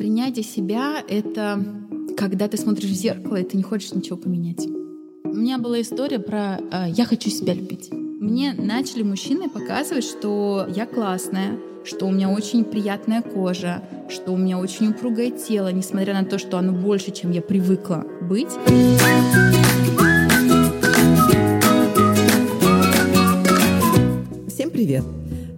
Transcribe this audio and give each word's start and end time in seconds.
Принятие 0.00 0.46
себя— 0.46 1.04
это 1.10 1.62
когда 2.16 2.48
ты 2.48 2.56
смотришь 2.56 2.88
в 2.88 2.94
зеркало, 2.94 3.36
и 3.36 3.44
ты 3.44 3.58
не 3.58 3.62
хочешь 3.62 3.92
ничего 3.92 4.16
поменять. 4.16 4.66
У 5.24 5.34
меня 5.34 5.58
была 5.58 5.82
история 5.82 6.18
про 6.18 6.56
э, 6.56 6.88
«я 6.88 7.04
хочу 7.04 7.28
себя 7.28 7.52
любить». 7.52 7.90
Мне 7.92 8.54
начали 8.54 9.02
мужчины 9.02 9.50
показывать, 9.50 10.04
что 10.04 10.66
я 10.74 10.86
классная, 10.86 11.58
что 11.84 12.06
у 12.06 12.12
меня 12.12 12.30
очень 12.30 12.64
приятная 12.64 13.20
кожа, 13.20 13.82
что 14.08 14.32
у 14.32 14.38
меня 14.38 14.58
очень 14.58 14.88
упругое 14.88 15.32
тело, 15.32 15.70
несмотря 15.70 16.14
на 16.14 16.24
то, 16.24 16.38
что 16.38 16.56
оно 16.56 16.72
больше, 16.72 17.10
чем 17.10 17.30
я 17.32 17.42
привыкла 17.42 18.06
быть. 18.22 18.48
Всем 24.48 24.70
привет! 24.70 25.04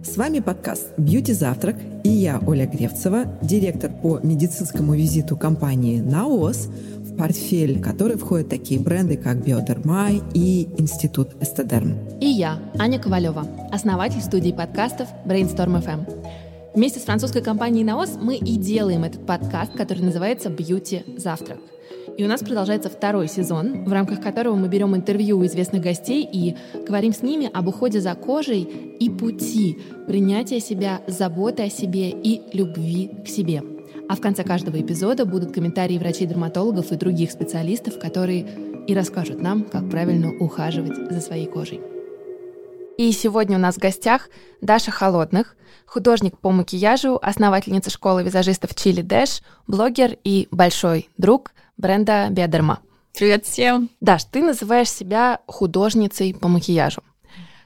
С 0.03 0.17
вами 0.17 0.41
подкаст 0.41 0.89
«Бьюти 0.97 1.31
Завтрак» 1.31 1.77
и 2.03 2.09
я, 2.09 2.41
Оля 2.45 2.65
Гревцева, 2.65 3.25
директор 3.41 3.91
по 3.91 4.19
медицинскому 4.21 4.93
визиту 4.93 5.37
компании 5.37 6.01
«Наос», 6.01 6.67
в 6.97 7.15
портфель 7.15 7.81
которой 7.81 8.17
входят 8.17 8.49
такие 8.49 8.79
бренды, 8.79 9.17
как 9.17 9.43
«Биодермай» 9.43 10.21
и 10.33 10.67
«Институт 10.77 11.29
Эстедерм». 11.41 11.97
И 12.19 12.27
я, 12.27 12.59
Аня 12.77 12.99
Ковалева, 12.99 13.47
основатель 13.71 14.21
студии 14.21 14.51
подкастов 14.51 15.07
Brainstorm 15.25 15.83
FM. 15.83 16.73
Вместе 16.75 16.99
с 16.99 17.03
французской 17.03 17.41
компанией 17.41 17.83
«Наос» 17.83 18.17
мы 18.19 18.35
и 18.35 18.57
делаем 18.57 19.03
этот 19.03 19.25
подкаст, 19.25 19.73
который 19.73 20.03
называется 20.03 20.49
«Бьюти 20.49 21.03
Завтрак». 21.17 21.59
И 22.17 22.23
у 22.23 22.27
нас 22.27 22.41
продолжается 22.41 22.89
второй 22.89 23.27
сезон, 23.27 23.85
в 23.85 23.91
рамках 23.91 24.21
которого 24.21 24.55
мы 24.55 24.67
берем 24.67 24.95
интервью 24.95 25.39
у 25.39 25.45
известных 25.45 25.81
гостей 25.81 26.27
и 26.31 26.55
говорим 26.85 27.11
с 27.11 27.23
ними 27.23 27.49
об 27.51 27.67
уходе 27.67 28.01
за 28.01 28.13
кожей 28.13 28.61
и 28.61 29.09
пути 29.09 29.79
принятия 30.07 30.59
себя, 30.59 31.01
заботы 31.07 31.63
о 31.63 31.69
себе 31.69 32.11
и 32.11 32.41
любви 32.55 33.09
к 33.25 33.27
себе. 33.27 33.63
А 34.09 34.15
в 34.15 34.21
конце 34.21 34.43
каждого 34.43 34.79
эпизода 34.79 35.25
будут 35.25 35.53
комментарии 35.53 35.97
врачей-дерматологов 35.97 36.91
и 36.91 36.95
других 36.97 37.31
специалистов, 37.31 37.97
которые 37.99 38.47
и 38.85 38.93
расскажут 38.93 39.41
нам, 39.41 39.63
как 39.63 39.89
правильно 39.89 40.31
ухаживать 40.39 41.11
за 41.11 41.19
своей 41.19 41.47
кожей. 41.47 41.81
И 42.97 43.11
сегодня 43.11 43.57
у 43.57 43.59
нас 43.59 43.75
в 43.75 43.79
гостях 43.79 44.29
Даша 44.61 44.91
Холодных, 44.91 45.55
художник 45.87 46.37
по 46.37 46.51
макияжу, 46.51 47.17
основательница 47.19 47.89
школы 47.89 48.23
визажистов 48.23 48.75
Чили 48.75 49.01
Дэш, 49.01 49.41
блогер 49.65 50.17
и 50.23 50.47
большой 50.51 51.09
друг 51.17 51.53
бренда 51.77 52.27
Биодерма. 52.29 52.79
Привет 53.13 53.45
всем! 53.45 53.89
Даш, 54.01 54.23
ты 54.25 54.41
называешь 54.41 54.89
себя 54.89 55.39
художницей 55.47 56.33
по 56.33 56.47
макияжу. 56.47 57.03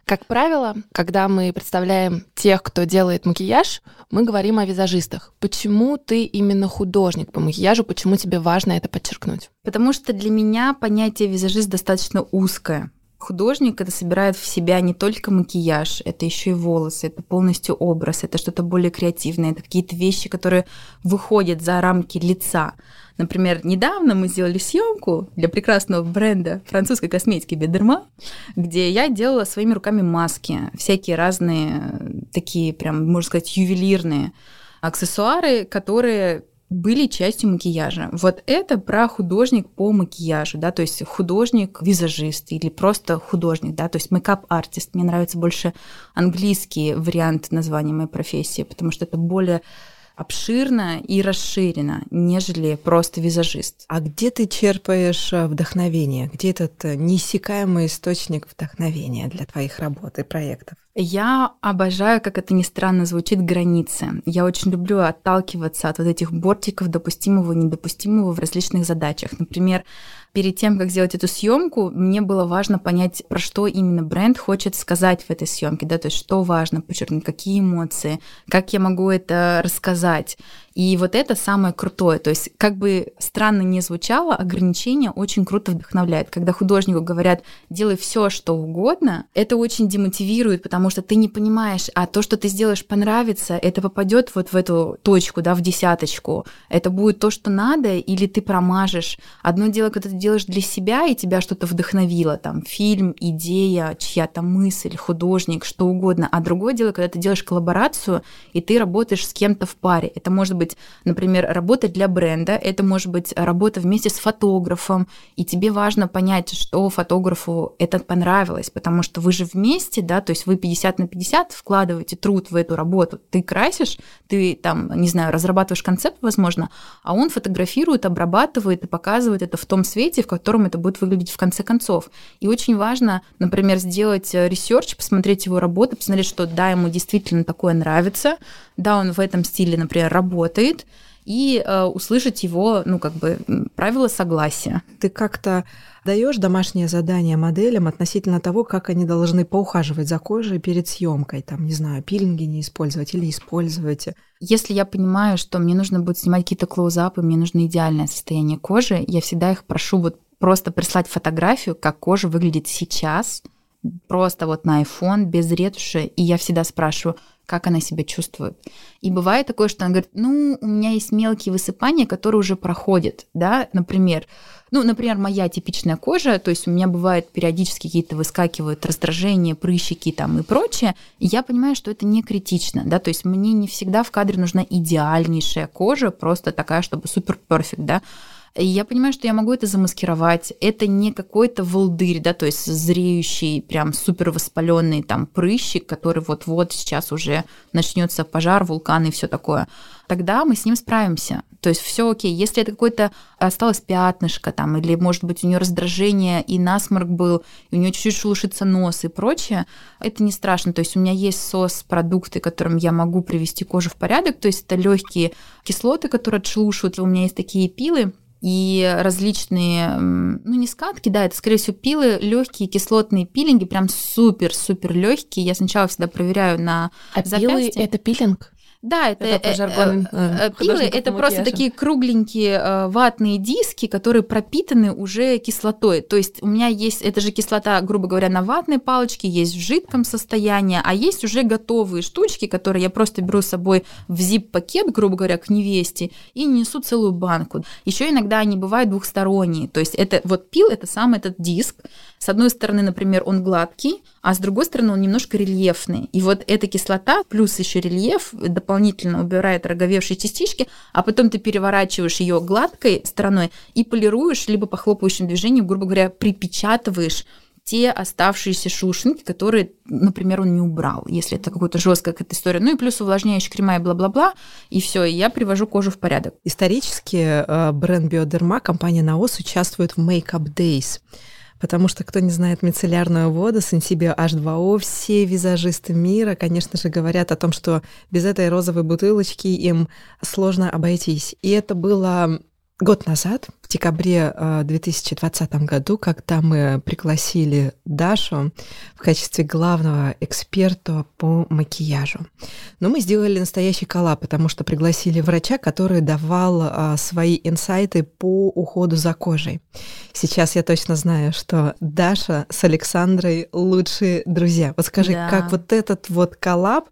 Как 0.06 0.26
правило, 0.26 0.76
когда 0.94 1.28
мы 1.28 1.52
представляем 1.52 2.26
тех, 2.34 2.64
кто 2.64 2.86
делает 2.86 3.26
макияж, 3.26 3.82
мы 4.10 4.24
говорим 4.24 4.58
о 4.58 4.66
визажистах. 4.66 5.34
Почему 5.40 5.98
ты 5.98 6.24
именно 6.24 6.70
художник 6.70 7.32
по 7.34 7.42
макияжу? 7.42 7.84
Почему 7.84 8.16
тебе 8.16 8.40
важно 8.40 8.72
это 8.72 8.88
подчеркнуть? 8.88 9.50
Потому 9.64 9.92
что 9.92 10.14
для 10.14 10.30
меня 10.30 10.74
понятие 10.74 11.28
визажист 11.28 11.70
достаточно 11.70 12.22
узкое. 12.32 12.92
Художник 13.18 13.82
это 13.82 13.92
собирает 13.92 14.38
в 14.38 14.46
себя 14.46 14.80
не 14.80 14.94
только 14.94 15.32
макияж, 15.32 16.04
это 16.06 16.24
еще 16.24 16.52
и 16.52 16.54
волосы, 16.54 17.08
это 17.08 17.24
полностью 17.24 17.76
образ, 17.76 18.24
это 18.24 18.38
что-то 18.38 18.62
более 18.62 18.92
креативное, 18.92 19.52
это 19.52 19.64
какие-то 19.64 19.96
вещи, 19.96 20.30
которые 20.30 20.66
выходят 21.04 21.62
за 21.62 21.82
рамки 21.82 22.20
лица. 22.20 22.76
Например, 23.18 23.66
недавно 23.66 24.16
мы 24.16 24.28
сделали 24.28 24.58
съемку 24.58 25.30
для 25.36 25.50
прекрасного 25.50 26.04
бренда 26.04 26.62
французской 26.66 27.08
косметики 27.08 27.56
Бедерма, 27.56 28.06
где 28.56 28.90
я 28.92 29.10
делала 29.10 29.44
своими 29.44 29.73
руками 29.73 30.02
маски, 30.02 30.60
всякие 30.78 31.16
разные 31.16 32.26
такие 32.32 32.73
прям, 32.73 33.06
можно 33.08 33.28
сказать, 33.28 33.58
ювелирные 33.58 34.34
аксессуары, 34.82 35.66
которые 35.66 36.44
были 36.70 37.08
частью 37.08 37.50
макияжа. 37.50 38.10
Вот 38.12 38.44
это 38.45 38.78
про 38.78 39.08
художник 39.08 39.70
по 39.70 39.92
макияжу, 39.94 40.58
да, 40.58 40.72
то 40.72 40.82
есть 40.82 41.04
художник-визажист 41.06 42.52
или 42.52 42.70
просто 42.70 43.20
художник, 43.20 43.73
да, 43.76 43.88
то 43.88 43.98
есть 43.98 44.11
мейкап-артист. 44.11 44.94
Мне 44.94 45.05
нравится 45.05 45.38
больше 45.38 45.73
английский 46.14 46.94
вариант 46.94 47.52
названия 47.52 47.94
моей 47.94 48.10
профессии, 48.10 48.64
потому 48.64 48.92
что 48.92 49.05
это 49.05 49.17
более 49.17 49.61
обширно 50.17 51.00
и 51.00 51.22
расширено, 51.22 52.04
нежели 52.10 52.76
просто 52.76 53.22
визажист. 53.22 53.86
А 53.88 54.00
где 54.00 54.32
ты 54.32 54.48
черпаешь 54.48 55.32
э, 55.32 55.45
вдохновение? 55.45 56.30
Где 56.33 56.50
этот 56.50 56.83
э, 56.83 56.95
неиссякаемый 56.95 57.86
источник 57.86 58.48
вдохновения 58.52 59.28
для 59.28 59.45
твоих 59.45 59.80
работ 59.80 60.17
и 60.17 60.23
проектов? 60.23 60.78
Я 60.95 61.52
обожаю, 61.61 62.20
как 62.20 62.39
это 62.39 62.55
ни 62.55 62.64
странно 62.64 63.05
звучит, 63.05 63.39
границы. 63.39 64.23
Я 64.26 64.45
очень 64.45 64.72
люблю 64.72 64.98
отталкиваться 64.98 65.89
от 65.89 66.00
вот 66.00 66.08
этих 66.08 66.34
бортиков 66.34 66.88
допустимого 66.88 67.54
и 67.54 67.55
недопустимого 67.58 68.34
в 68.34 68.39
различных 68.39 68.84
задачах. 68.84 69.38
Например, 69.38 69.84
перед 70.37 70.55
тем, 70.55 70.77
как 70.77 70.92
сделать 70.92 71.15
эту 71.15 71.27
съемку, 71.27 71.89
мне 71.89 72.21
было 72.21 72.45
важно 72.45 72.77
понять, 72.77 73.23
про 73.27 73.39
что 73.39 73.65
именно 73.65 74.03
бренд 74.03 74.37
хочет 74.37 74.75
сказать 74.75 75.23
в 75.23 75.31
этой 75.31 75.48
съемке, 75.48 75.87
да, 75.87 75.98
то 75.98 76.09
есть 76.09 76.17
что 76.17 76.43
важно 76.43 76.80
подчеркнуть, 76.80 77.23
какие 77.23 77.59
эмоции, 77.59 78.20
как 78.48 78.71
я 78.71 78.80
могу 78.80 79.09
это 79.09 79.61
рассказать. 79.64 80.37
И 80.77 80.95
вот 80.95 81.15
это 81.15 81.33
самое 81.33 81.73
крутое. 81.73 82.20
То 82.20 82.30
есть, 82.30 82.52
как 82.55 82.77
бы 82.77 83.08
странно 83.17 83.64
не 83.64 83.81
звучало, 83.81 84.36
ограничения 84.36 85.09
очень 85.09 85.43
круто 85.43 85.71
вдохновляют. 85.71 86.30
Когда 86.30 86.54
художнику 86.54 87.02
говорят, 87.02 87.42
делай 87.71 87.98
все, 87.98 88.30
что 88.30 88.55
угодно, 88.55 89.25
это 89.33 89.58
очень 89.58 89.87
демотивирует, 89.87 90.61
потому 90.61 90.92
что 90.92 91.02
ты 91.02 91.15
не 91.15 91.30
понимаешь, 91.30 91.87
а 91.95 92.05
то, 92.05 92.21
что 92.21 92.37
ты 92.37 92.48
сделаешь, 92.48 92.86
понравится, 92.86 93.55
это 93.55 93.81
попадет 93.81 94.36
вот 94.36 94.49
в 94.49 94.55
эту 94.55 94.99
точку, 95.02 95.42
да, 95.42 95.55
в 95.55 95.61
десяточку. 95.61 96.45
Это 96.69 96.92
будет 96.92 97.17
то, 97.17 97.31
что 97.31 97.49
надо, 97.49 97.95
или 97.95 98.27
ты 98.27 98.43
промажешь. 98.43 99.17
Одно 99.42 99.69
дело, 99.69 99.89
когда 99.89 100.09
ты 100.09 100.15
делаешь 100.27 100.45
для 100.45 100.61
себя, 100.61 101.05
и 101.05 101.15
тебя 101.15 101.39
что-то 101.39 101.65
вдохновило, 101.67 102.38
там, 102.38 102.61
фильм, 102.61 103.15
идея, 103.17 103.95
чья-то 103.98 104.42
мысль, 104.42 104.95
художник, 104.98 105.64
что 105.64 105.88
угодно. 105.88 106.27
А 106.30 106.42
другое 106.42 106.73
дело, 106.73 106.92
когда 106.92 107.08
ты 107.08 107.17
делаешь 107.17 107.43
коллаборацию, 107.43 108.23
и 108.52 108.60
ты 108.60 108.77
работаешь 108.77 109.26
с 109.26 109.33
кем-то 109.33 109.66
в 109.66 109.76
паре. 109.76 110.11
Это 110.14 110.30
может 110.30 110.55
быть 110.55 110.77
например, 111.05 111.48
работа 111.49 111.87
для 111.87 112.08
бренда, 112.08 112.54
это 112.54 112.83
может 112.83 113.11
быть 113.11 113.33
работа 113.36 113.80
вместе 113.80 114.10
с 114.10 114.20
фотографом, 114.20 115.08
и 115.36 115.45
тебе 115.45 115.71
важно 115.71 116.08
понять, 116.08 116.54
что 116.54 116.89
фотографу 116.89 117.76
это 117.80 117.99
понравилось, 117.99 118.70
потому 118.70 119.04
что 119.04 119.21
вы 119.21 119.32
же 119.32 119.45
вместе, 119.45 120.02
да, 120.02 120.21
то 120.21 120.32
есть 120.32 120.45
вы 120.45 120.58
50 120.58 120.99
на 120.99 121.08
50 121.08 121.52
вкладываете 121.54 122.16
труд 122.16 122.52
в 122.52 122.55
эту 122.55 122.76
работу. 122.76 123.20
Ты 123.30 123.42
красишь, 123.42 123.98
ты 124.27 124.55
там, 124.61 124.92
не 124.99 125.08
знаю, 125.08 125.33
разрабатываешь 125.33 125.83
концепт, 125.83 126.17
возможно, 126.21 126.70
а 127.04 127.14
он 127.14 127.30
фотографирует, 127.30 128.06
обрабатывает 128.06 128.83
и 128.83 128.88
показывает 128.88 129.42
это 129.42 129.57
в 129.57 129.66
том 129.66 129.83
свете, 129.83 130.06
в 130.16 130.28
котором 130.28 130.66
это 130.66 130.78
будет 130.78 131.01
выглядеть 131.01 131.31
в 131.31 131.38
конце 131.38 131.63
концов. 131.63 132.10
И 132.40 132.48
очень 132.48 132.78
важно, 132.78 133.22
например, 133.40 133.78
сделать 133.78 134.34
research, 134.33 134.95
посмотреть 134.95 135.45
его 135.45 135.60
работу, 135.60 135.95
посмотреть, 135.98 136.28
что 136.28 136.45
да, 136.45 136.72
ему 136.72 136.90
действительно 136.90 137.44
такое 137.44 137.74
нравится, 137.74 138.38
да, 138.78 138.98
он 138.98 139.12
в 139.12 139.19
этом 139.19 139.44
стиле, 139.44 139.78
например, 139.78 140.12
работает, 140.12 140.86
и 141.25 141.62
э, 141.63 141.84
услышать 141.84 142.42
его, 142.44 142.84
ну, 142.86 143.00
как 143.00 143.12
бы, 143.12 143.38
правила 143.75 144.07
согласия. 144.07 144.81
Ты 145.01 145.10
как-то 145.10 145.66
даешь 146.07 146.38
домашнее 146.38 146.88
задание 146.88 147.36
моделям 147.36 147.86
относительно 147.86 148.40
того, 148.40 148.63
как 148.63 148.90
они 148.90 149.04
должны 149.04 149.44
поухаживать 149.44 150.07
за 150.07 150.19
кожей 150.19 150.57
перед 150.57 150.88
съемкой, 150.88 151.42
там, 151.42 151.66
не 151.66 151.74
знаю, 151.74 152.01
пилинги 152.01 152.45
не 152.45 152.62
использовать 152.62 153.13
или 153.13 153.30
использовать. 153.30 154.07
Если 154.40 154.74
я 154.74 154.86
понимаю, 154.86 155.38
что 155.38 155.60
мне 155.60 155.75
нужно 155.75 156.00
будет 156.00 156.18
снимать 156.18 156.44
какие-то 156.44 156.66
клоузапы, 156.66 157.22
мне 157.22 157.36
нужно 157.36 157.66
идеальное 157.66 158.07
состояние 158.07 158.57
кожи, 158.57 159.04
я 159.06 159.19
всегда 159.19 159.51
их 159.51 159.66
прошу 159.66 160.00
вот 160.00 160.18
просто 160.40 160.72
прислать 160.72 161.07
фотографию, 161.10 161.75
как 161.75 162.00
кожа 162.00 162.30
выглядит 162.30 162.69
сейчас, 162.69 163.44
просто 164.07 164.48
вот 164.48 164.65
на 164.65 164.81
iPhone, 164.81 165.25
без 165.25 165.51
ретуши, 165.51 166.06
и 166.06 166.24
я 166.24 166.38
всегда 166.38 166.63
спрашиваю, 166.63 167.18
как 167.48 167.65
она 167.65 167.80
себя 167.80 168.03
чувствует. 168.03 168.57
И 169.00 169.09
бывает 169.09 169.48
такое, 169.48 169.69
что 169.69 169.86
она 169.86 169.94
говорит, 169.94 170.12
ну, 170.13 170.57
у 170.59 170.68
меня 170.68 170.92
есть 170.92 171.13
мелкие 171.13 171.53
высыпания, 171.53 172.06
которые 172.06 172.39
уже 172.39 172.57
проходят, 172.57 173.25
да, 173.34 173.69
например, 173.72 174.28
ну, 174.69 174.84
например, 174.84 175.18
моя 175.18 175.48
типичная 175.48 175.95
кожа, 175.95 176.39
то 176.39 176.50
есть 176.50 176.68
у 176.68 176.72
меня 176.72 176.89
бывает 176.89 177.31
периодически 177.31 177.88
какие-то 177.88 178.18
выскакивают 178.18 178.86
раздражения, 178.86 179.56
прыщики 179.56 180.12
там 180.12 180.38
и 180.40 180.44
прочее, 180.44 180.94
и 181.19 181.28
я 181.28 181.42
понимаю, 181.42 181.75
что 181.75 181.90
это 181.90 182.06
не 182.06 182.22
критично, 182.22 182.83
да, 182.86 183.00
то 183.00 183.10
есть 183.10 183.24
мне 183.24 183.54
не 183.54 183.68
всегда 183.68 184.04
в 184.04 184.12
кадре 184.12 184.38
нужна 184.38 184.66
идеальнейшая 184.69 185.68
кожа, 185.68 186.12
просто 186.12 186.51
такая, 186.51 186.81
чтобы 186.81 187.07
супер 187.07 187.40
перфект, 187.48 187.81
да, 187.81 188.01
я 188.63 188.86
понимаю, 188.86 189.13
что 189.13 189.27
я 189.27 189.33
могу 189.33 189.54
это 189.54 189.68
замаскировать. 189.68 190.54
Это 190.62 190.88
не 190.88 191.12
какой-то 191.12 191.63
волдырь, 191.63 192.19
да, 192.19 192.33
то 192.33 192.45
есть 192.45 192.65
зреющий, 192.65 193.62
прям 193.62 193.94
супер 193.94 194.31
воспаленный 194.31 195.04
там 195.04 195.27
прыщик, 195.27 195.86
который 195.86 196.24
вот-вот 196.25 196.74
сейчас 196.74 197.12
уже 197.12 197.44
начнется 197.74 198.24
пожар, 198.24 198.63
вулкан 198.63 199.06
и 199.06 199.12
все 199.12 199.27
такое. 199.27 199.68
Тогда 200.07 200.45
мы 200.45 200.56
с 200.56 200.65
ним 200.65 200.75
справимся. 200.75 201.44
То 201.59 201.69
есть 201.69 201.81
все 201.81 202.09
окей. 202.09 202.33
Если 202.33 202.62
это 202.62 202.71
какое-то 202.71 203.12
осталось 203.39 203.81
пятнышко 203.81 204.51
там, 204.51 204.77
или, 204.77 204.95
может 204.95 205.24
быть, 205.24 205.44
у 205.44 205.48
нее 205.48 205.57
раздражение 205.57 206.42
и 206.42 206.59
насморк 206.59 207.07
был, 207.07 207.44
и 207.71 207.75
у 207.75 207.80
нее 207.80 207.92
чуть-чуть 207.92 208.15
шелушится 208.15 208.63
нос 208.63 209.04
и 209.04 209.09
прочее, 209.09 209.65
это 210.00 210.24
не 210.24 210.31
страшно. 210.31 210.71
То 210.71 210.80
есть 210.80 210.95
у 210.95 211.00
меня 211.00 211.12
есть 211.12 211.45
сос, 211.45 211.83
продукты, 211.88 212.39
которым 212.39 212.77
я 212.77 212.92
могу 212.92 213.21
привести 213.21 213.65
кожу 213.65 213.89
в 213.89 213.95
порядок. 213.95 214.39
То 214.39 214.48
есть 214.48 214.65
это 214.65 214.75
легкие 214.75 215.33
кислоты, 215.63 216.07
которые 216.07 216.39
отшелушивают. 216.39 217.00
У 217.00 217.06
меня 217.06 217.24
есть 217.24 217.36
такие 217.36 217.68
пилы, 217.68 218.13
и 218.42 218.98
различные, 219.00 219.98
ну 219.98 220.56
не 220.56 220.68
скатки, 220.68 221.10
да, 221.10 221.25
это 221.25 221.36
скорее 221.36 221.57
всего 221.57 221.75
пилы, 221.75 222.18
легкие 222.22 222.69
кислотные 222.69 223.25
пилинги, 223.25 223.66
прям 223.66 223.89
супер-супер 223.89 224.94
легкие. 224.94 225.45
Я 225.45 225.56
сначала 225.56 225.88
всегда 225.88 226.07
проверяю 226.07 226.62
на 226.62 226.92
а 227.13 227.24
запястье. 227.24 227.72
пилы 227.72 227.72
это 227.75 227.98
пилинг? 227.98 228.51
Да, 228.88 229.10
это, 229.10 229.25
это 229.25 229.54
жаргон, 229.54 230.07
э, 230.13 230.48
э, 230.48 230.50
пилы, 230.57 230.84
это 230.84 231.12
просто 231.12 231.44
такие 231.44 231.69
кругленькие 231.69 232.54
э, 232.54 232.88
ватные 232.88 233.38
диски, 233.38 233.86
которые 233.86 234.24
пропитаны 234.24 234.94
уже 234.94 235.39
кислотой. 235.39 236.00
То 236.00 236.16
есть 236.16 236.42
у 236.42 236.48
меня 236.48 236.68
есть, 236.68 237.01
это 237.01 237.19
же 237.19 237.31
кислота, 237.31 237.81
грубо 237.81 238.07
говоря, 238.07 238.30
на 238.30 238.44
ватной 238.44 238.80
палочке, 238.80 239.28
есть 239.28 239.56
в 239.56 239.60
жидком 239.60 240.06
состоянии, 240.06 240.80
а 240.81 240.94
есть 240.94 241.25
уже 241.25 241.44
готовые 241.44 242.01
штучки, 242.01 242.48
которые 242.48 242.84
я 242.84 242.89
просто 242.89 243.22
беру 243.22 243.42
с 243.42 243.48
собой 243.48 243.84
в 244.07 244.22
зип-пакет, 244.22 244.90
грубо 244.94 245.18
говоря, 245.18 245.38
к 245.38 245.50
невесте 245.50 246.12
и 246.33 246.45
несу 246.45 246.80
целую 246.80 247.12
банку. 247.12 247.66
Еще 247.83 248.10
иногда 248.10 248.40
они 248.40 248.56
бывают 248.56 248.90
двухсторонние. 248.90 249.68
То 249.68 249.81
есть 249.81 249.95
это 249.95 250.22
вот 250.24 250.50
пил, 250.50 250.69
это 250.69 250.88
сам 250.88 251.13
этот 251.13 251.36
диск. 251.38 251.75
С 252.19 252.30
одной 252.30 252.50
стороны, 252.50 252.83
например, 252.83 253.24
он 253.25 253.44
гладкий, 253.44 254.01
а 254.28 254.34
с 254.34 254.40
другой 254.40 254.66
стороны 254.66 254.92
он 254.92 255.00
немножко 255.00 255.38
рельефный. 255.38 256.10
И 256.12 256.22
вот 256.22 256.44
эта 256.48 256.68
кислота 256.68 257.24
плюс 257.30 257.58
еще 257.60 257.80
рельеф 257.80 258.32
дополнительно 258.34 259.22
убирает 259.22 259.66
роговевшие 259.66 260.18
частички, 260.18 260.68
а 260.92 261.02
потом 261.02 261.30
ты 261.30 261.38
переворачиваешь 261.38 262.20
ее 262.20 262.42
гладкой 262.42 263.02
стороной 263.06 263.52
и 263.74 263.86
полируешь, 263.86 264.50
либо 264.50 264.68
похлопывающим 264.68 265.30
движением, 265.30 265.66
грубо 265.66 265.86
говоря, 265.86 266.10
припечатываешь 266.10 267.26
те 267.64 267.90
оставшиеся 267.90 268.68
шушинки, 268.68 269.24
которые, 269.24 269.72
например, 269.86 270.42
он 270.42 270.54
не 270.56 270.62
убрал, 270.62 271.06
если 271.08 271.38
это 271.38 271.50
какая-то 271.50 271.78
жесткая 271.78 272.14
какая-то 272.14 272.36
история. 272.36 272.60
Ну 272.60 272.74
и 272.74 272.78
плюс 272.78 273.00
увлажняющий 273.00 273.50
крема 273.50 273.78
и 273.78 273.80
бла-бла-бла, 273.80 274.34
и 274.70 274.82
все, 274.82 275.06
и 275.06 275.14
я 275.14 275.30
привожу 275.30 275.68
кожу 275.68 275.90
в 275.90 276.00
порядок. 276.00 276.36
Исторически 276.44 277.46
э, 277.48 277.72
бренд 277.72 278.12
Биодерма, 278.12 278.60
компания 278.60 279.04
Наос 279.04 279.40
участвует 279.40 279.96
в 279.96 280.00
Make 280.00 280.32
Up 280.32 280.54
Days 280.54 281.00
потому 281.59 281.88
что, 281.88 282.04
кто 282.04 282.19
не 282.19 282.30
знает 282.30 282.63
мицеллярную 282.63 283.31
воду, 283.31 283.62
Сенсибио 283.62 284.13
H2O, 284.13 284.80
все 284.80 285.25
визажисты 285.25 285.94
мира, 285.94 286.36
конечно 286.36 286.77
же, 286.77 286.89
говорят 286.89 287.31
о 287.31 287.36
том, 287.36 287.51
что 287.51 287.81
без 288.12 288.25
этой 288.25 288.50
розовой 288.50 288.83
бутылочки 288.83 289.48
им 289.48 289.88
сложно 290.21 290.69
обойтись. 290.69 291.36
И 291.42 291.50
это 291.51 291.75
было 291.75 292.39
год 292.80 293.07
назад, 293.07 293.48
в 293.68 293.69
декабре 293.69 294.34
2020 294.64 295.50
э, 295.52 295.58
году, 295.60 295.98
когда 295.98 296.42
мы 296.42 296.81
пригласили 296.84 297.74
Дашу 297.84 298.54
в 298.96 299.00
качестве 299.00 299.44
главного 299.44 300.16
эксперта 300.22 301.06
по 301.18 301.46
макияжу. 301.50 302.25
Но 302.80 302.88
мы 302.88 303.02
сделали 303.02 303.40
настоящий 303.40 303.86
коллаб, 303.86 304.22
потому 304.22 304.48
что 304.48 304.64
пригласили 304.64 305.19
врача, 305.19 305.58
который 305.58 306.00
давал 306.00 306.64
э, 306.64 306.98
свои 306.98 307.42
инсайты 307.44 308.04
по 308.04 308.48
уходу 308.56 308.96
за 308.96 309.14
кожей. 309.14 309.60
Сейчас 310.14 310.56
я 310.56 310.64
точно 310.64 310.96
знаю, 310.96 311.34
что 311.34 311.75
Даша 311.81 312.46
с 312.50 312.64
Александрой 312.64 313.50
лучшие 313.52 314.24
друзья. 314.25 314.74
Вот 314.78 314.86
скажи, 314.86 315.12
да. 315.12 315.30
как 315.30 315.52
вот 315.52 315.74
этот 315.74 316.10
вот 316.10 316.38
коллаб 316.38 316.86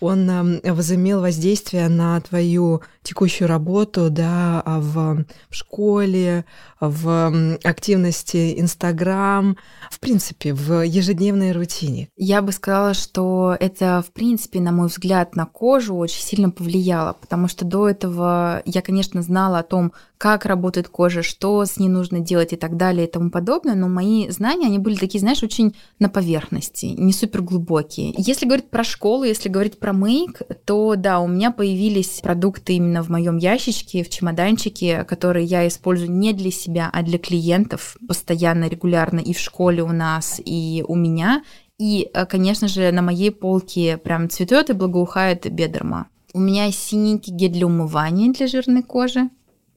он 0.00 0.28
эм, 0.28 0.60
возымел 0.64 1.20
воздействие 1.20 1.88
на 1.88 2.20
твою 2.20 2.82
текущую 3.02 3.48
работу, 3.48 4.10
да, 4.10 4.62
а 4.64 4.80
в, 4.80 5.24
в 5.48 5.54
школе, 6.14 6.44
в 6.80 7.58
активности 7.64 8.60
Инстаграм, 8.60 9.56
в 9.90 10.00
принципе, 10.00 10.52
в 10.52 10.82
ежедневной 10.82 11.52
рутине? 11.52 12.08
Я 12.16 12.42
бы 12.42 12.52
сказала, 12.52 12.94
что 12.94 13.56
это, 13.58 14.04
в 14.06 14.12
принципе, 14.12 14.60
на 14.60 14.72
мой 14.72 14.88
взгляд, 14.88 15.34
на 15.34 15.46
кожу 15.46 15.96
очень 15.96 16.22
сильно 16.22 16.50
повлияло, 16.50 17.16
потому 17.20 17.48
что 17.48 17.64
до 17.64 17.88
этого 17.88 18.62
я, 18.64 18.82
конечно, 18.82 19.22
знала 19.22 19.60
о 19.60 19.62
том, 19.62 19.92
как 20.24 20.46
работает 20.46 20.88
кожа, 20.88 21.22
что 21.22 21.66
с 21.66 21.76
ней 21.76 21.90
нужно 21.90 22.18
делать 22.18 22.54
и 22.54 22.56
так 22.56 22.78
далее 22.78 23.06
и 23.06 23.10
тому 23.10 23.30
подобное, 23.30 23.74
но 23.74 23.88
мои 23.88 24.30
знания, 24.30 24.68
они 24.68 24.78
были 24.78 24.96
такие, 24.96 25.20
знаешь, 25.20 25.42
очень 25.42 25.76
на 25.98 26.08
поверхности, 26.08 26.86
не 26.86 27.12
супер 27.12 27.42
глубокие. 27.42 28.14
Если 28.16 28.46
говорить 28.46 28.70
про 28.70 28.84
школу, 28.84 29.24
если 29.24 29.50
говорить 29.50 29.78
про 29.78 29.92
мейк, 29.92 30.40
то 30.64 30.94
да, 30.96 31.20
у 31.20 31.28
меня 31.28 31.50
появились 31.50 32.20
продукты 32.22 32.72
именно 32.72 33.02
в 33.02 33.10
моем 33.10 33.36
ящичке, 33.36 34.02
в 34.02 34.08
чемоданчике, 34.08 35.04
которые 35.04 35.44
я 35.44 35.68
использую 35.68 36.10
не 36.10 36.32
для 36.32 36.50
себя, 36.50 36.88
а 36.90 37.02
для 37.02 37.18
клиентов 37.18 37.98
постоянно, 38.08 38.66
регулярно 38.66 39.20
и 39.20 39.34
в 39.34 39.38
школе 39.38 39.82
у 39.82 39.92
нас, 39.92 40.40
и 40.42 40.82
у 40.88 40.94
меня. 40.94 41.44
И, 41.78 42.08
э, 42.14 42.24
конечно 42.24 42.66
же, 42.66 42.90
на 42.92 43.02
моей 43.02 43.30
полке 43.30 43.98
прям 43.98 44.30
цветет 44.30 44.70
и 44.70 44.72
благоухает 44.72 45.52
бедерма. 45.52 46.06
У 46.32 46.40
меня 46.40 46.72
синенький 46.72 47.34
гель 47.34 47.52
для 47.52 47.66
умывания 47.66 48.32
для 48.32 48.46
жирной 48.46 48.82
кожи. 48.82 49.28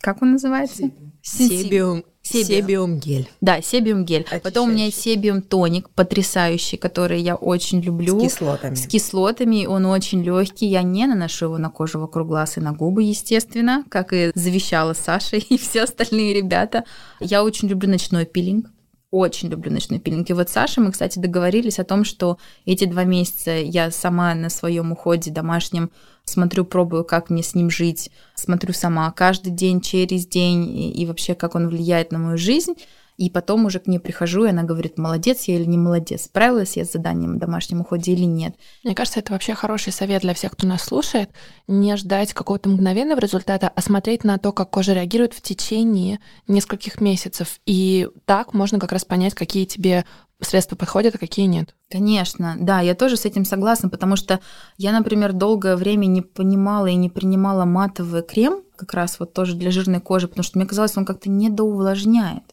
Как 0.07 0.21
он 0.21 0.31
называется? 0.31 0.89
Себиум. 1.21 2.06
Себиум 2.21 2.98
гель. 2.98 3.30
Да, 3.42 3.62
себиум 3.62 4.06
гель. 4.06 4.21
Очищающий. 4.21 4.42
Потом 4.42 4.69
у 4.69 4.71
меня 4.71 4.86
есть 4.86 5.01
себиум 5.01 5.42
тоник 5.42 5.89
потрясающий, 5.89 6.77
который 6.77 7.19
я 7.19 7.36
очень 7.36 7.81
люблю. 7.81 8.18
С 8.21 8.24
кислотами. 8.24 8.75
С 8.75 8.88
кислотами. 8.88 9.65
Он 9.65 9.86
очень 9.86 10.24
легкий. 10.24 10.68
Я 10.68 10.81
не 10.81 11.07
наношу 11.07 11.48
его 11.48 11.57
на 11.57 11.69
кожу 11.69 12.00
вокруг 12.00 12.30
глаз 12.30 12.56
и 12.56 12.62
на 12.62 12.71
губы, 12.71 13.04
естественно, 13.04 13.83
как 13.89 14.13
и 14.13 14.31
завещала 14.33 14.94
Саша 14.94 15.36
и 15.50 15.57
все 15.57 15.83
остальные 15.83 16.33
ребята. 16.36 16.86
Я 17.19 17.44
очень 17.44 17.68
люблю 17.68 17.89
ночной 17.89 18.25
пилинг 18.25 18.68
очень 19.09 19.50
люблю 19.50 19.71
ночной 19.71 20.00
пилинг. 20.00 20.30
И 20.30 20.33
вот 20.33 20.50
Саша, 20.50 20.81
мы, 20.81 20.92
кстати, 20.92 21.18
договорились 21.18 21.80
о 21.80 21.86
том, 21.86 22.04
что 22.04 22.38
эти 22.65 22.86
два 22.86 23.06
месяца 23.06 23.51
я 23.51 23.89
сама 23.89 24.36
на 24.36 24.50
своем 24.50 24.92
уходе 24.92 25.31
домашнем 25.31 25.92
смотрю, 26.29 26.65
пробую, 26.65 27.03
как 27.03 27.29
мне 27.29 27.44
с 27.44 27.56
ним 27.56 27.69
жить, 27.69 28.12
смотрю 28.35 28.74
сама 28.74 29.12
каждый 29.12 29.51
день, 29.51 29.81
через 29.81 30.27
день, 30.27 30.69
и, 30.69 30.91
и 30.91 31.06
вообще, 31.06 31.35
как 31.35 31.56
он 31.56 31.68
влияет 31.68 32.12
на 32.12 32.19
мою 32.19 32.38
жизнь. 32.38 32.74
И 33.18 33.31
потом 33.31 33.65
уже 33.65 33.79
к 33.79 33.88
ней 33.88 33.97
прихожу, 33.97 34.45
и 34.45 34.50
она 34.50 34.62
говорит, 34.62 35.00
молодец 35.00 35.45
я 35.45 35.56
или 35.56 35.65
не 35.65 35.77
молодец, 35.77 36.25
справилась 36.25 36.77
я 36.77 36.85
с 36.85 36.91
заданием 36.91 37.35
в 37.35 37.39
домашнем 37.39 37.81
уходе 37.81 38.13
или 38.13 38.25
нет. 38.25 38.56
Мне 38.83 38.94
кажется, 38.94 39.19
это 39.19 39.33
вообще 39.33 39.56
хороший 39.56 39.91
совет 39.91 40.21
для 40.21 40.35
всех, 40.35 40.51
кто 40.51 40.68
нас 40.68 40.83
слушает, 40.83 41.31
не 41.68 41.97
ждать 41.97 42.33
какого-то 42.33 42.69
мгновенного 42.69 43.19
результата, 43.19 43.71
а 43.73 43.81
смотреть 43.81 44.23
на 44.23 44.38
то, 44.38 44.51
как 44.51 44.69
кожа 44.69 44.94
реагирует 44.94 45.33
в 45.33 45.41
течение 45.41 46.19
нескольких 46.47 47.01
месяцев. 47.01 47.59
И 47.65 48.07
так 48.25 48.53
можно 48.53 48.80
как 48.80 48.91
раз 48.91 49.03
понять, 49.03 49.33
какие 49.33 49.65
тебе 49.65 50.06
средства 50.41 50.75
подходят, 50.75 51.15
а 51.15 51.17
какие 51.17 51.45
нет. 51.45 51.75
Конечно, 51.89 52.55
да, 52.59 52.81
я 52.81 52.95
тоже 52.95 53.17
с 53.17 53.25
этим 53.25 53.45
согласна, 53.45 53.89
потому 53.89 54.15
что 54.15 54.39
я, 54.77 54.91
например, 54.91 55.33
долгое 55.33 55.75
время 55.75 56.05
не 56.05 56.21
понимала 56.21 56.87
и 56.87 56.95
не 56.95 57.09
принимала 57.09 57.65
матовый 57.65 58.21
крем, 58.21 58.61
как 58.75 58.93
раз 58.93 59.19
вот 59.19 59.33
тоже 59.33 59.55
для 59.55 59.71
жирной 59.71 59.99
кожи, 59.99 60.27
потому 60.27 60.43
что 60.43 60.57
мне 60.57 60.67
казалось, 60.67 60.95
он 60.95 61.06
как-то 61.06 61.29
недоувлажняет 61.29 62.44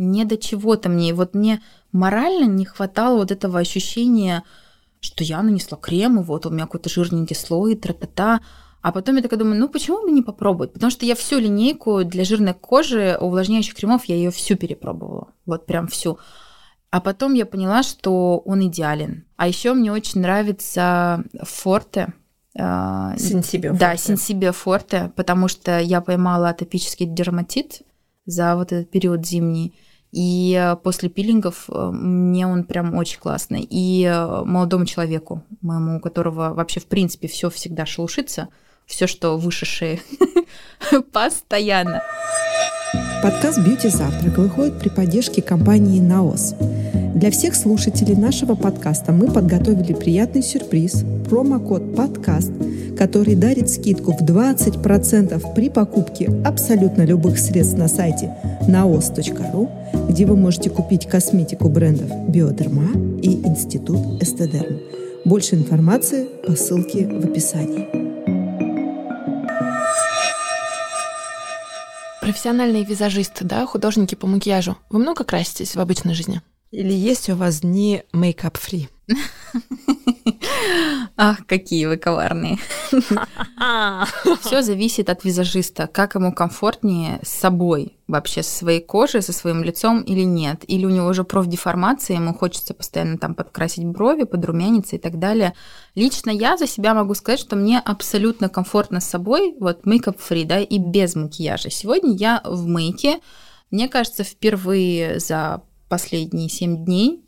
не 0.00 0.24
до 0.24 0.36
чего-то 0.36 0.88
мне. 0.88 1.10
И 1.10 1.12
вот 1.12 1.34
мне 1.34 1.62
морально 1.92 2.46
не 2.46 2.64
хватало 2.64 3.18
вот 3.18 3.30
этого 3.30 3.58
ощущения, 3.58 4.44
что 5.00 5.22
я 5.24 5.42
нанесла 5.42 5.78
крем, 5.78 6.18
и 6.18 6.24
вот 6.24 6.46
у 6.46 6.50
меня 6.50 6.64
какой-то 6.64 6.90
жирненький 6.90 7.36
слой, 7.36 7.76
тра-та-та. 7.76 8.40
А 8.82 8.92
потом 8.92 9.16
я 9.16 9.22
такая 9.22 9.38
думаю, 9.38 9.60
ну 9.60 9.68
почему 9.68 10.02
бы 10.02 10.10
не 10.10 10.22
попробовать? 10.22 10.72
Потому 10.72 10.90
что 10.90 11.04
я 11.04 11.14
всю 11.14 11.38
линейку 11.38 12.02
для 12.04 12.24
жирной 12.24 12.54
кожи 12.54 13.16
увлажняющих 13.20 13.74
кремов, 13.74 14.06
я 14.06 14.16
ее 14.16 14.30
всю 14.30 14.56
перепробовала. 14.56 15.28
Вот 15.44 15.66
прям 15.66 15.86
всю. 15.86 16.18
А 16.90 17.00
потом 17.00 17.34
я 17.34 17.46
поняла, 17.46 17.82
что 17.82 18.38
он 18.38 18.66
идеален. 18.66 19.24
А 19.36 19.46
еще 19.46 19.74
мне 19.74 19.92
очень 19.92 20.20
нравится 20.20 21.24
Форте. 21.42 22.12
Сенсибио 22.52 23.74
Да, 23.74 23.96
Сенсибио 23.96 24.52
Форте, 24.52 25.12
потому 25.14 25.46
что 25.46 25.78
я 25.78 26.00
поймала 26.00 26.48
атопический 26.48 27.06
дерматит 27.06 27.82
за 28.26 28.56
вот 28.56 28.72
этот 28.72 28.90
период 28.90 29.24
зимний. 29.24 29.74
И 30.12 30.58
э, 30.60 30.76
после 30.76 31.08
пилингов 31.08 31.70
э, 31.70 31.90
мне 31.92 32.46
он 32.46 32.64
прям 32.64 32.96
очень 32.96 33.20
классный. 33.20 33.66
И 33.68 34.04
э, 34.04 34.44
молодому 34.44 34.84
человеку, 34.84 35.44
моему, 35.60 35.98
у 35.98 36.00
которого 36.00 36.52
вообще 36.52 36.80
в 36.80 36.86
принципе 36.86 37.28
все 37.28 37.48
всегда 37.50 37.86
шелушится, 37.86 38.48
все, 38.86 39.06
что 39.06 39.38
выше 39.38 39.66
шеи, 39.66 40.02
постоянно. 41.12 42.02
Подкаст 43.22 43.60
«Бьюти 43.60 43.88
Завтрак» 43.88 44.38
выходит 44.38 44.78
при 44.80 44.88
поддержке 44.88 45.42
компании 45.42 46.00
«Наос». 46.00 46.54
Для 47.14 47.30
всех 47.30 47.54
слушателей 47.54 48.16
нашего 48.16 48.54
подкаста 48.56 49.12
мы 49.12 49.30
подготовили 49.30 49.92
приятный 49.92 50.42
сюрприз– 50.42 51.04
промокод 51.28 51.94
«Подкаст», 51.94 52.50
который 52.98 53.36
дарит 53.36 53.70
скидку 53.70 54.12
в 54.12 54.22
20% 54.22 55.54
при 55.54 55.68
покупке 55.68 56.30
абсолютно 56.44 57.02
любых 57.04 57.38
средств 57.38 57.78
на 57.78 57.86
сайте 57.86 58.34
naos.ru, 58.66 59.68
где 60.08 60.26
вы 60.26 60.36
можете 60.36 60.70
купить 60.70 61.06
косметику 61.06 61.68
брендов 61.68 62.10
«Биодерма» 62.28 62.90
и 63.22 63.46
«Институт 63.46 64.20
Эстедерм». 64.20 64.78
Больше 65.24 65.54
информации 65.54 66.26
по 66.46 66.56
ссылке 66.56 67.06
в 67.06 67.24
описании. 67.24 67.99
Профессиональные 72.30 72.84
визажисты, 72.84 73.44
да, 73.44 73.66
художники 73.66 74.14
по 74.14 74.28
макияжу. 74.28 74.78
Вы 74.88 75.00
много 75.00 75.24
краситесь 75.24 75.74
в 75.74 75.80
обычной 75.80 76.14
жизни? 76.14 76.42
Или 76.70 76.92
есть 76.92 77.28
у 77.28 77.34
вас 77.34 77.62
дни 77.62 78.04
make-up-free? 78.14 78.88
Ах, 81.16 81.46
какие 81.46 81.86
вы 81.86 81.96
коварные. 81.96 82.58
Все 84.40 84.62
зависит 84.62 85.10
от 85.10 85.24
визажиста, 85.24 85.86
как 85.86 86.14
ему 86.14 86.32
комфортнее 86.32 87.20
с 87.22 87.28
собой, 87.28 87.98
вообще 88.08 88.42
со 88.42 88.56
своей 88.56 88.80
кожей, 88.80 89.22
со 89.22 89.32
своим 89.32 89.62
лицом 89.62 90.00
или 90.02 90.22
нет. 90.22 90.64
Или 90.66 90.86
у 90.86 90.90
него 90.90 91.08
уже 91.08 91.24
профдеформация, 91.24 92.16
ему 92.16 92.34
хочется 92.34 92.74
постоянно 92.74 93.18
там 93.18 93.34
подкрасить 93.34 93.84
брови, 93.84 94.24
подрумяниться 94.24 94.96
и 94.96 94.98
так 94.98 95.18
далее. 95.18 95.54
Лично 95.94 96.30
я 96.30 96.56
за 96.56 96.66
себя 96.66 96.94
могу 96.94 97.14
сказать, 97.14 97.40
что 97.40 97.56
мне 97.56 97.78
абсолютно 97.78 98.48
комфортно 98.48 99.00
с 99.00 99.08
собой, 99.08 99.54
вот 99.60 99.86
мейкап 99.86 100.18
фри, 100.18 100.44
да, 100.44 100.60
и 100.60 100.78
без 100.78 101.14
макияжа. 101.16 101.70
Сегодня 101.70 102.14
я 102.14 102.40
в 102.44 102.66
мейке, 102.66 103.20
мне 103.70 103.88
кажется, 103.88 104.24
впервые 104.24 105.20
за 105.20 105.62
последние 105.88 106.48
7 106.48 106.84
дней 106.84 107.24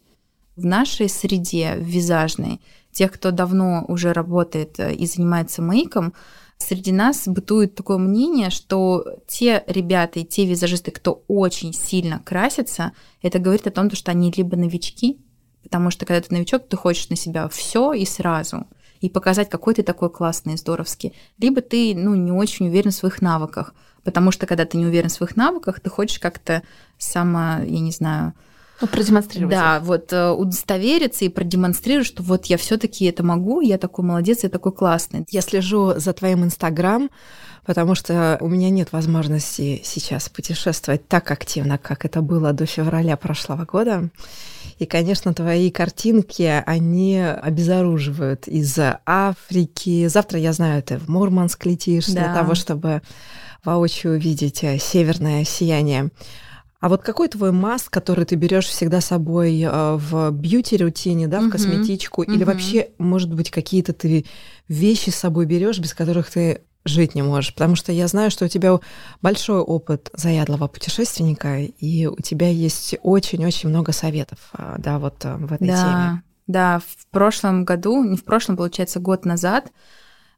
в 0.56 0.64
нашей 0.64 1.08
среде 1.08 1.74
визажной, 1.76 2.60
тех, 2.92 3.12
кто 3.12 3.30
давно 3.30 3.84
уже 3.88 4.12
работает 4.12 4.78
э, 4.78 4.94
и 4.94 5.06
занимается 5.06 5.62
мейком, 5.62 6.12
среди 6.58 6.92
нас 6.92 7.26
бытует 7.26 7.74
такое 7.74 7.98
мнение, 7.98 8.50
что 8.50 9.04
те 9.26 9.64
ребята 9.66 10.20
и 10.20 10.24
те 10.24 10.46
визажисты, 10.46 10.90
кто 10.90 11.24
очень 11.26 11.72
сильно 11.72 12.20
красится, 12.20 12.92
это 13.22 13.38
говорит 13.38 13.66
о 13.66 13.70
том, 13.70 13.90
что 13.90 14.10
они 14.10 14.32
либо 14.36 14.56
новички, 14.56 15.18
потому 15.62 15.90
что 15.90 16.06
когда 16.06 16.20
ты 16.20 16.34
новичок, 16.34 16.68
ты 16.68 16.76
хочешь 16.76 17.08
на 17.08 17.16
себя 17.16 17.48
все 17.48 17.92
и 17.92 18.04
сразу 18.04 18.66
и 19.02 19.08
показать, 19.08 19.50
какой 19.50 19.74
ты 19.74 19.82
такой 19.82 20.10
классный 20.10 20.54
и 20.54 20.56
здоровский. 20.56 21.12
Либо 21.38 21.60
ты, 21.60 21.92
ну, 21.94 22.14
не 22.14 22.30
очень 22.30 22.68
уверен 22.68 22.92
в 22.92 22.94
своих 22.94 23.20
навыках, 23.20 23.74
потому 24.04 24.30
что 24.30 24.46
когда 24.46 24.64
ты 24.64 24.78
не 24.78 24.86
уверен 24.86 25.08
в 25.08 25.12
своих 25.12 25.34
навыках, 25.34 25.80
ты 25.80 25.90
хочешь 25.90 26.20
как-то 26.20 26.62
само, 26.98 27.64
я 27.64 27.80
не 27.80 27.90
знаю, 27.90 28.32
ну, 28.86 28.88
продемонстрировать. 28.88 29.54
Да, 29.54 29.80
вот 29.80 30.12
э, 30.12 30.30
удостовериться 30.30 31.24
и 31.24 31.28
продемонстрировать, 31.28 32.06
что 32.06 32.22
вот 32.22 32.46
я 32.46 32.56
все-таки 32.56 33.06
это 33.06 33.22
могу, 33.22 33.60
я 33.60 33.78
такой 33.78 34.04
молодец, 34.04 34.42
я 34.42 34.48
такой 34.48 34.72
классный. 34.72 35.24
Я 35.30 35.40
слежу 35.40 35.94
за 35.96 36.12
твоим 36.12 36.44
инстаграм, 36.44 37.10
потому 37.64 37.94
что 37.94 38.38
у 38.40 38.48
меня 38.48 38.70
нет 38.70 38.92
возможности 38.92 39.80
сейчас 39.84 40.28
путешествовать 40.28 41.06
так 41.08 41.30
активно, 41.30 41.78
как 41.78 42.04
это 42.04 42.20
было 42.22 42.52
до 42.52 42.66
февраля 42.66 43.16
прошлого 43.16 43.64
года. 43.64 44.10
И, 44.78 44.86
конечно, 44.86 45.32
твои 45.32 45.70
картинки, 45.70 46.62
они 46.66 47.20
обезоруживают 47.20 48.48
из 48.48 48.76
Африки. 49.06 50.08
Завтра, 50.08 50.40
я 50.40 50.52
знаю, 50.52 50.82
ты 50.82 50.98
в 50.98 51.08
Мурманск 51.08 51.64
летишь 51.66 52.06
да. 52.06 52.12
для 52.12 52.34
того, 52.34 52.54
чтобы 52.54 53.02
воочию 53.64 54.14
увидеть 54.14 54.64
э, 54.64 54.78
северное 54.78 55.44
сияние. 55.44 56.10
А 56.82 56.88
вот 56.88 57.02
какой 57.02 57.28
твой 57.28 57.52
маск, 57.52 57.92
который 57.92 58.24
ты 58.24 58.34
берешь 58.34 58.66
всегда 58.66 59.00
с 59.00 59.06
собой 59.06 59.60
э, 59.60 59.94
в 59.94 60.32
бьюти-рутине, 60.32 61.28
да, 61.28 61.40
в 61.40 61.48
косметичку, 61.48 62.24
uh-huh. 62.24 62.34
или 62.34 62.42
вообще, 62.42 62.88
может 62.98 63.32
быть, 63.32 63.52
какие-то 63.52 63.92
ты 63.92 64.26
вещи 64.66 65.10
с 65.10 65.14
собой 65.14 65.46
берешь, 65.46 65.78
без 65.78 65.94
которых 65.94 66.28
ты 66.28 66.62
жить 66.84 67.14
не 67.14 67.22
можешь? 67.22 67.54
Потому 67.54 67.76
что 67.76 67.92
я 67.92 68.08
знаю, 68.08 68.32
что 68.32 68.46
у 68.46 68.48
тебя 68.48 68.80
большой 69.20 69.60
опыт 69.60 70.10
заядлого 70.12 70.66
путешественника, 70.66 71.60
и 71.60 72.06
у 72.06 72.20
тебя 72.20 72.48
есть 72.48 72.96
очень-очень 73.04 73.68
много 73.68 73.92
советов, 73.92 74.50
э, 74.58 74.74
да, 74.78 74.98
вот 74.98 75.24
э, 75.24 75.36
в 75.36 75.52
этой 75.52 75.68
да, 75.68 75.76
теме. 75.76 76.22
Да, 76.48 76.80
в 76.80 77.06
прошлом 77.12 77.64
году, 77.64 78.02
не 78.02 78.16
в 78.16 78.24
прошлом, 78.24 78.56
получается, 78.56 78.98
год 78.98 79.24
назад, 79.24 79.70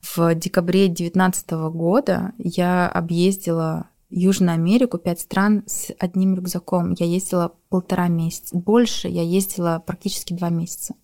в 0.03 0.35
декабре 0.35 0.89
2019 0.89 1.51
года 1.73 2.33
я 2.37 2.87
объездила 2.87 3.89
Южную 4.17 4.55
Америку, 4.55 4.99
пять 4.99 5.21
стран 5.21 5.65
с 5.67 5.91
одним 5.99 6.37
рюкзаком. 6.37 6.95
Я 6.99 7.07
ездила 7.07 7.55
полтора 7.69 8.07
месяца. 8.07 8.57
Больше 8.57 9.09
я 9.09 9.23
ездила 9.23 9.83
практически 9.85 10.33
два 10.35 10.51
месяца. 10.51 10.95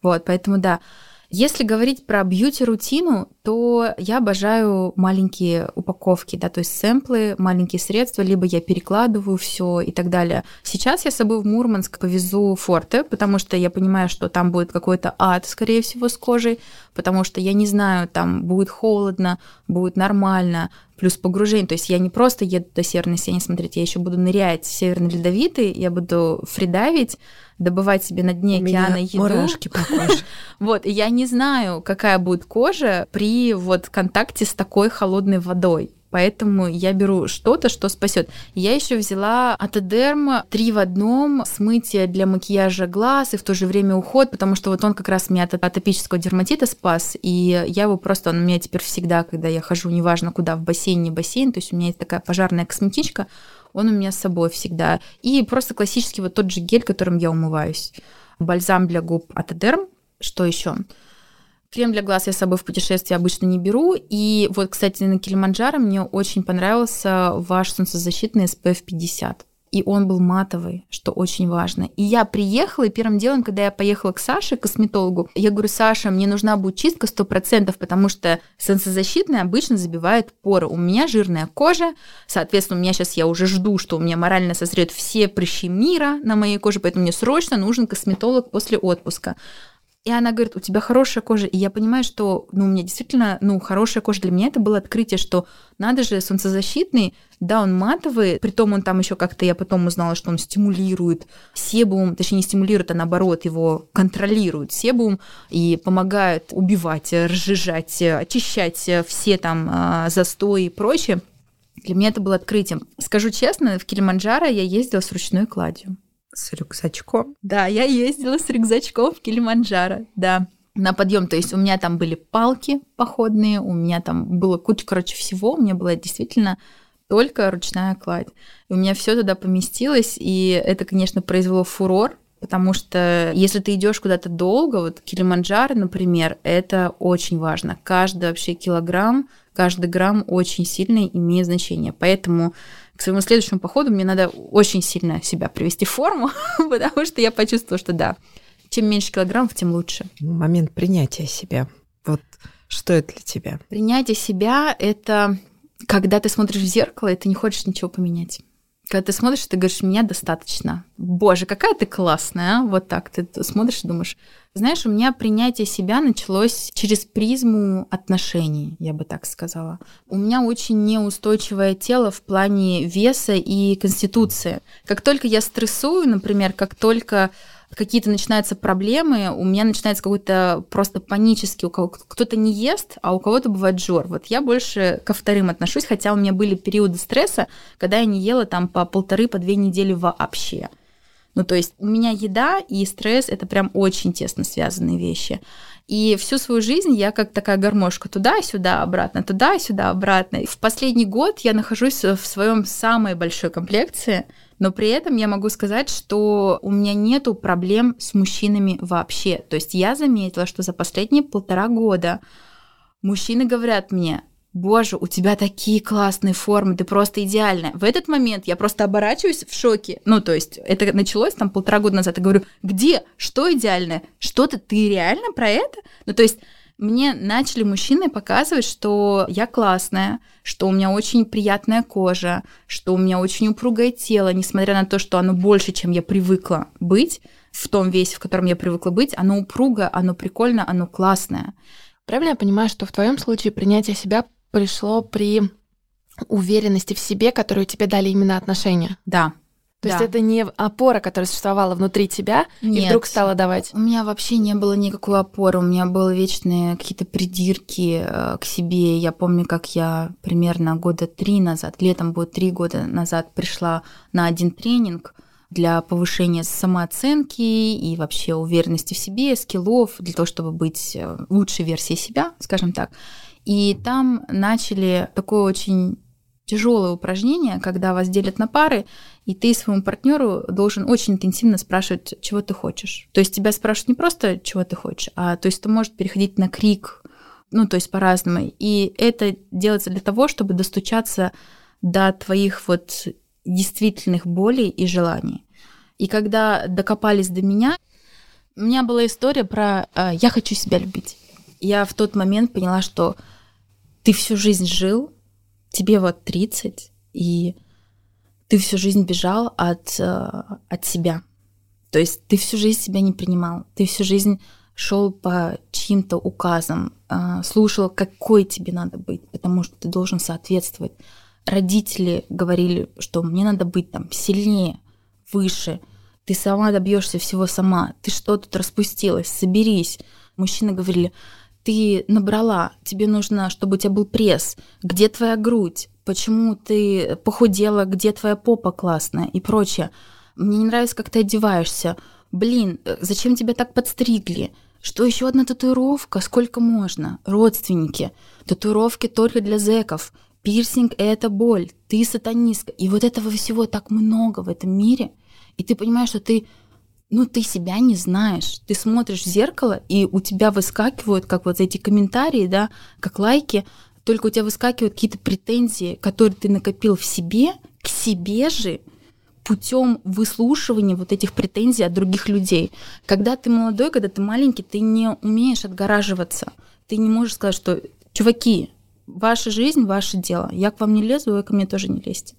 Вот, 0.00 0.24
поэтому 0.24 0.58
да, 0.58 0.80
если 1.28 1.64
говорить 1.64 2.06
про 2.06 2.22
бьюти-рутину, 2.22 3.28
то 3.42 3.94
я 3.96 4.18
обожаю 4.18 4.92
маленькие 4.96 5.70
упаковки, 5.74 6.36
да, 6.36 6.50
то 6.50 6.60
есть 6.60 6.76
сэмплы, 6.76 7.34
маленькие 7.38 7.80
средства, 7.80 8.22
либо 8.22 8.44
я 8.44 8.60
перекладываю 8.60 9.38
все 9.38 9.80
и 9.80 9.92
так 9.92 10.10
далее. 10.10 10.44
Сейчас 10.62 11.04
я 11.06 11.10
с 11.10 11.16
собой 11.16 11.40
в 11.40 11.46
Мурманск 11.46 11.98
повезу 11.98 12.54
форте, 12.54 13.02
потому 13.02 13.38
что 13.38 13.56
я 13.56 13.70
понимаю, 13.70 14.08
что 14.08 14.28
там 14.28 14.52
будет 14.52 14.72
какой-то 14.72 15.14
ад, 15.18 15.46
скорее 15.46 15.80
всего, 15.80 16.08
с 16.08 16.18
кожей, 16.18 16.60
потому 16.94 17.24
что 17.24 17.40
я 17.40 17.54
не 17.54 17.66
знаю, 17.66 18.08
там 18.08 18.44
будет 18.44 18.68
холодно, 18.68 19.38
будет 19.68 19.96
нормально, 19.96 20.70
плюс 21.00 21.16
погружение. 21.16 21.66
То 21.66 21.74
есть 21.74 21.88
я 21.88 21.98
не 21.98 22.10
просто 22.10 22.44
еду 22.44 22.66
до 22.74 22.82
Северной 22.82 23.16
Сени 23.16 23.38
смотреть, 23.38 23.76
я 23.76 23.82
еще 23.82 23.98
буду 24.00 24.18
нырять 24.18 24.64
в 24.64 24.72
Северный 24.72 25.08
Ледовитый, 25.08 25.72
я 25.72 25.90
буду 25.90 26.44
фридавить, 26.46 27.16
добывать 27.58 28.04
себе 28.04 28.22
на 28.22 28.34
дне 28.34 28.60
У 28.60 28.64
океана 28.64 28.96
еду. 28.96 29.18
мурашки 29.18 29.68
по 29.68 29.78
коже. 29.78 30.18
Вот, 30.58 30.84
и 30.84 30.90
я 30.90 31.08
не 31.08 31.24
знаю, 31.24 31.80
какая 31.80 32.18
будет 32.18 32.44
кожа 32.44 33.06
при 33.12 33.29
вот 33.56 33.88
контакте 33.88 34.44
с 34.44 34.54
такой 34.54 34.88
холодной 34.90 35.38
водой. 35.38 35.90
Поэтому 36.10 36.66
я 36.66 36.92
беру 36.92 37.28
что-то, 37.28 37.68
что 37.68 37.88
спасет. 37.88 38.30
Я 38.54 38.74
еще 38.74 38.96
взяла 38.96 39.54
Атодерм 39.54 40.42
три 40.50 40.72
в 40.72 40.78
одном, 40.78 41.44
смытие 41.46 42.08
для 42.08 42.26
макияжа 42.26 42.86
глаз 42.86 43.32
и 43.32 43.36
в 43.36 43.44
то 43.44 43.54
же 43.54 43.66
время 43.66 43.94
уход, 43.94 44.32
потому 44.32 44.56
что 44.56 44.70
вот 44.70 44.84
он 44.84 44.94
как 44.94 45.08
раз 45.08 45.30
меня 45.30 45.44
от 45.44 45.54
атопического 45.54 46.18
дерматита 46.18 46.66
спас, 46.66 47.16
и 47.22 47.64
я 47.66 47.84
его 47.84 47.96
просто, 47.96 48.30
он 48.30 48.38
у 48.38 48.40
меня 48.40 48.58
теперь 48.58 48.82
всегда, 48.82 49.22
когда 49.22 49.46
я 49.46 49.60
хожу, 49.60 49.88
неважно 49.88 50.32
куда, 50.32 50.56
в 50.56 50.62
бассейн, 50.62 51.00
не 51.02 51.12
бассейн, 51.12 51.52
то 51.52 51.58
есть 51.58 51.72
у 51.72 51.76
меня 51.76 51.88
есть 51.88 51.98
такая 51.98 52.20
пожарная 52.20 52.66
косметичка, 52.66 53.28
он 53.72 53.88
у 53.88 53.92
меня 53.92 54.10
с 54.10 54.16
собой 54.16 54.50
всегда. 54.50 54.98
И 55.22 55.40
просто 55.44 55.74
классический 55.74 56.22
вот 56.22 56.34
тот 56.34 56.50
же 56.50 56.60
гель, 56.60 56.82
которым 56.82 57.18
я 57.18 57.30
умываюсь. 57.30 57.92
Бальзам 58.40 58.88
для 58.88 59.00
губ 59.00 59.30
Атодерм. 59.34 59.86
Что 60.18 60.44
еще? 60.44 60.74
Крем 61.72 61.92
для 61.92 62.02
глаз 62.02 62.26
я 62.26 62.32
с 62.32 62.38
собой 62.38 62.58
в 62.58 62.64
путешествии 62.64 63.14
обычно 63.14 63.46
не 63.46 63.58
беру. 63.58 63.94
И 63.94 64.48
вот, 64.54 64.70
кстати, 64.70 65.04
на 65.04 65.20
Килиманджаро 65.20 65.78
мне 65.78 66.02
очень 66.02 66.42
понравился 66.42 67.30
ваш 67.34 67.72
солнцезащитный 67.72 68.46
SPF 68.46 68.82
50 68.82 69.46
и 69.70 69.82
он 69.86 70.08
был 70.08 70.18
матовый, 70.20 70.86
что 70.90 71.12
очень 71.12 71.48
важно. 71.48 71.88
И 71.96 72.02
я 72.02 72.24
приехала, 72.24 72.84
и 72.84 72.90
первым 72.90 73.18
делом, 73.18 73.42
когда 73.42 73.64
я 73.64 73.70
поехала 73.70 74.12
к 74.12 74.18
Саше, 74.18 74.56
к 74.56 74.62
косметологу, 74.62 75.30
я 75.34 75.50
говорю, 75.50 75.68
Саша, 75.68 76.10
мне 76.10 76.26
нужна 76.26 76.56
будет 76.56 76.76
чистка 76.76 77.06
100%, 77.06 77.72
потому 77.78 78.08
что 78.08 78.40
солнцезащитная 78.58 79.42
обычно 79.42 79.76
забивает 79.76 80.32
поры. 80.42 80.66
У 80.66 80.76
меня 80.76 81.06
жирная 81.06 81.46
кожа, 81.46 81.94
соответственно, 82.26 82.80
у 82.80 82.82
меня 82.82 82.92
сейчас 82.92 83.12
я 83.12 83.26
уже 83.26 83.46
жду, 83.46 83.78
что 83.78 83.96
у 83.96 84.00
меня 84.00 84.16
морально 84.16 84.54
созреют 84.54 84.90
все 84.90 85.28
прыщи 85.28 85.68
мира 85.68 86.18
на 86.24 86.34
моей 86.34 86.58
коже, 86.58 86.80
поэтому 86.80 87.04
мне 87.04 87.12
срочно 87.12 87.56
нужен 87.56 87.86
косметолог 87.86 88.50
после 88.50 88.76
отпуска. 88.76 89.36
И 90.04 90.10
она 90.10 90.32
говорит, 90.32 90.56
у 90.56 90.60
тебя 90.60 90.80
хорошая 90.80 91.22
кожа. 91.22 91.46
И 91.46 91.58
я 91.58 91.68
понимаю, 91.68 92.04
что 92.04 92.48
ну, 92.52 92.64
у 92.64 92.68
меня 92.68 92.82
действительно 92.82 93.36
ну, 93.42 93.60
хорошая 93.60 94.00
кожа. 94.00 94.22
Для 94.22 94.30
меня 94.30 94.46
это 94.46 94.58
было 94.58 94.78
открытие, 94.78 95.18
что 95.18 95.46
надо 95.76 96.04
же, 96.04 96.22
солнцезащитный, 96.22 97.14
да, 97.38 97.62
он 97.62 97.74
матовый, 97.74 98.38
притом 98.38 98.72
он 98.72 98.80
там 98.80 98.98
еще 98.98 99.14
как-то, 99.14 99.44
я 99.44 99.54
потом 99.54 99.86
узнала, 99.86 100.14
что 100.14 100.30
он 100.30 100.38
стимулирует 100.38 101.26
себум, 101.52 102.16
точнее 102.16 102.38
не 102.38 102.42
стимулирует, 102.42 102.90
а 102.90 102.94
наоборот 102.94 103.44
его 103.44 103.88
контролирует 103.92 104.72
себум 104.72 105.20
и 105.50 105.78
помогает 105.82 106.48
убивать, 106.52 107.12
разжижать, 107.12 108.00
очищать 108.00 108.90
все 109.06 109.36
там 109.36 109.68
а, 109.70 110.08
застои 110.08 110.64
и 110.64 110.70
прочее. 110.70 111.20
Для 111.76 111.94
меня 111.94 112.08
это 112.08 112.22
было 112.22 112.36
открытием. 112.36 112.86
Скажу 112.98 113.30
честно, 113.30 113.78
в 113.78 113.84
Килиманджаро 113.84 114.46
я 114.46 114.62
ездила 114.62 115.00
с 115.00 115.12
ручной 115.12 115.46
кладью. 115.46 115.96
С 116.32 116.52
рюкзачком? 116.52 117.36
Да, 117.42 117.66
я 117.66 117.84
ездила 117.84 118.38
с 118.38 118.48
рюкзачком 118.48 119.14
в 119.14 119.20
Килиманджаро, 119.20 120.06
да 120.16 120.46
на 120.74 120.92
подъем. 120.92 121.26
То 121.26 121.36
есть 121.36 121.52
у 121.52 121.56
меня 121.56 121.78
там 121.78 121.98
были 121.98 122.14
палки 122.14 122.80
походные, 122.96 123.60
у 123.60 123.72
меня 123.72 124.00
там 124.00 124.38
было 124.38 124.56
куча, 124.56 124.86
короче, 124.86 125.16
всего. 125.16 125.54
У 125.54 125.60
меня 125.60 125.74
была 125.74 125.96
действительно 125.96 126.58
только 127.08 127.50
ручная 127.50 127.96
кладь. 127.96 128.28
И 128.68 128.72
у 128.72 128.76
меня 128.76 128.94
все 128.94 129.16
туда 129.16 129.34
поместилось, 129.34 130.16
и 130.18 130.50
это, 130.64 130.84
конечно, 130.84 131.22
произвело 131.22 131.64
фурор 131.64 132.16
Потому 132.40 132.72
что 132.72 133.32
если 133.34 133.58
ты 133.58 133.74
идешь 133.74 134.00
куда-то 134.00 134.30
долго, 134.30 134.76
вот 134.76 135.00
Килиманджаро, 135.02 135.74
например, 135.74 136.38
это 136.42 136.94
очень 136.98 137.38
важно. 137.38 137.78
Каждый 137.84 138.30
вообще 138.30 138.54
килограмм, 138.54 139.28
каждый 139.52 139.90
грамм 139.90 140.24
очень 140.26 140.64
сильно 140.64 141.06
имеет 141.06 141.44
значение. 141.44 141.92
Поэтому 141.92 142.54
к 143.00 143.02
своему 143.02 143.22
следующему 143.22 143.58
походу 143.58 143.90
мне 143.90 144.04
надо 144.04 144.28
очень 144.28 144.82
сильно 144.82 145.22
себя 145.22 145.48
привести 145.48 145.86
в 145.86 145.88
форму, 145.88 146.28
потому 146.58 147.06
что 147.06 147.22
я 147.22 147.30
почувствовала, 147.30 147.78
что 147.78 147.94
да, 147.94 148.18
чем 148.68 148.90
меньше 148.90 149.10
килограммов, 149.10 149.54
тем 149.54 149.72
лучше. 149.72 150.04
Момент 150.20 150.72
принятия 150.72 151.26
себя. 151.26 151.66
Вот 152.04 152.20
что 152.68 152.92
это 152.92 153.14
для 153.14 153.22
тебя? 153.22 153.58
Принятие 153.70 154.14
себя— 154.14 154.76
это 154.78 155.38
когда 155.88 156.20
ты 156.20 156.28
смотришь 156.28 156.60
в 156.60 156.66
зеркало, 156.66 157.08
и 157.08 157.16
ты 157.16 157.30
не 157.30 157.34
хочешь 157.34 157.64
ничего 157.64 157.88
поменять. 157.88 158.42
Когда 158.90 159.06
ты 159.06 159.12
смотришь, 159.12 159.46
ты 159.46 159.56
говоришь, 159.56 159.80
меня 159.80 160.02
достаточно. 160.02 160.84
Боже, 160.98 161.46
какая 161.46 161.72
ты 161.72 161.86
классная, 161.86 162.58
а? 162.58 162.62
Вот 162.64 162.86
так 162.88 163.08
ты 163.08 163.26
смотришь 163.42 163.82
и 163.82 163.88
думаешь. 163.88 164.18
Знаешь, 164.52 164.84
у 164.84 164.90
меня 164.90 165.12
принятие 165.12 165.64
себя 165.64 166.00
началось 166.00 166.72
через 166.74 167.04
призму 167.04 167.86
отношений, 167.88 168.74
я 168.80 168.92
бы 168.92 169.04
так 169.04 169.24
сказала. 169.24 169.78
У 170.08 170.16
меня 170.16 170.42
очень 170.42 170.84
неустойчивое 170.84 171.76
тело 171.76 172.10
в 172.10 172.20
плане 172.22 172.84
веса 172.84 173.34
и 173.34 173.76
конституции. 173.76 174.60
Как 174.86 175.02
только 175.02 175.28
я 175.28 175.40
стрессую, 175.40 176.08
например, 176.08 176.52
как 176.52 176.74
только 176.74 177.30
какие-то 177.76 178.10
начинаются 178.10 178.56
проблемы, 178.56 179.30
у 179.32 179.44
меня 179.44 179.62
начинается 179.62 180.02
какой-то 180.02 180.64
просто 180.68 180.98
панический, 180.98 181.68
у 181.68 181.70
кого 181.70 181.86
кто-то 181.86 182.36
не 182.36 182.52
ест, 182.52 182.98
а 183.02 183.14
у 183.14 183.20
кого-то 183.20 183.50
бывает 183.50 183.78
жор. 183.78 184.08
Вот 184.08 184.26
я 184.26 184.40
больше 184.40 185.00
ко 185.04 185.14
вторым 185.14 185.50
отношусь, 185.50 185.84
хотя 185.84 186.12
у 186.12 186.16
меня 186.16 186.32
были 186.32 186.56
периоды 186.56 186.98
стресса, 186.98 187.46
когда 187.78 187.98
я 187.98 188.04
не 188.04 188.20
ела 188.20 188.46
там 188.46 188.66
по 188.66 188.84
полторы, 188.84 189.28
по 189.28 189.38
две 189.38 189.54
недели 189.54 189.92
вообще. 189.92 190.70
Ну, 191.34 191.44
то 191.44 191.54
есть 191.54 191.74
у 191.78 191.86
меня 191.86 192.10
еда 192.10 192.58
и 192.58 192.84
стресс— 192.84 193.26
это 193.28 193.46
прям 193.46 193.70
очень 193.74 194.12
тесно 194.12 194.44
связанные 194.44 194.98
вещи. 194.98 195.40
И 195.86 196.16
всю 196.16 196.38
свою 196.38 196.60
жизнь 196.60 196.94
я 196.94 197.10
как 197.10 197.32
такая 197.32 197.56
гармошка 197.56 198.08
туда-сюда, 198.08 198.82
обратно, 198.82 199.22
туда-сюда, 199.22 199.90
обратно. 199.90 200.44
В 200.46 200.58
последний 200.58 201.04
год 201.04 201.40
я 201.40 201.52
нахожусь 201.52 202.04
в 202.04 202.18
своем 202.18 202.64
самой 202.64 203.14
большой 203.14 203.50
комплекции— 203.50 204.26
но 204.60 204.72
при 204.72 204.88
этом 204.90 205.16
я 205.16 205.26
могу 205.26 205.48
сказать, 205.48 205.88
что 205.88 206.58
у 206.60 206.70
меня 206.70 206.92
нету 206.92 207.34
проблем 207.34 207.96
с 207.98 208.12
мужчинами 208.12 208.78
вообще. 208.82 209.42
То 209.48 209.56
есть 209.56 209.72
я 209.72 209.96
заметила, 209.96 210.44
что 210.44 210.62
за 210.62 210.74
последние 210.74 211.22
полтора 211.22 211.66
года 211.68 212.20
мужчины 213.00 213.46
говорят 213.46 213.90
мне, 213.90 214.22
боже, 214.52 214.96
у 214.96 215.06
тебя 215.06 215.36
такие 215.36 215.80
классные 215.80 216.34
формы, 216.34 216.76
ты 216.76 216.84
просто 216.84 217.22
идеальная. 217.24 217.72
В 217.74 217.84
этот 217.84 218.08
момент 218.08 218.46
я 218.46 218.56
просто 218.56 218.84
оборачиваюсь 218.84 219.44
в 219.48 219.54
шоке. 219.54 220.00
Ну, 220.04 220.20
то 220.20 220.34
есть 220.34 220.58
это 220.58 220.92
началось 220.92 221.34
там 221.34 221.50
полтора 221.50 221.78
года 221.78 221.96
назад. 221.96 222.18
Я 222.18 222.24
говорю, 222.24 222.42
где? 222.62 223.04
Что 223.16 223.52
идеальное? 223.52 224.02
Что-то 224.18 224.58
ты 224.58 224.88
реально 224.88 225.32
про 225.32 225.48
это? 225.48 225.78
Ну, 226.06 226.14
то 226.14 226.22
есть 226.22 226.38
мне 226.78 227.12
начали 227.12 227.62
мужчины 227.62 228.08
показывать, 228.08 228.64
что 228.64 229.26
я 229.28 229.46
классная, 229.46 230.18
что 230.42 230.66
у 230.66 230.72
меня 230.72 230.90
очень 230.90 231.26
приятная 231.26 231.82
кожа, 231.82 232.42
что 232.66 232.94
у 232.94 232.98
меня 232.98 233.20
очень 233.20 233.48
упругое 233.48 233.92
тело, 233.92 234.32
несмотря 234.32 234.74
на 234.74 234.86
то, 234.86 234.98
что 234.98 235.18
оно 235.18 235.34
больше, 235.34 235.72
чем 235.72 235.90
я 235.90 236.00
привыкла 236.00 236.68
быть, 236.80 237.20
в 237.52 237.68
том 237.68 237.90
весе, 237.90 238.16
в 238.16 238.18
котором 238.18 238.46
я 238.46 238.56
привыкла 238.56 238.90
быть, 238.90 239.12
оно 239.16 239.38
упругое, 239.38 239.90
оно 239.92 240.14
прикольное, 240.14 240.64
оно 240.66 240.86
классное. 240.86 241.52
Правильно 242.06 242.30
я 242.30 242.36
понимаю, 242.36 242.68
что 242.70 242.86
в 242.86 242.92
твоем 242.92 243.18
случае 243.18 243.52
принятие 243.52 243.94
себя 243.94 244.24
пришло 244.50 245.02
при 245.02 245.42
уверенности 246.28 246.94
в 246.94 246.98
себе, 246.98 247.32
которую 247.32 247.66
тебе 247.66 247.86
дали 247.86 248.08
именно 248.08 248.36
отношения? 248.36 248.98
Да, 249.06 249.32
то 249.80 249.88
да. 249.88 249.94
есть 249.94 250.10
это 250.10 250.20
не 250.20 250.44
опора, 250.56 251.00
которая 251.00 251.26
существовала 251.26 251.74
внутри 251.74 252.06
тебя 252.06 252.46
Нет. 252.60 252.84
и 252.84 252.86
вдруг 252.86 253.06
стала 253.06 253.34
давать? 253.34 253.70
У 253.72 253.78
меня 253.78 254.04
вообще 254.04 254.36
не 254.36 254.54
было 254.54 254.74
никакой 254.74 255.20
опоры. 255.20 255.58
У 255.58 255.62
меня 255.62 255.86
были 255.86 256.14
вечные 256.14 256.76
какие-то 256.76 257.06
придирки 257.06 258.04
э, 258.06 258.36
к 258.38 258.44
себе. 258.44 258.98
Я 258.98 259.12
помню, 259.12 259.46
как 259.46 259.74
я 259.74 260.10
примерно 260.20 260.76
года 260.76 261.06
три 261.06 261.40
назад, 261.40 261.80
летом 261.80 262.12
будет 262.12 262.32
три 262.32 262.50
года 262.50 262.84
назад, 262.84 263.32
пришла 263.32 263.82
на 264.12 264.26
один 264.26 264.50
тренинг 264.50 265.14
для 265.48 265.80
повышения 265.80 266.44
самооценки 266.44 267.40
и 267.40 267.96
вообще 267.96 268.34
уверенности 268.34 268.92
в 268.92 268.98
себе, 268.98 269.34
скиллов, 269.34 269.96
для 269.98 270.12
того, 270.12 270.26
чтобы 270.26 270.52
быть 270.52 270.94
э, 270.94 271.16
лучшей 271.30 271.64
версией 271.64 271.98
себя, 271.98 272.34
скажем 272.38 272.72
так. 272.72 272.90
И 273.50 273.74
там 273.74 274.24
начали 274.28 275.08
такое 275.16 275.42
очень 275.42 275.98
тяжелое 276.44 276.92
упражнение, 276.92 277.58
когда 277.58 277.94
вас 277.94 278.08
делят 278.08 278.38
на 278.38 278.46
пары, 278.46 278.86
и 279.24 279.34
ты 279.34 279.54
своему 279.54 279.82
партнеру 279.82 280.44
должен 280.46 280.88
очень 280.88 281.14
интенсивно 281.14 281.58
спрашивать, 281.58 282.14
чего 282.20 282.42
ты 282.42 282.54
хочешь. 282.54 283.08
То 283.10 283.18
есть 283.18 283.34
тебя 283.34 283.50
спрашивают 283.50 283.88
не 283.88 283.94
просто, 283.96 284.38
чего 284.38 284.62
ты 284.62 284.76
хочешь, 284.76 285.10
а 285.16 285.36
то 285.36 285.46
есть 285.46 285.58
это 285.58 285.68
может 285.68 285.96
переходить 285.96 286.38
на 286.38 286.48
крик, 286.48 287.02
ну, 287.50 287.66
то 287.66 287.74
есть 287.74 287.90
по-разному. 287.90 288.52
И 288.60 288.94
это 288.96 289.34
делается 289.50 289.90
для 289.90 290.00
того, 290.00 290.28
чтобы 290.28 290.54
достучаться 290.54 291.32
до 291.82 292.12
твоих 292.12 292.68
вот 292.68 293.08
действительных 293.44 294.28
болей 294.28 294.68
и 294.68 294.86
желаний. 294.86 295.44
И 295.98 296.06
когда 296.06 296.68
докопались 296.68 297.30
до 297.30 297.42
меня, 297.42 297.76
у 298.54 298.60
меня 298.60 298.84
была 298.84 299.06
история 299.06 299.42
про 299.42 299.88
э, 299.96 300.12
«я 300.20 300.30
хочу 300.30 300.54
себя 300.54 300.78
любить». 300.78 301.16
Я 301.58 301.84
в 301.84 301.94
тот 301.94 302.14
момент 302.14 302.52
поняла, 302.52 302.80
что 302.80 303.16
ты 304.02 304.12
всю 304.12 304.36
жизнь 304.36 304.66
жил, 304.66 305.12
тебе 305.70 306.00
вот 306.00 306.24
30, 306.24 306.92
и 307.12 307.56
ты 308.48 308.58
всю 308.58 308.78
жизнь 308.78 309.04
бежал 309.04 309.52
от, 309.56 309.98
э, 310.00 310.42
от 310.68 310.84
себя. 310.84 311.22
То 311.90 311.98
есть 311.98 312.26
ты 312.26 312.36
всю 312.36 312.56
жизнь 312.56 312.80
себя 312.80 313.00
не 313.00 313.12
принимал, 313.12 313.64
ты 313.74 313.86
всю 313.86 314.04
жизнь 314.04 314.40
шел 314.74 315.12
по 315.12 315.58
чьим-то 315.72 316.16
указам, 316.16 316.92
э, 317.08 317.42
слушал, 317.44 317.90
какой 317.90 318.44
тебе 318.44 318.72
надо 318.72 318.98
быть, 318.98 319.28
потому 319.28 319.62
что 319.62 319.76
ты 319.76 319.88
должен 319.88 320.18
соответствовать. 320.20 320.92
Родители 321.46 322.24
говорили, 322.28 322.90
что 322.98 323.22
мне 323.22 323.44
надо 323.44 323.64
быть 323.64 323.90
там 323.90 324.10
сильнее, 324.10 324.80
выше, 325.32 325.80
ты 326.24 326.34
сама 326.34 326.70
добьешься 326.70 327.18
всего 327.18 327.46
сама, 327.46 327.94
ты 328.02 328.10
что 328.10 328.36
тут 328.36 328.54
распустилась, 328.54 329.28
соберись. 329.28 329.98
Мужчины 330.36 330.72
говорили, 330.72 331.12
ты 331.62 332.04
набрала, 332.08 332.72
тебе 332.84 333.06
нужно, 333.06 333.50
чтобы 333.50 333.76
у 333.76 333.78
тебя 333.78 333.90
был 333.90 334.04
пресс, 334.04 334.56
где 334.82 335.08
твоя 335.08 335.36
грудь, 335.36 335.88
почему 336.04 336.56
ты 336.56 337.16
похудела, 337.16 337.84
где 337.84 338.12
твоя 338.12 338.36
попа 338.36 338.72
классная 338.72 339.28
и 339.32 339.40
прочее. 339.40 339.90
Мне 340.36 340.58
не 340.58 340.64
нравится, 340.64 340.96
как 340.96 341.10
ты 341.10 341.20
одеваешься. 341.20 341.96
Блин, 342.32 342.80
э, 342.84 342.96
зачем 343.00 343.34
тебя 343.34 343.54
так 343.54 343.74
подстригли? 343.74 344.52
Что 344.80 345.04
еще 345.04 345.28
одна 345.28 345.44
татуировка? 345.44 346.20
Сколько 346.20 346.60
можно? 346.60 347.18
Родственники. 347.26 348.12
Татуировки 348.46 349.08
только 349.08 349.40
для 349.40 349.58
зеков. 349.58 350.12
Пирсинг— 350.42 350.94
это 350.98 351.28
боль. 351.28 351.70
Ты 351.88 352.02
сатанистка. 352.04 352.72
И 352.72 352.88
вот 352.88 353.04
этого 353.04 353.30
всего 353.30 353.66
так 353.66 353.90
много 353.90 354.40
в 354.40 354.48
этом 354.48 354.70
мире. 354.70 355.12
И 355.58 355.64
ты 355.64 355.74
понимаешь, 355.74 356.08
что 356.08 356.20
ты 356.20 356.46
ну, 357.10 357.26
ты 357.26 357.42
себя 357.42 357.78
не 357.80 357.96
знаешь. 357.96 358.60
Ты 358.66 358.74
смотришь 358.74 359.22
в 359.22 359.26
зеркало, 359.26 359.82
и 359.88 360.08
у 360.10 360.20
тебя 360.20 360.50
выскакивают, 360.50 361.26
как 361.26 361.44
вот 361.44 361.60
эти 361.60 361.76
комментарии, 361.76 362.46
да, 362.46 362.70
как 363.00 363.18
лайки, 363.18 363.66
только 364.04 364.26
у 364.26 364.30
тебя 364.30 364.44
выскакивают 364.44 364.94
какие-то 364.94 365.18
претензии, 365.18 365.98
которые 366.00 366.36
ты 366.36 366.48
накопил 366.48 366.96
в 366.96 367.04
себе, 367.04 367.52
к 367.82 367.88
себе 367.88 368.48
же, 368.48 368.80
путем 369.42 370.00
выслушивания 370.04 370.94
вот 370.94 371.12
этих 371.12 371.32
претензий 371.32 371.82
от 371.82 371.92
других 371.92 372.28
людей. 372.28 372.70
Когда 373.06 373.36
ты 373.36 373.50
молодой, 373.50 373.90
когда 373.90 374.08
ты 374.08 374.22
маленький, 374.22 374.62
ты 374.62 374.80
не 374.80 375.10
умеешь 375.22 375.64
отгораживаться. 375.64 376.52
Ты 376.86 376.96
не 376.96 377.08
можешь 377.08 377.34
сказать, 377.34 377.56
что, 377.56 377.80
чуваки, 378.12 378.70
ваша 379.08 379.50
жизнь, 379.50 379.84
ваше 379.84 380.18
дело. 380.18 380.48
Я 380.52 380.70
к 380.70 380.78
вам 380.78 380.94
не 380.94 381.02
лезу, 381.02 381.32
вы 381.32 381.42
ко 381.42 381.52
мне 381.52 381.66
тоже 381.66 381.88
не 381.88 382.00
лезьте. 382.00 382.36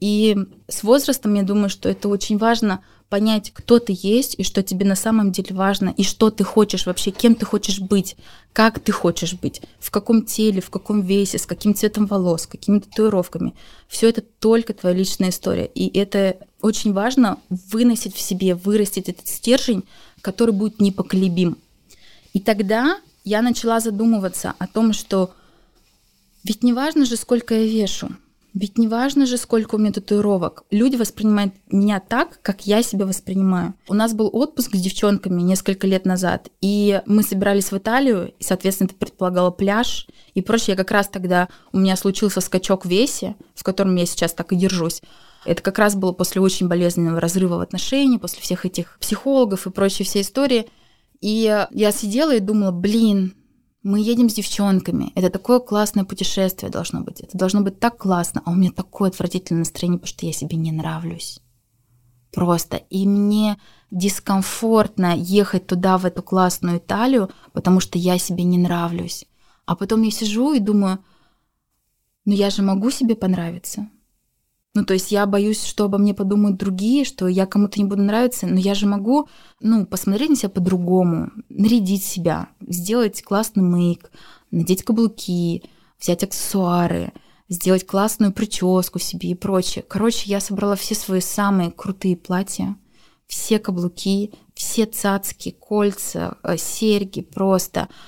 И 0.00 0.36
с 0.66 0.82
возрастом 0.82 1.34
я 1.34 1.42
думаю, 1.42 1.68
что 1.68 1.88
это 1.88 2.08
очень 2.08 2.38
важно 2.38 2.82
понять, 3.10 3.50
кто 3.52 3.80
ты 3.80 3.94
есть 3.94 4.36
и 4.38 4.44
что 4.44 4.62
тебе 4.62 4.86
на 4.86 4.94
самом 4.94 5.32
деле 5.32 5.54
важно, 5.54 5.92
и 5.96 6.04
что 6.04 6.30
ты 6.30 6.44
хочешь 6.44 6.86
вообще, 6.86 7.10
кем 7.10 7.34
ты 7.34 7.44
хочешь 7.44 7.80
быть, 7.80 8.16
как 8.52 8.78
ты 8.78 8.92
хочешь 8.92 9.34
быть, 9.34 9.60
в 9.80 9.90
каком 9.90 10.24
теле, 10.24 10.60
в 10.60 10.70
каком 10.70 11.02
весе, 11.02 11.38
с 11.38 11.44
каким 11.44 11.74
цветом 11.74 12.06
волос, 12.06 12.46
какими 12.46 12.78
татуировками. 12.78 13.54
Все 13.88 14.08
это 14.08 14.22
только 14.22 14.72
твоя 14.74 14.94
личная 14.94 15.30
история. 15.30 15.66
И 15.66 15.98
это 15.98 16.36
очень 16.62 16.92
важно 16.92 17.38
выносить 17.48 18.14
в 18.14 18.20
себе, 18.20 18.54
вырастить 18.54 19.08
этот 19.08 19.26
стержень, 19.26 19.84
который 20.22 20.54
будет 20.54 20.80
непоколебим. 20.80 21.58
И 22.32 22.38
тогда 22.38 23.00
я 23.24 23.42
начала 23.42 23.80
задумываться 23.80 24.54
о 24.58 24.68
том, 24.68 24.92
что 24.92 25.32
ведь 26.44 26.62
не 26.62 26.72
важно 26.72 27.04
же, 27.04 27.16
сколько 27.16 27.54
я 27.54 27.66
вешу, 27.66 28.10
ведь 28.54 28.78
не 28.78 28.88
важно 28.88 29.26
же, 29.26 29.36
сколько 29.36 29.76
у 29.76 29.78
меня 29.78 29.92
татуировок. 29.92 30.64
Люди 30.70 30.96
воспринимают 30.96 31.54
меня 31.70 32.00
так, 32.00 32.40
как 32.42 32.66
я 32.66 32.82
себя 32.82 33.06
воспринимаю. 33.06 33.74
У 33.88 33.94
нас 33.94 34.12
был 34.12 34.30
отпуск 34.32 34.74
с 34.74 34.80
девчонками 34.80 35.42
несколько 35.42 35.86
лет 35.86 36.04
назад, 36.04 36.48
и 36.60 37.02
мы 37.06 37.22
собирались 37.22 37.70
в 37.70 37.76
Италию, 37.78 38.32
и, 38.38 38.42
соответственно, 38.42 38.88
это 38.88 38.96
предполагало 38.96 39.50
пляж 39.50 40.06
и 40.34 40.42
прочее. 40.42 40.72
Я 40.72 40.76
как 40.76 40.90
раз 40.90 41.08
тогда, 41.08 41.48
у 41.72 41.78
меня 41.78 41.96
случился 41.96 42.40
скачок 42.40 42.84
в 42.84 42.88
весе, 42.88 43.36
в 43.54 43.62
котором 43.62 43.94
я 43.96 44.06
сейчас 44.06 44.32
так 44.32 44.52
и 44.52 44.56
держусь. 44.56 45.02
Это 45.44 45.62
как 45.62 45.78
раз 45.78 45.94
было 45.94 46.12
после 46.12 46.40
очень 46.40 46.68
болезненного 46.68 47.20
разрыва 47.20 47.56
в 47.56 47.60
отношении, 47.60 48.18
после 48.18 48.42
всех 48.42 48.66
этих 48.66 48.98
психологов 49.00 49.66
и 49.66 49.70
прочей 49.70 50.04
всей 50.04 50.22
истории. 50.22 50.68
И 51.20 51.66
я 51.70 51.92
сидела 51.92 52.34
и 52.34 52.40
думала, 52.40 52.72
блин, 52.72 53.34
мы 53.82 54.00
едем 54.00 54.28
с 54.28 54.34
девчонками. 54.34 55.12
Это 55.14 55.30
такое 55.30 55.58
классное 55.58 56.04
путешествие 56.04 56.70
должно 56.70 57.00
быть. 57.00 57.20
Это 57.20 57.38
должно 57.38 57.62
быть 57.62 57.80
так 57.80 57.96
классно. 57.96 58.42
А 58.44 58.50
у 58.50 58.54
меня 58.54 58.72
такое 58.72 59.10
отвратительное 59.10 59.60
настроение, 59.60 59.98
потому 59.98 60.14
что 60.14 60.26
я 60.26 60.32
себе 60.32 60.56
не 60.56 60.72
нравлюсь. 60.72 61.40
Просто. 62.30 62.76
И 62.76 63.06
мне 63.06 63.58
дискомфортно 63.90 65.16
ехать 65.16 65.66
туда, 65.66 65.98
в 65.98 66.04
эту 66.04 66.22
классную 66.22 66.78
Италию, 66.78 67.30
потому 67.52 67.80
что 67.80 67.98
я 67.98 68.18
себе 68.18 68.44
не 68.44 68.58
нравлюсь. 68.58 69.24
А 69.64 69.74
потом 69.76 70.02
я 70.02 70.10
сижу 70.10 70.52
и 70.52 70.60
думаю, 70.60 70.98
ну 72.24 72.34
я 72.34 72.50
же 72.50 72.62
могу 72.62 72.90
себе 72.90 73.16
понравиться. 73.16 73.88
Ну, 74.72 74.84
то 74.84 74.94
есть 74.94 75.10
я 75.10 75.26
боюсь, 75.26 75.64
что 75.64 75.84
обо 75.84 75.98
мне 75.98 76.14
подумают 76.14 76.56
другие, 76.56 77.04
что 77.04 77.26
я 77.26 77.46
кому-то 77.46 77.80
не 77.80 77.86
буду 77.86 78.02
нравиться, 78.02 78.46
но 78.46 78.58
я 78.58 78.74
же 78.74 78.86
могу, 78.86 79.28
ну, 79.60 79.84
посмотреть 79.84 80.30
на 80.30 80.36
себя 80.36 80.48
по-другому, 80.48 81.32
нарядить 81.48 82.04
себя, 82.04 82.50
сделать 82.60 83.20
классный 83.22 83.64
мейк, 83.64 84.12
надеть 84.52 84.84
каблуки, 84.84 85.64
взять 86.00 86.22
аксессуары, 86.22 87.12
сделать 87.48 87.84
классную 87.84 88.32
прическу 88.32 89.00
себе 89.00 89.30
и 89.30 89.34
прочее. 89.34 89.84
Короче, 89.88 90.30
я 90.30 90.38
собрала 90.38 90.76
все 90.76 90.94
свои 90.94 91.20
самые 91.20 91.72
крутые 91.72 92.16
платья, 92.16 92.76
все 93.26 93.58
каблуки, 93.58 94.32
все 94.54 94.86
цацки, 94.86 95.50
кольца, 95.50 96.36
э, 96.44 96.56
серьги 96.56 97.22
просто– 97.22 97.88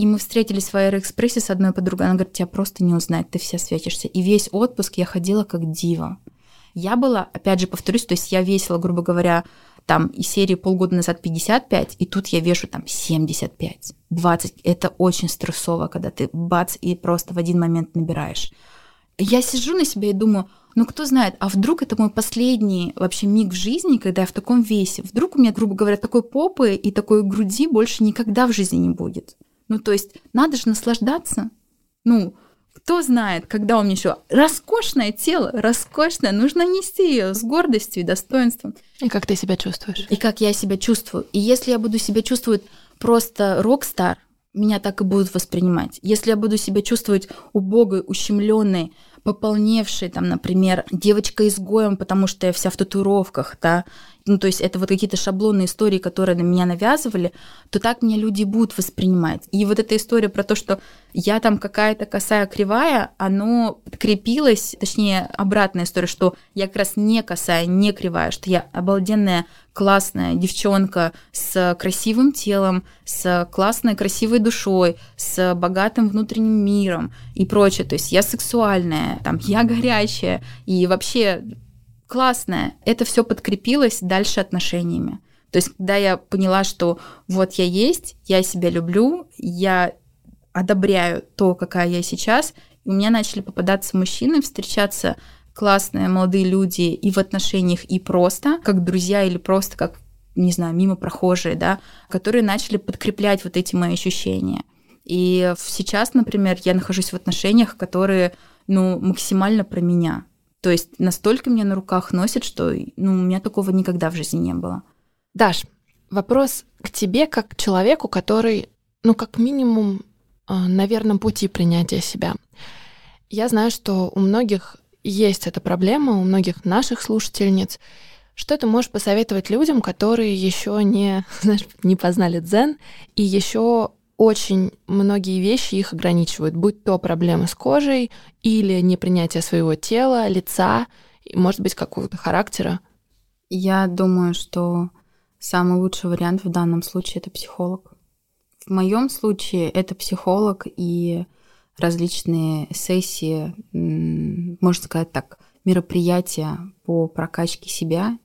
и 0.00 0.06
мы 0.06 0.16
встретились 0.16 0.72
в 0.72 0.74
Аэроэкспрессе 0.76 1.40
с 1.40 1.50
одной 1.50 1.74
подругой. 1.74 2.06
Она 2.06 2.14
говорит, 2.14 2.32
тебя 2.32 2.46
просто 2.46 2.82
не 2.82 2.94
узнать, 2.94 3.28
ты 3.28 3.38
вся 3.38 3.58
светишься. 3.58 4.08
И 4.08 4.22
весь 4.22 4.48
отпуск 4.50 4.94
я 4.94 5.04
ходила 5.04 5.44
как 5.44 5.70
дива. 5.70 6.16
Я 6.72 6.96
была, 6.96 7.28
опять 7.34 7.60
же, 7.60 7.66
повторюсь, 7.66 8.06
то 8.06 8.14
есть 8.14 8.32
я 8.32 8.40
весила, 8.40 8.78
грубо 8.78 9.02
говоря, 9.02 9.44
там 9.84 10.06
из 10.06 10.26
серии 10.26 10.54
полгода 10.54 10.94
назад 10.96 11.20
55, 11.20 11.96
и 11.98 12.06
тут 12.06 12.28
я 12.28 12.40
вешу 12.40 12.66
там 12.66 12.86
75, 12.86 13.92
20. 14.08 14.60
Это 14.64 14.88
очень 14.96 15.28
стрессово, 15.28 15.88
когда 15.88 16.10
ты 16.10 16.30
бац 16.32 16.78
и 16.80 16.94
просто 16.94 17.34
в 17.34 17.38
один 17.38 17.60
момент 17.60 17.94
набираешь. 17.94 18.52
Я 19.18 19.42
сижу 19.42 19.76
на 19.76 19.84
себя 19.84 20.08
и 20.08 20.14
думаю, 20.14 20.48
ну 20.76 20.86
кто 20.86 21.04
знает, 21.04 21.34
а 21.40 21.48
вдруг 21.50 21.82
это 21.82 22.00
мой 22.00 22.08
последний 22.08 22.94
вообще 22.96 23.26
миг 23.26 23.52
в 23.52 23.54
жизни, 23.54 23.98
когда 23.98 24.22
я 24.22 24.26
в 24.26 24.32
таком 24.32 24.62
весе? 24.62 25.02
Вдруг 25.02 25.36
у 25.36 25.38
меня, 25.38 25.52
грубо 25.52 25.74
говоря, 25.74 25.98
такой 25.98 26.22
попы 26.22 26.74
и 26.74 26.90
такой 26.90 27.22
груди 27.22 27.66
больше 27.66 28.02
никогда 28.02 28.46
в 28.46 28.54
жизни 28.54 28.78
не 28.78 28.88
будет? 28.88 29.36
Ну, 29.70 29.78
то 29.78 29.92
есть 29.92 30.16
надо 30.32 30.56
же 30.56 30.64
наслаждаться. 30.66 31.48
Ну, 32.04 32.34
кто 32.74 33.02
знает, 33.02 33.46
когда 33.46 33.78
у 33.78 33.82
меня 33.82 33.92
еще 33.92 34.16
роскошное 34.28 35.12
тело, 35.12 35.50
роскошное, 35.52 36.32
нужно 36.32 36.62
нести 36.62 37.08
ее 37.08 37.34
с 37.34 37.42
гордостью 37.42 38.02
и 38.02 38.06
достоинством. 38.06 38.74
И 39.00 39.08
как 39.08 39.26
ты 39.26 39.36
себя 39.36 39.56
чувствуешь? 39.56 40.08
И 40.10 40.16
как 40.16 40.40
я 40.40 40.52
себя 40.52 40.76
чувствую. 40.76 41.24
И 41.32 41.38
если 41.38 41.70
я 41.70 41.78
буду 41.78 41.98
себя 41.98 42.20
чувствовать 42.22 42.62
просто 42.98 43.62
рок-стар, 43.62 44.18
меня 44.52 44.80
так 44.80 45.00
и 45.02 45.04
будут 45.04 45.32
воспринимать. 45.32 46.00
Если 46.02 46.30
я 46.30 46.36
буду 46.36 46.56
себя 46.56 46.82
чувствовать 46.82 47.28
убогой, 47.52 48.02
ущемленной, 48.04 48.92
пополневшей, 49.22 50.08
там, 50.08 50.28
например, 50.28 50.84
девочка-изгоем, 50.90 51.96
потому 51.96 52.26
что 52.26 52.48
я 52.48 52.52
вся 52.52 52.70
в 52.70 52.76
татуировках, 52.76 53.56
да, 53.62 53.84
ну, 54.26 54.38
то 54.38 54.46
есть 54.46 54.60
это 54.60 54.78
вот 54.78 54.88
какие-то 54.88 55.16
шаблонные 55.16 55.66
истории, 55.66 55.98
которые 55.98 56.36
на 56.36 56.42
меня 56.42 56.66
навязывали, 56.66 57.32
то 57.70 57.80
так 57.80 58.02
меня 58.02 58.16
люди 58.16 58.44
будут 58.44 58.76
воспринимать. 58.76 59.44
И 59.50 59.64
вот 59.64 59.78
эта 59.78 59.96
история 59.96 60.28
про 60.28 60.42
то, 60.42 60.54
что 60.54 60.80
я 61.12 61.40
там 61.40 61.58
какая-то 61.58 62.06
косая 62.06 62.46
кривая, 62.46 63.10
оно 63.18 63.80
подкрепилось, 63.84 64.76
точнее, 64.78 65.28
обратная 65.36 65.84
история, 65.84 66.06
что 66.06 66.34
я 66.54 66.66
как 66.66 66.76
раз 66.76 66.92
не 66.96 67.22
косая, 67.22 67.66
не 67.66 67.92
кривая, 67.92 68.30
что 68.30 68.50
я 68.50 68.66
обалденная, 68.72 69.46
классная 69.72 70.34
девчонка 70.34 71.12
с 71.32 71.76
красивым 71.78 72.32
телом, 72.32 72.84
с 73.04 73.48
классной, 73.50 73.96
красивой 73.96 74.38
душой, 74.40 74.96
с 75.16 75.54
богатым 75.54 76.08
внутренним 76.08 76.64
миром 76.64 77.12
и 77.34 77.46
прочее. 77.46 77.86
То 77.86 77.94
есть 77.94 78.12
я 78.12 78.22
сексуальная, 78.22 79.20
там, 79.24 79.38
я 79.42 79.64
горячая, 79.64 80.42
и 80.66 80.86
вообще 80.86 81.42
классное. 82.10 82.74
Это 82.84 83.04
все 83.04 83.22
подкрепилось 83.24 84.00
дальше 84.02 84.40
отношениями. 84.40 85.20
То 85.52 85.58
есть, 85.58 85.70
когда 85.76 85.96
я 85.96 86.16
поняла, 86.16 86.64
что 86.64 86.98
вот 87.28 87.54
я 87.54 87.64
есть, 87.64 88.16
я 88.26 88.42
себя 88.42 88.68
люблю, 88.68 89.28
я 89.38 89.92
одобряю 90.52 91.22
то, 91.36 91.54
какая 91.54 91.88
я 91.88 92.02
сейчас, 92.02 92.54
у 92.84 92.92
меня 92.92 93.10
начали 93.10 93.40
попадаться 93.40 93.96
мужчины, 93.96 94.42
встречаться 94.42 95.16
классные 95.54 96.08
молодые 96.08 96.44
люди 96.44 96.82
и 96.82 97.10
в 97.10 97.18
отношениях, 97.18 97.84
и 97.84 98.00
просто, 98.00 98.58
как 98.64 98.82
друзья, 98.82 99.22
или 99.22 99.38
просто 99.38 99.76
как, 99.76 100.00
не 100.34 100.52
знаю, 100.52 100.74
мимо 100.74 100.96
прохожие, 100.96 101.54
да, 101.54 101.78
которые 102.08 102.42
начали 102.42 102.76
подкреплять 102.76 103.44
вот 103.44 103.56
эти 103.56 103.76
мои 103.76 103.94
ощущения. 103.94 104.62
И 105.04 105.54
сейчас, 105.58 106.14
например, 106.14 106.58
я 106.64 106.74
нахожусь 106.74 107.12
в 107.12 107.14
отношениях, 107.14 107.76
которые, 107.76 108.32
ну, 108.66 108.98
максимально 108.98 109.64
про 109.64 109.80
меня. 109.80 110.24
То 110.60 110.70
есть 110.70 110.98
настолько 110.98 111.50
меня 111.50 111.64
на 111.64 111.74
руках 111.74 112.12
носит, 112.12 112.44
что 112.44 112.72
ну, 112.96 113.12
у 113.12 113.16
меня 113.16 113.40
такого 113.40 113.70
никогда 113.70 114.10
в 114.10 114.14
жизни 114.14 114.38
не 114.38 114.54
было. 114.54 114.82
Даш, 115.34 115.64
вопрос 116.10 116.64
к 116.82 116.90
тебе 116.90 117.26
как 117.26 117.48
к 117.48 117.56
человеку, 117.56 118.08
который, 118.08 118.68
ну, 119.02 119.14
как 119.14 119.38
минимум, 119.38 120.02
а, 120.46 120.68
на 120.68 120.86
верном 120.86 121.18
пути 121.18 121.48
принятия 121.48 122.00
себя. 122.00 122.34
Я 123.30 123.48
знаю, 123.48 123.70
что 123.70 124.10
у 124.14 124.20
многих 124.20 124.76
есть 125.02 125.46
эта 125.46 125.60
проблема, 125.60 126.20
у 126.20 126.24
многих 126.24 126.64
наших 126.64 127.00
слушательниц. 127.00 127.78
Что 128.34 128.56
ты 128.56 128.66
можешь 128.66 128.90
посоветовать 128.90 129.50
людям, 129.50 129.80
которые 129.80 130.34
еще 130.34 130.82
не, 130.82 131.24
знаешь, 131.40 131.66
не 131.82 131.96
познали 131.96 132.40
дзен 132.40 132.76
и 133.14 133.22
еще 133.22 133.92
очень 134.20 134.72
многие 134.86 135.40
вещи 135.40 135.76
их 135.76 135.94
ограничивают, 135.94 136.54
будь 136.54 136.84
то 136.84 136.98
проблемы 136.98 137.46
с 137.46 137.54
кожей 137.54 138.10
или 138.42 138.78
непринятие 138.82 139.42
своего 139.42 139.76
тела, 139.76 140.28
лица, 140.28 140.88
может 141.32 141.60
быть, 141.60 141.74
какого-то 141.74 142.18
характера. 142.18 142.80
Я 143.48 143.86
думаю, 143.86 144.34
что 144.34 144.90
самый 145.38 145.80
лучший 145.80 146.10
вариант 146.10 146.44
в 146.44 146.50
данном 146.50 146.82
случае 146.82 147.22
это 147.22 147.30
психолог. 147.30 147.94
В 148.66 148.70
моем 148.70 149.08
случае 149.08 149.70
это 149.70 149.94
психолог 149.94 150.66
и 150.66 151.24
различные 151.78 152.68
сессии, 152.74 153.54
можно 153.72 154.84
сказать 154.84 155.12
так, 155.12 155.38
мероприятия 155.64 156.58
по 156.84 157.08
прокачке 157.08 157.70
себя 157.70 158.18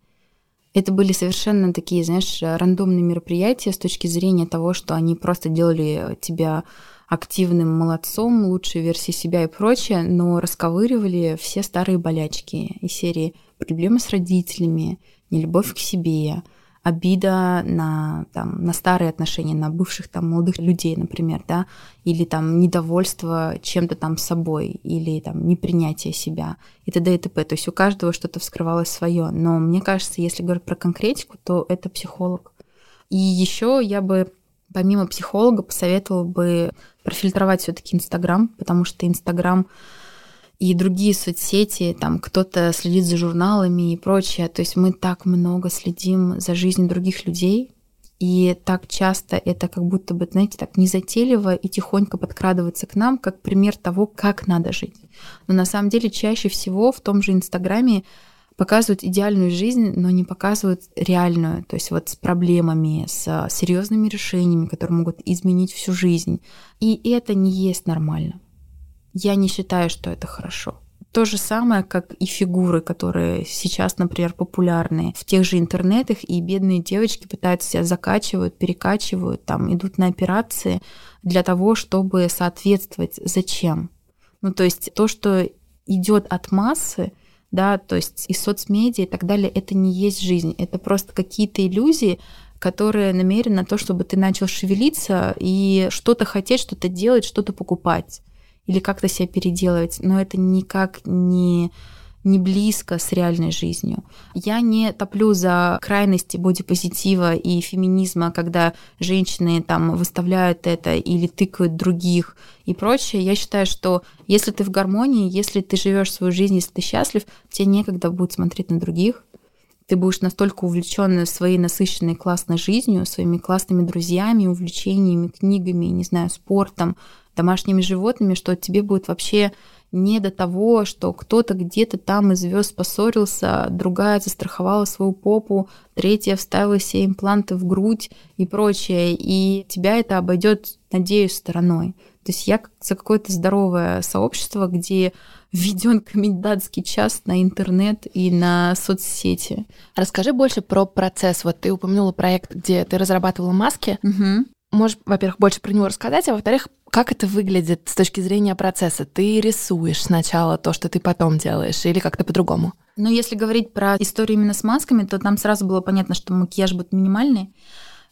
это 0.75 0.91
были 0.91 1.13
совершенно 1.13 1.73
такие, 1.73 2.03
знаешь, 2.03 2.39
рандомные 2.41 3.01
мероприятия 3.01 3.71
с 3.71 3.77
точки 3.77 4.07
зрения 4.07 4.45
того, 4.45 4.73
что 4.73 4.93
они 4.93 5.15
просто 5.15 5.47
делали 5.47 6.17
тебя 6.19 6.65
активным 7.07 7.77
молодцом, 7.77 8.45
лучшей 8.45 8.81
версии 8.81 9.11
себя 9.11 9.43
и 9.43 9.47
прочее, 9.47 10.03
но 10.03 10.41
расковыривали 10.41 11.37
все 11.39 11.63
старые 11.63 11.97
болячки 11.97 12.77
из 12.81 12.91
серии 12.91 13.35
проблемы 13.57 13.99
с 13.99 14.09
родителями, 14.09 14.99
нелюбовь 15.29 15.73
к 15.73 15.77
себе, 15.77 16.43
обида 16.85 17.63
на, 17.65 18.27
там, 18.31 18.63
на 18.63 18.71
старые 18.71 19.09
отношения, 19.09 19.55
на 19.55 19.71
бывших 19.71 20.07
там 20.07 20.29
молодых 20.29 20.59
людей, 20.59 20.95
например, 20.95 21.43
да, 21.47 21.65
или 22.03 22.25
там 22.25 22.59
недовольство 22.59 23.55
чем-то 23.59 23.95
там 23.95 24.17
собой, 24.17 24.67
или 24.83 25.19
там 25.19 25.47
непринятие 25.47 26.13
себя 26.13 26.57
и 26.85 26.91
т.д. 26.91 27.15
и 27.15 27.17
т.п. 27.17 27.43
То 27.43 27.53
есть 27.53 27.67
у 27.67 27.71
каждого 27.71 28.13
что-то 28.13 28.39
вскрывалось 28.39 28.89
свое. 28.89 29.31
Но 29.31 29.57
мне 29.57 29.81
кажется, 29.81 30.21
если 30.21 30.43
говорить 30.43 30.61
про 30.61 30.75
конкретику, 30.75 31.37
то 31.43 31.65
это 31.69 31.89
психолог. 31.89 32.53
И 33.09 33.17
еще 33.17 33.81
я 33.83 34.01
бы 34.01 34.31
помимо 34.71 35.07
психолога 35.07 35.63
посоветовала 35.63 36.23
бы 36.23 36.69
профильтровать 37.03 37.61
все-таки 37.61 37.95
Инстаграм, 37.95 38.49
потому 38.59 38.85
что 38.85 39.07
Инстаграм 39.07 39.65
и 40.59 40.73
другие 40.73 41.13
соцсети, 41.13 41.95
там 41.99 42.19
кто-то 42.19 42.71
следит 42.73 43.05
за 43.05 43.17
журналами 43.17 43.93
и 43.93 43.97
прочее. 43.97 44.47
То 44.47 44.61
есть 44.61 44.75
мы 44.75 44.93
так 44.93 45.25
много 45.25 45.69
следим 45.69 46.39
за 46.39 46.55
жизнью 46.55 46.87
других 46.87 47.25
людей, 47.25 47.71
и 48.19 48.57
так 48.63 48.87
часто 48.87 49.35
это 49.35 49.67
как 49.67 49.83
будто 49.83 50.13
бы, 50.13 50.27
знаете, 50.31 50.57
так 50.57 50.77
незатейливо 50.77 51.55
и 51.55 51.67
тихонько 51.67 52.17
подкрадывается 52.17 52.87
к 52.87 52.95
нам, 52.95 53.17
как 53.17 53.41
пример 53.41 53.75
того, 53.75 54.07
как 54.07 54.47
надо 54.47 54.71
жить. 54.71 54.95
Но 55.47 55.53
на 55.53 55.65
самом 55.65 55.89
деле 55.89 56.09
чаще 56.09 56.47
всего 56.47 56.91
в 56.93 57.01
том 57.01 57.21
же 57.21 57.33
Инстаграме 57.33 58.03
показывают 58.55 59.03
идеальную 59.03 59.51
жизнь, 59.51 59.91
но 59.97 60.09
не 60.11 60.23
показывают 60.23 60.83
реальную, 60.95 61.65
то 61.65 61.75
есть 61.75 61.91
вот 61.91 62.07
с 62.07 62.15
проблемами, 62.15 63.03
с 63.05 63.47
серьезными 63.49 64.07
решениями, 64.07 64.67
которые 64.67 64.97
могут 64.97 65.19
изменить 65.25 65.73
всю 65.73 65.91
жизнь. 65.91 66.39
И 66.79 67.11
это 67.11 67.33
не 67.33 67.51
есть 67.51 67.85
нормально. 67.85 68.39
Я 69.17 69.35
не 69.35 69.47
считаю, 69.47 69.89
что 69.89 70.09
это 70.09 70.27
хорошо. 70.27 70.81
То 71.13 71.23
же 71.23 71.37
самое, 71.37 71.83
как 71.83 72.13
и 72.15 72.25
фигуры, 72.25 72.81
которые 72.81 73.45
сейчас, 73.45 73.97
например, 73.97 74.33
популярны 74.33 75.13
в 75.15 75.23
тех 75.23 75.45
же 75.45 75.57
интернетах, 75.57 76.17
и 76.25 76.41
бедные 76.41 76.83
девочки 76.83 77.25
пытаются 77.25 77.69
себя 77.69 77.83
закачивают, 77.85 78.57
перекачивают, 78.57 79.45
там 79.45 79.73
идут 79.73 79.97
на 79.97 80.07
операции 80.07 80.81
для 81.23 81.43
того, 81.43 81.75
чтобы 81.75 82.27
соответствовать. 82.27 83.17
Зачем? 83.23 83.89
Ну, 84.41 84.53
то 84.53 84.65
есть 84.65 84.93
то, 84.93 85.07
что 85.07 85.49
идет 85.85 86.27
от 86.27 86.51
массы, 86.51 87.13
да, 87.51 87.77
то 87.77 87.95
есть 87.95 88.25
и 88.27 88.33
соцмедиа 88.33 89.05
и 89.05 89.07
так 89.07 89.23
далее, 89.25 89.47
это 89.47 89.77
не 89.77 89.93
есть 89.93 90.21
жизнь, 90.21 90.53
это 90.57 90.77
просто 90.77 91.13
какие-то 91.13 91.65
иллюзии, 91.65 92.19
которые 92.59 93.13
намерены 93.13 93.55
на 93.55 93.65
то, 93.65 93.77
чтобы 93.77 94.03
ты 94.03 94.17
начал 94.17 94.47
шевелиться 94.47 95.33
и 95.39 95.87
что-то 95.91 96.25
хотеть, 96.25 96.59
что-то 96.59 96.89
делать, 96.89 97.23
что-то 97.23 97.53
покупать 97.53 98.21
или 98.67 98.79
как-то 98.79 99.07
себя 99.07 99.27
переделывать, 99.27 99.99
но 100.01 100.19
это 100.19 100.37
никак 100.39 101.01
не 101.05 101.71
не 102.25 102.39
близко 102.39 102.97
с 102.97 103.11
реальной 103.11 103.51
жизнью. 103.51 104.03
Я 104.33 104.59
не 104.59 104.91
топлю 104.91 105.33
за 105.33 105.77
крайности 105.81 106.37
бодипозитива 106.37 107.35
и 107.35 107.61
феминизма, 107.61 108.31
когда 108.31 108.73
женщины 108.99 109.61
там 109.61 109.95
выставляют 109.95 110.65
это 110.65 110.95
или 110.95 111.27
тыкают 111.27 111.75
других 111.75 112.35
и 112.65 112.73
прочее. 112.73 113.21
Я 113.21 113.35
считаю, 113.35 113.67
что 113.67 114.01
если 114.25 114.51
ты 114.51 114.63
в 114.63 114.71
гармонии, 114.71 115.31
если 115.31 115.61
ты 115.61 115.77
живешь 115.77 116.11
свою 116.11 116.33
жизнь, 116.33 116.55
если 116.55 116.71
ты 116.71 116.81
счастлив, 116.81 117.23
тебе 117.51 117.67
некогда 117.67 118.09
будет 118.09 118.33
смотреть 118.33 118.71
на 118.71 118.79
других, 118.79 119.23
ты 119.85 119.95
будешь 119.95 120.21
настолько 120.21 120.65
увлечен 120.65 121.27
своей 121.27 121.59
насыщенной 121.59 122.15
классной 122.15 122.57
жизнью, 122.57 123.05
своими 123.05 123.37
классными 123.37 123.85
друзьями, 123.85 124.47
увлечениями, 124.47 125.27
книгами, 125.27 125.85
не 125.85 126.03
знаю, 126.03 126.31
спортом, 126.31 126.97
домашними 127.35 127.81
животными, 127.81 128.33
что 128.33 128.55
тебе 128.55 128.81
будет 128.81 129.07
вообще 129.07 129.51
не 129.91 130.19
до 130.19 130.29
того, 130.29 130.83
что 130.83 131.13
кто-то 131.13 131.53
где-то 131.53 131.97
там 131.97 132.33
из 132.33 132.39
звезд 132.39 132.75
поссорился, 132.75 133.67
другая 133.69 134.19
застраховала 134.19 134.85
свою 134.85 135.13
попу, 135.13 135.69
третья 135.93 136.35
вставила 136.35 136.79
себе 136.79 137.05
импланты 137.05 137.55
в 137.55 137.65
грудь 137.65 138.09
и 138.37 138.45
прочее, 138.45 139.15
и 139.17 139.65
тебя 139.67 139.97
это 139.97 140.17
обойдет, 140.17 140.77
надеюсь, 140.91 141.35
стороной. 141.35 141.95
То 142.25 142.31
есть 142.31 142.47
я 142.47 142.59
за 142.81 142.95
какое-то 142.95 143.31
здоровое 143.31 144.01
сообщество, 144.01 144.67
где 144.67 145.13
введен 145.51 146.01
комендантский 146.01 146.83
час 146.83 147.21
на 147.25 147.41
интернет 147.41 148.07
и 148.13 148.31
на 148.31 148.73
соцсети. 148.75 149.65
Расскажи 149.95 150.33
больше 150.33 150.61
про 150.61 150.85
процесс. 150.85 151.43
Вот 151.43 151.61
ты 151.61 151.71
упомянула 151.71 152.11
проект, 152.11 152.53
где 152.53 152.83
ты 152.83 152.97
разрабатывала 152.97 153.51
маски. 153.51 153.99
Угу. 154.03 154.47
Можешь, 154.71 154.97
во-первых, 155.05 155.37
больше 155.39 155.61
про 155.61 155.71
него 155.71 155.87
рассказать, 155.87 156.27
а 156.27 156.33
во-вторых, 156.33 156.67
как 156.95 157.11
это 157.11 157.27
выглядит 157.27 157.81
с 157.87 157.93
точки 157.93 158.21
зрения 158.21 158.55
процесса? 158.55 159.03
Ты 159.03 159.41
рисуешь 159.41 160.01
сначала 160.01 160.57
то, 160.57 160.71
что 160.71 160.87
ты 160.87 161.01
потом 161.01 161.37
делаешь, 161.37 161.85
или 161.85 161.99
как-то 161.99 162.23
по-другому? 162.23 162.71
Ну, 162.95 163.09
если 163.09 163.35
говорить 163.35 163.73
про 163.73 163.97
историю 163.99 164.37
именно 164.37 164.53
с 164.53 164.63
масками, 164.63 165.03
то 165.03 165.19
там 165.19 165.37
сразу 165.37 165.65
было 165.65 165.81
понятно, 165.81 166.15
что 166.15 166.31
макияж 166.31 166.71
будет 166.71 166.93
минимальный. 166.93 167.53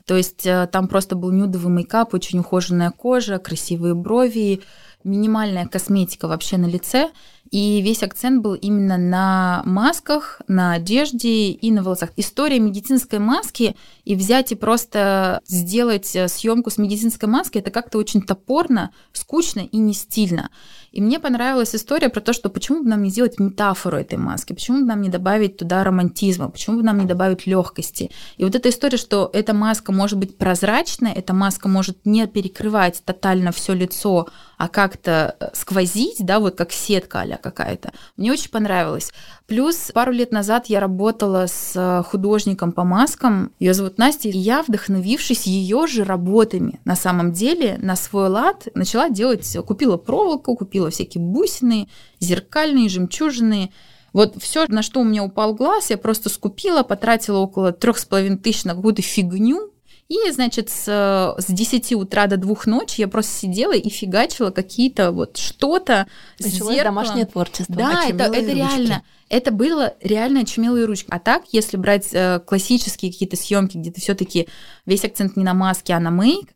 То 0.06 0.18
есть 0.18 0.46
э, 0.46 0.68
там 0.70 0.90
просто 0.90 1.16
был 1.16 1.32
нюдовый 1.32 1.72
мейкап, 1.72 2.14
очень 2.14 2.40
ухоженная 2.40 2.92
кожа, 2.92 3.40
красивые 3.40 3.94
брови, 3.94 4.64
минимальная 5.06 5.66
косметика 5.66 6.28
вообще 6.28 6.58
на 6.58 6.66
лице. 6.66 7.10
И 7.54 7.82
весь 7.82 8.02
акцент 8.02 8.42
был 8.42 8.56
именно 8.56 8.98
на 8.98 9.62
масках, 9.64 10.42
на 10.48 10.74
одежде 10.74 11.52
и 11.52 11.72
на 11.72 11.84
волосах. 11.84 12.10
История 12.16 12.58
медицинской 12.58 13.20
маски 13.20 13.76
и 14.06 14.16
взять 14.16 14.52
и 14.52 14.56
просто 14.56 15.40
сделать 15.48 16.16
э, 16.16 16.30
съемку 16.30 16.72
с 16.72 16.80
медицинской 16.80 17.30
маской, 17.30 17.60
это 17.60 17.70
как-то 17.70 18.00
очень 18.00 18.24
топорно, 18.24 18.90
скучно 19.12 19.60
и 19.60 19.78
не 19.78 19.94
стильно. 19.94 20.50
И 20.92 21.00
мне 21.00 21.20
понравилась 21.20 21.76
история 21.76 22.10
про 22.10 22.22
то, 22.22 22.34
что 22.34 22.50
почему 22.50 22.84
бы 22.84 22.90
нам 22.90 23.04
не 23.04 23.12
сделать 23.12 23.40
метафору 23.40 23.98
этой 23.98 24.18
маски, 24.18 24.54
почему 24.54 24.80
бы 24.80 24.86
нам 24.86 25.04
не 25.04 25.10
добавить 25.10 25.58
туда 25.58 25.84
романтизма, 25.84 26.50
почему 26.50 26.78
бы 26.78 26.84
нам 26.84 26.98
не 26.98 27.06
добавить 27.06 27.46
легкости. 27.46 28.10
И 28.38 28.44
вот 28.44 28.56
эта 28.56 28.70
история, 28.70 28.98
что 28.98 29.30
эта 29.32 29.54
маска 29.54 29.92
может 29.92 30.18
быть 30.18 30.40
прозрачная, 30.40 31.14
эта 31.14 31.34
маска 31.34 31.68
может 31.68 31.98
не 32.04 32.26
перекрывать 32.26 33.04
тотально 33.06 33.52
все 33.52 33.74
лицо, 33.74 34.28
а 34.58 34.68
как-то 34.70 35.36
э, 35.40 35.50
сквозить, 35.54 36.18
да, 36.20 36.40
вот 36.40 36.56
как 36.56 36.72
сетка 36.72 37.22
а 37.22 37.26
какая-то. 37.44 37.92
Мне 38.18 38.32
очень 38.32 38.50
понравилось. 38.50 39.12
Плюс 39.46 39.92
пару 39.94 40.12
лет 40.12 40.32
назад 40.32 40.68
я 40.68 40.80
работала 40.80 41.46
с 41.48 41.74
э, 41.76 42.04
художником 42.04 42.72
по 42.72 42.84
маскам, 42.84 43.52
ее 43.60 43.74
зовут 43.74 43.98
Настя, 43.98 44.30
и 44.30 44.38
я, 44.38 44.64
вдохновившись 44.64 45.46
ее 45.46 45.86
же 45.86 46.04
работами, 46.04 46.80
на 46.86 46.96
самом 46.96 47.34
деле, 47.34 47.78
на 47.82 47.96
свой 47.96 48.30
лад, 48.30 48.68
начала 48.74 49.10
делать, 49.10 49.58
купила 49.68 49.98
проволоку, 49.98 50.56
купила 50.56 50.90
всякие 50.90 51.24
бусины, 51.24 51.90
зеркальные, 52.20 52.90
жемчужины, 52.90 53.72
вот 54.14 54.36
все, 54.42 54.66
на 54.68 54.84
что 54.84 55.02
у 55.02 55.04
меня 55.04 55.24
упал 55.24 55.56
глаз, 55.56 55.90
я 55.90 55.98
просто 55.98 56.30
скупила, 56.30 56.84
потратила 56.84 57.40
около 57.40 57.72
трех 57.72 57.98
с 57.98 58.06
половиной 58.06 58.38
тысяч 58.38 58.64
на 58.64 58.76
какую-то 58.76 59.02
фигню, 59.02 59.73
и, 60.14 60.32
значит, 60.32 60.70
с, 60.70 60.86
с 60.86 61.46
10 61.48 61.94
утра 61.94 62.28
до 62.28 62.38
двух 62.38 62.68
ночи 62.68 63.02
я 63.02 63.08
просто 63.08 63.32
сидела 63.32 63.74
и 63.74 63.90
фигачила 63.90 64.52
какие-то 64.52 65.12
вот 65.12 65.38
что-то. 65.38 66.06
Началось 66.40 66.78
домашнее 66.84 67.26
творчество. 67.26 67.76
Да, 67.76 68.06
это, 68.08 68.26
это 68.26 68.52
реально. 68.52 69.04
Это 69.30 69.52
было 69.52 69.96
реально 70.02 70.42
очумелые 70.42 70.86
ручки. 70.86 71.08
А 71.10 71.18
так, 71.18 71.46
если 71.52 71.78
брать 71.78 72.10
э, 72.14 72.40
классические 72.46 73.12
какие-то 73.12 73.36
съемки, 73.36 73.78
где 73.78 73.90
ты 73.90 74.00
все-таки 74.02 74.48
весь 74.86 75.04
акцент 75.04 75.36
не 75.36 75.44
на 75.44 75.56
маске, 75.56 75.94
а 75.94 76.00
на 76.00 76.12
мейк, 76.12 76.50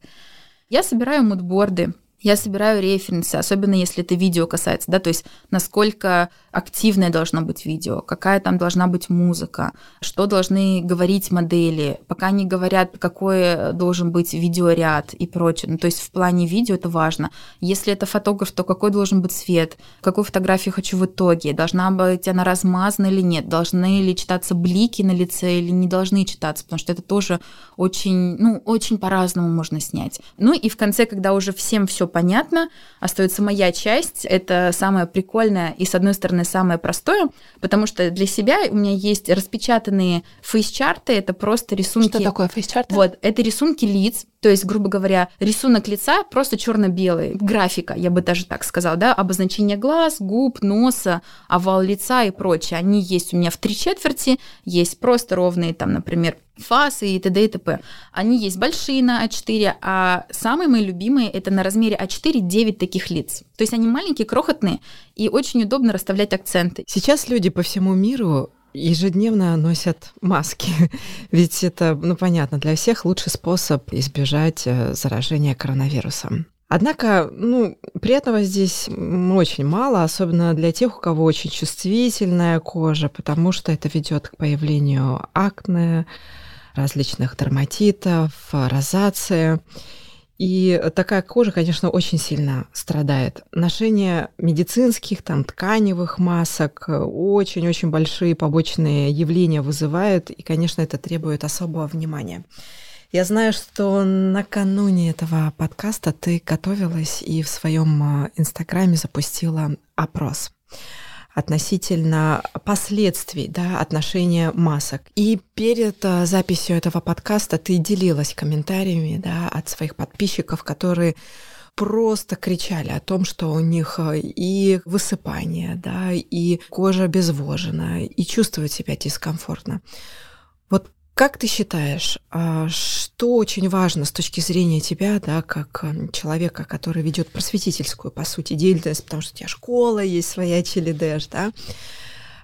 я 0.69 0.83
собираю 0.83 1.23
мудборды 1.23 1.93
я 2.19 2.35
собираю 2.35 2.81
референсы, 2.81 3.35
особенно 3.35 3.75
если 3.75 4.03
это 4.03 4.15
видео 4.15 4.47
касается, 4.47 4.89
да, 4.89 4.99
то 4.99 5.09
есть 5.09 5.25
насколько 5.51 6.29
активное 6.51 7.11
должно 7.11 7.41
быть 7.41 7.65
видео, 7.65 8.01
какая 8.01 8.39
там 8.39 8.57
должна 8.57 8.87
быть 8.87 9.09
музыка, 9.09 9.73
что 10.01 10.25
должны 10.25 10.81
говорить 10.81 11.29
модели, 11.29 11.99
пока 12.07 12.27
они 12.27 12.45
говорят, 12.45 12.97
какой 12.97 13.73
должен 13.73 14.11
быть 14.11 14.33
видеоряд 14.33 15.13
и 15.13 15.27
прочее. 15.27 15.71
Ну, 15.71 15.77
то 15.77 15.85
есть 15.85 15.99
в 15.99 16.09
плане 16.09 16.47
видео 16.47 16.73
это 16.75 16.89
важно. 16.89 17.29
Если 17.61 17.93
это 17.93 18.07
фотограф, 18.07 18.51
то 18.51 18.63
какой 18.63 18.89
должен 18.89 19.21
быть 19.21 19.31
цвет, 19.31 19.77
какую 20.01 20.25
фотографию 20.25 20.73
хочу 20.73 20.97
в 20.97 21.05
итоге, 21.05 21.53
должна 21.53 21.91
быть 21.91 22.27
она 22.27 22.43
размазана 22.43 23.07
или 23.07 23.21
нет, 23.21 23.47
должны 23.47 24.01
ли 24.01 24.15
читаться 24.15 24.55
блики 24.55 25.03
на 25.03 25.11
лице 25.11 25.59
или 25.59 25.69
не 25.69 25.87
должны 25.87 26.25
читаться, 26.25 26.63
потому 26.63 26.79
что 26.79 26.93
это 26.93 27.03
тоже 27.03 27.39
очень, 27.75 28.37
ну, 28.37 28.61
очень 28.65 28.97
по-разному 28.97 29.49
можно 29.49 29.79
снять. 29.79 30.19
Ну 30.37 30.53
и 30.53 30.67
в 30.69 30.77
конце, 30.77 31.05
когда 31.05 31.33
уже 31.33 31.53
всем 31.53 31.85
все 31.85 32.06
понятно, 32.07 32.69
остается 32.99 33.41
моя 33.41 33.71
часть. 33.71 34.25
Это 34.25 34.71
самое 34.73 35.05
прикольное 35.05 35.73
и, 35.77 35.85
с 35.85 35.95
одной 35.95 36.13
стороны, 36.13 36.43
самое 36.43 36.79
простое, 36.79 37.29
потому 37.61 37.87
что 37.87 38.09
для 38.11 38.25
себя 38.25 38.59
у 38.69 38.75
меня 38.75 38.93
есть 38.93 39.29
распечатанные 39.29 40.23
фейс-чарты, 40.41 41.13
это 41.13 41.33
просто 41.33 41.75
рисунки... 41.75 42.09
Что 42.09 42.23
такое 42.23 42.47
фейс-чарты? 42.47 42.93
Вот, 42.93 43.17
это 43.21 43.41
рисунки 43.41 43.85
лиц, 43.85 44.25
то 44.39 44.49
есть, 44.49 44.65
грубо 44.65 44.89
говоря, 44.89 45.29
рисунок 45.39 45.87
лица 45.87 46.23
просто 46.23 46.57
черно-белый, 46.57 47.35
графика, 47.35 47.93
я 47.95 48.09
бы 48.09 48.21
даже 48.21 48.45
так 48.45 48.63
сказала, 48.63 48.97
да, 48.97 49.13
обозначение 49.13 49.77
глаз, 49.77 50.17
губ, 50.19 50.61
носа, 50.61 51.21
овал 51.47 51.81
лица 51.81 52.23
и 52.23 52.31
прочее. 52.31 52.79
Они 52.79 53.01
есть 53.01 53.33
у 53.33 53.37
меня 53.37 53.49
в 53.49 53.57
три 53.57 53.75
четверти, 53.75 54.39
есть 54.65 54.99
просто 54.99 55.35
ровные, 55.35 55.73
там, 55.73 55.93
например, 55.93 56.37
фасы 56.59 57.07
и 57.07 57.19
т.д. 57.19 57.45
и 57.45 57.47
т.п. 57.47 57.79
Они 58.11 58.37
есть 58.37 58.57
большие 58.57 59.03
на 59.03 59.25
А4, 59.25 59.75
а 59.81 60.25
самые 60.31 60.67
мои 60.67 60.85
любимые 60.85 61.29
это 61.29 61.51
на 61.51 61.63
размере 61.63 61.97
А4 61.99 62.39
9 62.41 62.77
таких 62.77 63.09
лиц. 63.09 63.43
То 63.57 63.63
есть 63.63 63.73
они 63.73 63.87
маленькие, 63.87 64.25
крохотные, 64.25 64.79
и 65.15 65.29
очень 65.29 65.63
удобно 65.63 65.93
расставлять 65.93 66.33
акценты. 66.33 66.83
Сейчас 66.87 67.29
люди 67.29 67.49
по 67.49 67.61
всему 67.61 67.93
миру 67.93 68.51
ежедневно 68.73 69.57
носят 69.57 70.13
маски. 70.21 70.71
Ведь 71.31 71.63
это, 71.63 71.95
ну 71.95 72.15
понятно, 72.15 72.57
для 72.59 72.75
всех 72.75 73.05
лучший 73.05 73.31
способ 73.31 73.91
избежать 73.93 74.63
э, 74.65 74.93
заражения 74.93 75.55
коронавирусом. 75.55 76.47
Однако, 76.69 77.29
ну, 77.31 77.77
приятного 78.01 78.43
здесь 78.43 78.89
очень 78.89 79.65
мало, 79.65 80.03
особенно 80.03 80.53
для 80.53 80.73
тех, 80.73 80.97
у 80.97 80.99
кого 80.99 81.23
очень 81.23 81.49
чувствительная 81.49 82.59
кожа, 82.59 83.07
потому 83.07 83.53
что 83.53 83.71
это 83.71 83.87
ведет 83.87 84.27
к 84.27 84.35
появлению 84.35 85.25
акне, 85.33 86.05
различных 86.77 87.35
дерматитов, 87.35 88.31
розации. 88.51 89.59
И 90.37 90.79
такая 90.95 91.23
кожа, 91.23 91.51
конечно, 91.51 91.89
очень 91.89 92.19
сильно 92.19 92.67
страдает. 92.71 93.43
Ношение 93.51 94.29
медицинских, 94.37 95.23
там, 95.23 95.43
тканевых 95.43 96.19
масок 96.19 96.85
очень-очень 96.87 97.89
большие 97.89 98.35
побочные 98.35 99.11
явления 99.11 99.61
вызывает, 99.61 100.29
и, 100.29 100.43
конечно, 100.43 100.81
это 100.81 100.97
требует 100.99 101.43
особого 101.43 101.87
внимания. 101.87 102.45
Я 103.11 103.23
знаю, 103.23 103.51
что 103.51 104.03
накануне 104.03 105.09
этого 105.09 105.53
подкаста 105.57 106.11
ты 106.11 106.41
готовилась 106.45 107.21
и 107.21 107.41
в 107.41 107.47
своем 107.47 108.03
а, 108.03 108.29
инстаграме 108.35 108.97
запустила 108.97 109.71
опрос 109.95 110.51
относительно 111.37 112.41
последствий 112.65 113.47
да, 113.47 113.79
отношения 113.79 114.51
масок. 114.55 115.03
И 115.13 115.39
перед 115.53 116.03
а, 116.03 116.25
записью 116.25 116.75
этого 116.75 116.99
подкаста 116.99 117.59
ты 117.59 117.77
делилась 117.77 118.33
комментариями 118.33 119.21
да, 119.23 119.47
от 119.47 119.69
своих 119.69 119.95
подписчиков, 119.95 120.63
которые 120.63 121.15
просто 121.75 122.37
кричали 122.37 122.89
о 122.89 122.99
том, 122.99 123.23
что 123.23 123.51
у 123.51 123.59
них 123.59 123.99
а, 123.99 124.15
и 124.15 124.79
высыпание, 124.85 125.75
да, 125.75 126.11
и 126.11 126.59
кожа 126.69 127.03
обезвожена, 127.03 128.03
и 128.03 128.25
чувствуют 128.25 128.71
себя 128.71 128.95
дискомфортно. 128.95 129.81
Вот 130.71 130.91
как 131.17 131.39
ты 131.39 131.47
считаешь, 131.47 132.19
а, 132.29 132.69
что 132.69 133.37
очень 133.37 133.67
важно 133.69 134.05
с 134.05 134.11
точки 134.11 134.39
зрения 134.39 134.79
тебя, 134.79 135.19
да, 135.19 135.41
как 135.41 135.83
эм, 135.83 136.11
человека, 136.11 136.63
который 136.63 137.01
ведет 137.01 137.29
просветительскую, 137.29 138.11
по 138.11 138.23
сути, 138.23 138.53
деятельность, 138.53 139.03
потому 139.03 139.23
что 139.23 139.33
у 139.33 139.37
тебя 139.37 139.47
школа 139.47 139.97
есть 139.97 140.29
своя 140.29 140.61
Челидеш, 140.61 141.25
да, 141.27 141.51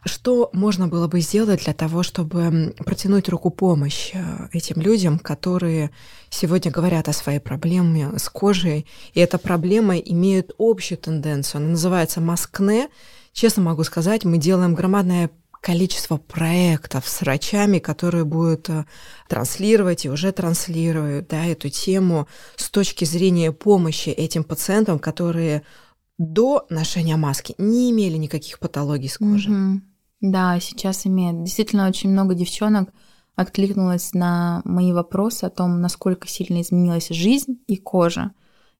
Что 0.05 0.49
можно 0.53 0.88
было 0.88 1.07
бы 1.07 1.21
сделать 1.21 1.65
для 1.65 1.73
того, 1.73 2.01
чтобы 2.01 2.73
протянуть 2.79 3.29
руку 3.29 3.51
помощи 3.51 4.17
этим 4.51 4.81
людям, 4.81 5.19
которые 5.19 5.91
сегодня 6.31 6.71
говорят 6.71 7.07
о 7.07 7.13
своей 7.13 7.39
проблеме 7.39 8.17
с 8.17 8.27
кожей, 8.27 8.88
и 9.13 9.19
эта 9.19 9.38
проблема 9.38 9.97
имеет 9.97 10.51
общую 10.57 10.97
тенденцию, 10.97 11.59
она 11.59 11.69
называется 11.69 12.21
маскне. 12.21 12.89
Честно 13.33 13.62
могу 13.62 13.83
сказать, 13.83 14.25
мы 14.25 14.39
делаем 14.39 14.73
громадное 14.73 15.29
количество 15.63 16.17
проектов 16.17 17.08
с 17.08 17.21
врачами, 17.21 17.80
которые 17.80 18.26
будут 18.26 18.69
э, 18.69 18.86
транслировать 19.30 20.04
и 20.04 20.10
уже 20.10 20.34
транслируют 20.34 21.30
да, 21.30 21.45
эту 21.45 21.69
тему 21.69 22.28
с 22.58 22.69
точки 22.69 23.06
зрения 23.06 23.54
помощи 23.54 24.10
этим 24.10 24.43
пациентам, 24.43 24.99
которые 24.99 25.63
до 26.17 26.65
ношения 26.69 27.15
маски 27.15 27.56
не 27.58 27.91
имели 27.91 28.17
никаких 28.17 28.60
патологий 28.60 29.08
с 29.08 29.17
кожей. 29.17 29.54
Мгм. 29.54 29.84
Да, 30.19 30.60
сейчас 30.60 31.08
имеет. 31.08 31.41
Действительно, 31.43 31.88
очень 31.88 32.10
много 32.10 32.36
девчонок 32.36 32.89
откликнулось 33.36 34.13
на 34.13 34.62
мои 34.65 34.91
вопросы 34.91 35.45
о 35.45 35.49
том, 35.49 35.80
насколько 35.80 36.28
сильно 36.28 36.62
изменилась 36.62 37.08
жизнь 37.08 37.63
и 37.67 37.78
кожа, 37.78 38.34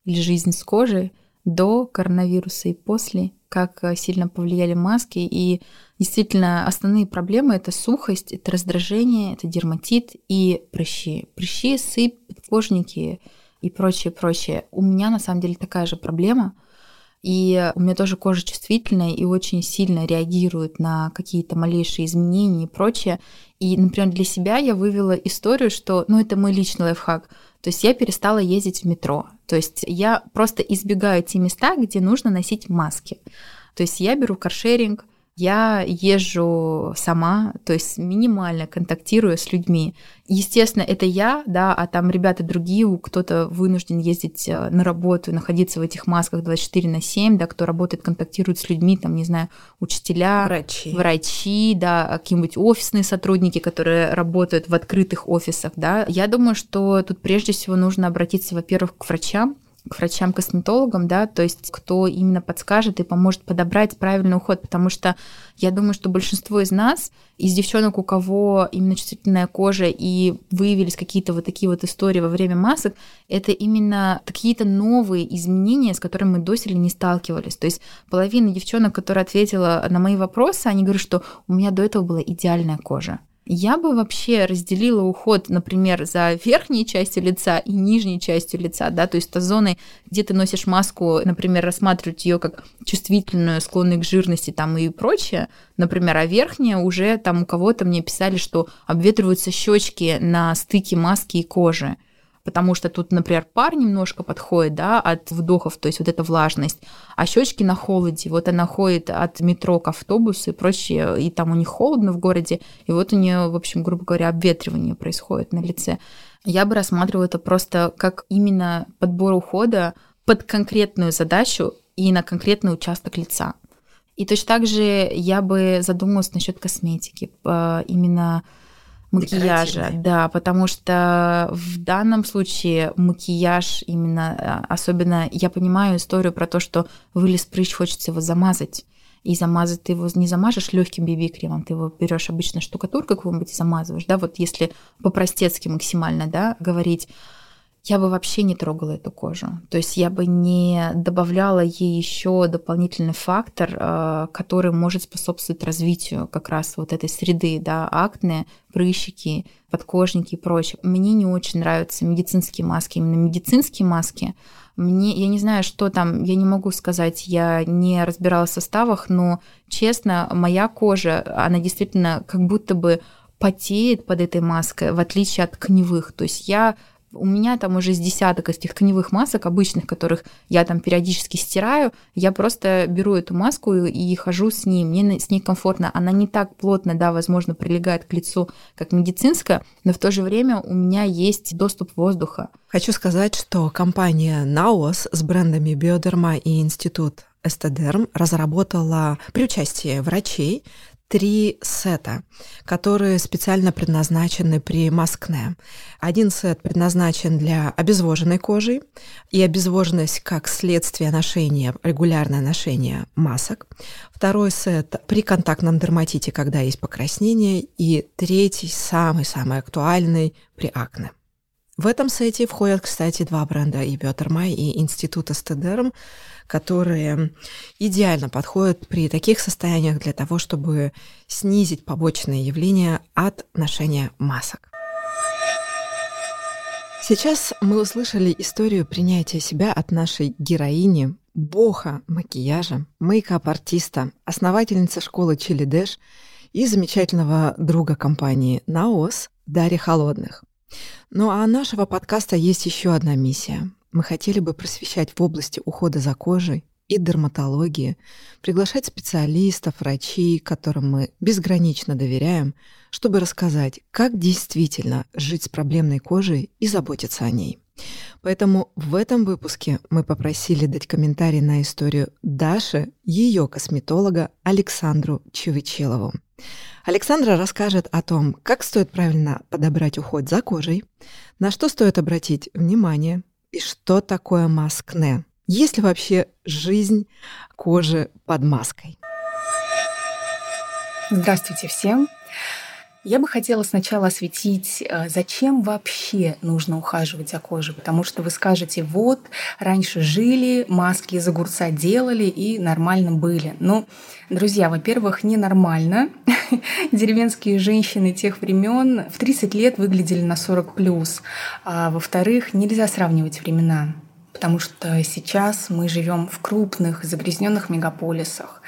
или 0.04 0.20
жизнь 0.20 0.52
с 0.52 0.62
кожей 0.66 1.14
до 1.46 1.86
коронавируса 1.86 2.70
и 2.70 2.74
после, 2.74 3.32
как 3.50 3.84
э, 3.84 3.96
сильно 3.96 4.28
повлияли 4.28 4.74
маски. 4.74 5.20
И 5.20 5.62
действительно, 6.00 6.66
основные 6.66 7.06
проблемы— 7.06 7.54
это 7.56 7.72
сухость, 7.72 8.32
это 8.32 8.52
раздражение, 8.52 9.34
это 9.34 9.48
дерматит 9.48 10.12
и 10.28 10.64
прыщи. 10.72 11.28
Прыщи, 11.36 11.78
сыпь, 11.78 12.26
подкожники 12.28 13.20
и 13.62 13.70
прочее, 13.70 14.12
прочее. 14.12 14.66
У 14.72 14.82
меня 14.82 15.10
на 15.10 15.20
самом 15.20 15.42
деле 15.42 15.56
такая 15.56 15.86
же 15.86 15.96
проблема— 15.96 16.56
и 17.24 17.72
у 17.76 17.80
меня 17.80 17.96
тоже 17.96 18.18
кожа 18.18 18.44
чувствительная 18.44 19.12
и 19.12 19.24
очень 19.24 19.64
сильно 19.64 20.06
реагирует 20.06 20.78
на 20.78 21.10
какие-то 21.12 21.58
малейшие 21.58 22.06
изменения 22.06 22.66
и 22.66 22.68
прочее. 22.68 23.22
И, 23.64 23.78
например, 23.78 24.10
для 24.10 24.26
себя 24.26 24.58
я 24.58 24.76
вывела 24.76 25.14
историю, 25.14 25.72
что, 25.72 26.04
ну, 26.10 26.20
это 26.20 26.36
мой 26.36 26.52
личный 26.52 26.88
лайфхак. 26.88 27.30
То 27.62 27.70
есть 27.70 27.82
я 27.86 27.94
перестала 27.94 28.40
ездить 28.40 28.82
в 28.82 28.86
метро. 28.86 29.28
То 29.46 29.56
есть 29.56 29.86
я 29.88 30.22
просто 30.34 30.62
избегаю 30.64 31.24
те 31.24 31.40
места, 31.40 31.78
где 31.78 32.02
нужно 32.02 32.30
носить 32.30 32.68
маски. 32.68 33.22
То 33.74 33.84
есть 33.84 34.02
я 34.02 34.16
беру 34.18 34.36
каршеринг, 34.36 35.06
я 35.36 35.84
езжу 35.88 36.94
сама, 36.96 37.54
то 37.66 37.74
есть 37.74 37.98
минимально 37.98 38.68
контактирую 38.68 39.38
с 39.38 39.52
людьми. 39.52 39.96
Естественно, 40.28 40.84
это 40.84 41.06
я, 41.06 41.44
да, 41.48 41.74
а 41.74 41.88
там 41.88 42.12
ребята 42.12 42.44
другие, 42.44 42.88
кто-то 43.02 43.48
вынужден 43.48 43.98
ездить 43.98 44.48
э, 44.48 44.70
на 44.70 44.84
работу, 44.84 45.34
находиться 45.34 45.80
в 45.80 45.84
этих 45.84 46.06
масках 46.06 46.44
24 46.44 46.88
на 46.88 47.02
7, 47.02 47.38
да, 47.38 47.48
кто 47.48 47.66
работает, 47.66 48.04
контактирует 48.04 48.60
с 48.60 48.70
людьми, 48.70 48.96
там, 48.96 49.16
не 49.16 49.26
знаю, 49.26 49.50
учителя, 49.80 50.46
Врачи. 50.46 50.94
врачи, 50.96 51.74
да, 51.76 52.20
какие-нибудь 52.20 52.58
офисные 52.58 53.04
сотрудники, 53.04 53.58
которые 53.58 54.14
работают 54.14 54.70
в 54.70 54.76
открытых 54.76 55.28
офисах, 55.28 55.72
да. 55.76 56.06
Я 56.08 56.28
думаю, 56.28 56.54
что 56.54 57.02
тут 57.02 57.22
прежде 57.22 57.54
всего 57.54 57.76
нужно 57.76 58.08
обратиться, 58.08 58.54
во-первых, 58.54 58.96
к 58.98 59.10
врачам, 59.10 59.56
к 59.90 59.98
врачам-косметологам, 59.98 61.08
да, 61.08 61.28
то 61.28 61.44
есть 61.44 61.70
кто 61.72 62.08
именно 62.08 62.42
подскажет 62.42 63.00
и 63.00 63.04
поможет 63.04 63.44
подобрать 63.44 63.98
правильный 63.98 64.38
уход, 64.38 64.62
потому 64.62 64.90
что 64.90 65.16
я 65.58 65.72
думаю, 65.72 65.94
что 65.94 66.10
большинство 66.10 66.62
из 66.62 66.72
нас, 66.72 67.12
из 67.38 67.54
девчонок, 67.54 67.98
у 67.98 68.04
кого 68.04 68.68
именно 68.72 68.96
чувствительная 68.96 69.48
кожа 69.48 69.86
и 69.86 70.36
выявились 70.52 70.96
какие-то 70.96 71.34
вот 71.34 71.46
такие 71.46 71.70
вот 71.70 71.84
истории 71.84 72.22
во 72.22 72.30
время 72.30 72.56
масок, 72.56 72.96
это 73.28 73.52
именно 73.52 74.22
какие-то 74.26 74.64
новые 74.64 75.36
изменения, 75.36 75.94
с 75.94 76.00
которыми 76.00 76.38
мы 76.38 76.40
доселе 76.40 76.76
не 76.76 76.90
сталкивались. 76.90 77.58
То 77.58 77.66
есть 77.66 77.82
половина 78.10 78.54
девчонок, 78.54 78.96
которая 78.96 79.26
ответила 79.26 79.86
на 79.90 80.00
мои 80.00 80.16
вопросы, 80.16 80.68
они 80.68 80.84
говорят, 80.84 81.02
что 81.02 81.24
у 81.48 81.54
меня 81.54 81.72
до 81.72 81.84
этого 81.84 82.04
была 82.04 82.22
идеальная 82.22 82.78
кожа. 82.78 83.20
Я 83.46 83.78
бы 83.78 83.94
вообще 83.94 84.46
разделила 84.46 85.04
уход, 85.04 85.50
например, 85.50 86.06
за 86.06 86.40
верхней 86.46 86.86
частью 86.86 87.24
лица 87.24 87.58
и 87.58 87.74
нижней 87.74 88.20
частью 88.20 88.62
лица, 88.62 88.90
да, 88.90 89.06
то 89.06 89.18
есть 89.18 89.32
та 89.32 89.42
зоны, 89.42 89.78
где 90.10 90.24
ты 90.24 90.34
носишь 90.34 90.66
маску, 90.66 91.20
например, 91.26 91.66
рассматривать 91.66 92.24
ее 92.24 92.40
как 92.40 92.64
чувствительную, 92.86 93.60
склонную 93.60 94.00
к 94.00 94.06
жирности 94.06 94.52
там 94.52 94.78
и 94.78 94.88
прочее, 94.88 95.50
например, 95.76 96.16
а 96.16 96.26
верхняя 96.26 96.78
уже 96.78 97.18
там 97.18 97.44
у 97.44 97.46
кого-то 97.46 97.84
мне 97.84 98.02
писали, 98.02 98.38
что 98.38 98.68
обветриваются 98.88 99.52
щечки 99.52 100.20
на 100.22 100.56
стыке 100.56 100.96
маски 100.96 101.38
и 101.38 101.44
кожи 101.44 101.98
потому 102.44 102.76
что 102.76 102.90
тут, 102.90 103.12
например, 103.12 103.46
пар 103.54 103.76
немножко 103.76 104.24
подходит, 104.24 104.76
да, 104.76 105.00
от 105.00 105.32
вдохов, 105.32 105.78
то 105.78 105.88
есть 105.88 106.00
вот 106.00 106.08
эта 106.08 106.24
влажность, 106.24 106.80
а 107.16 107.26
щечки 107.26 107.64
на 107.64 107.76
холоде, 107.76 108.30
вот 108.30 108.48
она 108.48 108.66
ходит 108.66 109.10
от 109.10 109.40
метро 109.40 109.80
к 109.80 109.88
автобусу 109.88 110.52
и 110.52 110.54
прочее, 110.54 111.22
и 111.22 111.32
там 111.32 111.52
у 111.52 111.56
них 111.56 111.68
холодно 111.68 112.12
в 112.12 112.18
городе, 112.18 112.60
и 112.86 112.92
вот 112.92 113.14
у 113.14 113.18
нее, 113.18 113.50
в 113.50 113.56
общем, 113.56 113.84
грубо 113.84 114.04
говоря, 114.04 114.30
обветривание 114.30 114.96
происходит 114.96 115.54
на 115.54 115.60
лице. 115.60 116.00
Я 116.46 116.66
бы 116.66 116.76
рассматривала 116.76 117.26
это 117.26 117.40
просто 117.40 117.94
как 117.98 118.26
именно 118.28 118.88
подбор 119.00 119.34
ухода 119.34 119.94
под 120.26 120.44
конкретную 120.44 121.14
задачу 121.14 121.74
и 121.96 122.12
на 122.12 122.24
конкретный 122.24 122.74
участок 122.74 123.18
лица. 123.18 123.54
И 124.16 124.26
точно 124.26 124.48
так 124.48 124.68
же 124.68 125.10
я 125.12 125.42
бы 125.42 125.80
задумалась 125.82 126.34
насчет 126.34 126.60
косметики, 126.60 127.32
э, 127.46 127.84
именно 127.88 128.44
макияжа, 129.14 129.92
да, 129.94 130.28
потому 130.28 130.68
что 130.68 131.50
в 131.52 131.78
данном 131.78 132.26
случае 132.26 132.94
макияж 132.98 133.84
именно, 133.88 134.36
а, 134.38 134.66
особенно 134.68 135.30
я 135.32 135.50
понимаю 135.50 135.98
историю 135.98 136.34
про 136.34 136.48
то, 136.48 136.60
что 136.60 136.88
вылез 137.14 137.46
прыщ, 137.46 137.74
хочется 137.74 138.12
его 138.12 138.22
замазать. 138.22 138.86
И 139.24 139.36
замазать 139.36 139.84
ты 139.84 139.94
его 139.94 140.10
не 140.16 140.28
замажешь 140.28 140.74
легким 140.74 141.06
BB-кремом, 141.06 141.64
ты 141.64 141.74
его 141.74 141.88
берешь 141.98 142.30
обычно 142.30 142.60
штукатуркой 142.60 143.16
какую-нибудь 143.16 143.52
и 143.52 143.56
замазываешь, 143.56 144.06
да, 144.06 144.18
вот 144.18 144.38
если 144.38 144.74
по-простецки 145.02 145.70
максимально, 145.70 146.28
да, 146.28 146.58
говорить, 146.60 147.08
я 147.86 148.00
бы 148.00 148.10
вообще 148.10 148.44
не 148.44 148.56
трогала 148.56 148.92
эту 148.92 149.12
кожу. 149.12 149.48
То 149.70 149.76
есть 149.76 149.98
я 149.98 150.10
бы 150.10 150.26
не 150.26 150.92
добавляла 150.96 151.60
ей 151.60 151.98
еще 151.98 152.48
дополнительный 152.48 153.14
фактор, 153.14 153.76
э, 153.78 154.28
который 154.32 154.72
может 154.72 155.04
способствовать 155.04 155.64
развитию 155.66 156.30
как 156.30 156.48
раз 156.48 156.78
вот 156.78 156.94
этой 156.94 157.10
среды, 157.10 157.60
да, 157.60 157.86
акне, 157.92 158.46
прыщики, 158.72 159.46
подкожники 159.70 160.36
и 160.36 160.38
прочее. 160.38 160.80
Мне 160.82 161.14
не 161.14 161.26
очень 161.26 161.60
нравятся 161.60 162.06
медицинские 162.06 162.66
маски, 162.66 163.00
именно 163.00 163.16
медицинские 163.16 163.86
маски. 163.86 164.34
Мне, 164.78 165.12
я 165.12 165.28
не 165.28 165.38
знаю, 165.38 165.62
что 165.62 165.90
там, 165.90 166.24
я 166.24 166.36
не 166.36 166.46
могу 166.46 166.72
сказать, 166.72 167.28
я 167.28 167.66
не 167.66 168.02
разбиралась 168.06 168.52
в 168.52 168.54
составах, 168.54 169.10
но 169.10 169.42
честно, 169.68 170.30
моя 170.32 170.70
кожа, 170.70 171.22
она 171.36 171.60
действительно 171.60 172.24
как 172.28 172.42
будто 172.48 172.76
бы 172.76 173.02
потеет 173.40 174.06
под 174.06 174.22
этой 174.22 174.40
маской, 174.40 174.94
в 174.94 175.00
отличие 175.02 175.44
от 175.44 175.52
тканевых. 175.52 176.14
То 176.14 176.24
есть 176.24 176.48
я 176.48 176.78
у 177.14 177.26
меня 177.26 177.58
там 177.58 177.78
уже 177.78 177.94
с 177.94 178.00
десяток 178.00 178.50
из 178.50 178.58
этих 178.58 178.74
тканевых 178.74 179.12
масок 179.12 179.46
обычных, 179.46 179.88
которых 179.88 180.24
я 180.50 180.66
там 180.66 180.80
периодически 180.80 181.38
стираю, 181.38 181.92
я 182.16 182.32
просто 182.32 182.86
беру 182.88 183.16
эту 183.16 183.34
маску 183.34 183.74
и, 183.74 183.90
и 183.90 184.16
хожу 184.16 184.52
с 184.52 184.66
ней, 184.66 184.84
мне 184.84 185.20
с 185.20 185.30
ней 185.30 185.40
комфортно. 185.40 185.92
Она 185.94 186.12
не 186.12 186.28
так 186.28 186.56
плотно, 186.56 186.96
да, 186.96 187.12
возможно, 187.12 187.56
прилегает 187.56 188.06
к 188.06 188.14
лицу, 188.14 188.50
как 188.76 188.92
медицинская, 188.92 189.64
но 189.84 189.94
в 189.94 189.98
то 189.98 190.12
же 190.12 190.24
время 190.24 190.60
у 190.60 190.74
меня 190.74 191.04
есть 191.04 191.56
доступ 191.56 191.92
воздуха. 191.96 192.50
Хочу 192.68 192.92
сказать, 192.92 193.36
что 193.36 193.70
компания 193.70 194.46
Naos 194.46 195.08
с 195.12 195.24
брендами 195.24 195.74
Биодерма 195.74 196.38
и 196.38 196.60
Институт 196.60 197.26
Эстедерм 197.44 198.08
разработала 198.14 199.18
при 199.34 199.44
участии 199.44 200.00
врачей 200.00 200.64
три 201.14 201.60
сета, 201.62 202.24
которые 202.66 203.20
специально 203.20 203.72
предназначены 203.72 204.60
при 204.60 204.90
маскне. 204.90 205.56
Один 206.00 206.32
сет 206.32 206.64
предназначен 206.64 207.38
для 207.38 207.70
обезвоженной 207.70 208.40
кожи, 208.40 208.82
и 209.30 209.40
обезвоженность 209.44 210.22
как 210.22 210.48
следствие 210.48 211.12
ношения, 211.12 211.76
регулярное 211.84 212.42
ношение 212.42 213.06
масок. 213.14 213.68
Второй 214.12 214.50
сет 214.50 215.04
при 215.06 215.22
контактном 215.22 215.78
дерматите, 215.78 216.32
когда 216.32 216.62
есть 216.62 216.80
покраснение. 216.80 217.68
И 217.78 218.08
третий, 218.16 218.68
самый-самый 218.68 219.60
актуальный, 219.60 220.34
при 220.56 220.72
акне. 220.74 221.12
В 221.78 221.86
этом 221.86 222.10
сете 222.10 222.46
входят, 222.48 222.82
кстати, 222.82 223.22
два 223.22 223.46
бренда 223.46 223.84
и 223.84 223.96
Bioderma, 223.98 224.52
и 224.52 224.80
Institut 224.80 225.30
Esthederm, 225.30 225.92
которые 226.48 227.34
идеально 227.80 228.30
подходят 228.30 228.88
при 228.88 229.10
таких 229.10 229.40
состояниях 229.40 230.00
для 230.00 230.14
того, 230.14 230.38
чтобы 230.40 230.92
снизить 231.28 231.86
побочные 231.86 232.46
явления 232.46 233.02
от 233.14 233.46
ношения 233.54 234.12
масок. 234.20 234.70
Сейчас 237.06 237.54
мы 237.60 237.82
услышали 237.82 238.34
историю 238.38 238.86
принятия 238.86 239.42
себя 239.42 239.74
от 239.74 239.92
нашей 239.92 240.36
героини, 240.38 241.16
бога 241.34 242.02
макияжа, 242.08 242.86
мейкап-артиста, 243.02 244.12
основательницы 244.24 245.02
школы 245.02 245.36
Чили 245.36 245.66
Дэш 245.66 246.00
и 246.54 246.66
замечательного 246.66 247.56
друга 247.58 247.98
компании 247.98 248.64
NAOS 248.68 249.30
Дарьи 249.46 249.78
Холодных. 249.78 250.46
Ну 251.10 251.30
а 251.30 251.46
нашего 251.46 251.86
подкаста 251.86 252.36
есть 252.36 252.66
еще 252.66 252.94
одна 252.94 253.16
миссия. 253.16 253.70
Мы 253.94 254.02
хотели 254.02 254.40
бы 254.40 254.54
просвещать 254.54 255.12
в 255.16 255.22
области 255.22 255.62
ухода 255.66 256.00
за 256.00 256.16
кожей 256.16 256.66
и 256.88 256.98
дерматологии, 256.98 257.96
приглашать 258.42 258.88
специалистов, 258.88 259.76
врачей, 259.80 260.40
которым 260.40 260.90
мы 260.90 261.12
безгранично 261.22 261.96
доверяем, 261.96 262.56
чтобы 262.90 263.20
рассказать, 263.20 263.82
как 263.92 264.18
действительно 264.18 265.06
жить 265.14 265.44
с 265.44 265.50
проблемной 265.50 266.00
кожей 266.00 266.50
и 266.60 266.68
заботиться 266.68 267.24
о 267.24 267.32
ней. 267.32 267.60
Поэтому 268.22 268.72
в 268.76 268.96
этом 268.96 269.26
выпуске 269.26 269.80
мы 269.92 270.04
попросили 270.04 270.66
дать 270.66 270.88
комментарий 270.88 271.42
на 271.42 271.62
историю 271.62 272.12
Даши, 272.24 272.94
ее 273.04 273.48
косметолога 273.48 274.32
Александру 274.42 275.22
Чевычелову. 275.32 276.14
Александра 276.84 277.38
расскажет 277.38 277.88
о 277.92 278.02
том, 278.02 278.34
как 278.42 278.64
стоит 278.64 278.92
правильно 278.92 279.44
подобрать 279.50 280.00
уход 280.00 280.28
за 280.28 280.42
кожей, 280.42 280.84
на 281.38 281.52
что 281.52 281.70
стоит 281.70 282.00
обратить 282.00 282.50
внимание 282.54 283.24
и 283.54 283.60
что 283.60 284.02
такое 284.02 284.48
маскне. 284.48 285.26
Есть 285.46 285.78
ли 285.78 285.84
вообще 285.84 286.28
жизнь 286.44 287.08
кожи 287.56 288.10
под 288.26 288.44
маской? 288.44 288.98
Здравствуйте 291.12 291.68
всем! 291.68 292.10
Я 293.06 293.20
бы 293.20 293.28
хотела 293.28 293.64
сначала 293.64 294.08
осветить, 294.08 294.82
э, 294.82 295.10
зачем 295.10 295.62
вообще 295.62 296.38
нужно 296.42 296.78
ухаживать 296.78 297.32
за 297.32 297.40
кожей, 297.40 297.76
потому 297.76 298.06
что 298.06 298.22
вы 298.22 298.30
скажете, 298.30 298.82
вот, 298.82 299.20
раньше 299.60 300.00
жили, 300.00 300.66
маски 300.70 301.16
из 301.16 301.28
огурца 301.28 301.70
делали 301.70 302.24
и 302.24 302.60
нормально 302.60 303.12
были. 303.12 303.58
Ну, 303.60 303.86
друзья, 304.30 304.70
во-первых, 304.70 305.26
ненормально. 305.26 306.12
Деревенские 306.94 307.60
женщины 307.60 308.14
тех 308.14 308.40
времен 308.40 309.04
в 309.10 309.18
30 309.18 309.54
лет 309.54 309.78
выглядели 309.78 310.22
на 310.22 310.38
40 310.38 310.76
плюс. 310.76 311.24
А 311.66 311.90
во-вторых, 311.90 312.54
нельзя 312.54 312.88
сравнивать 312.88 313.42
времена 313.42 313.96
потому 314.34 314.60
что 314.60 315.02
сейчас 315.04 315.70
мы 315.70 315.88
живем 315.88 316.28
в 316.28 316.40
крупных 316.40 317.06
загрязненных 317.06 317.70
мегаполисах 317.70 318.62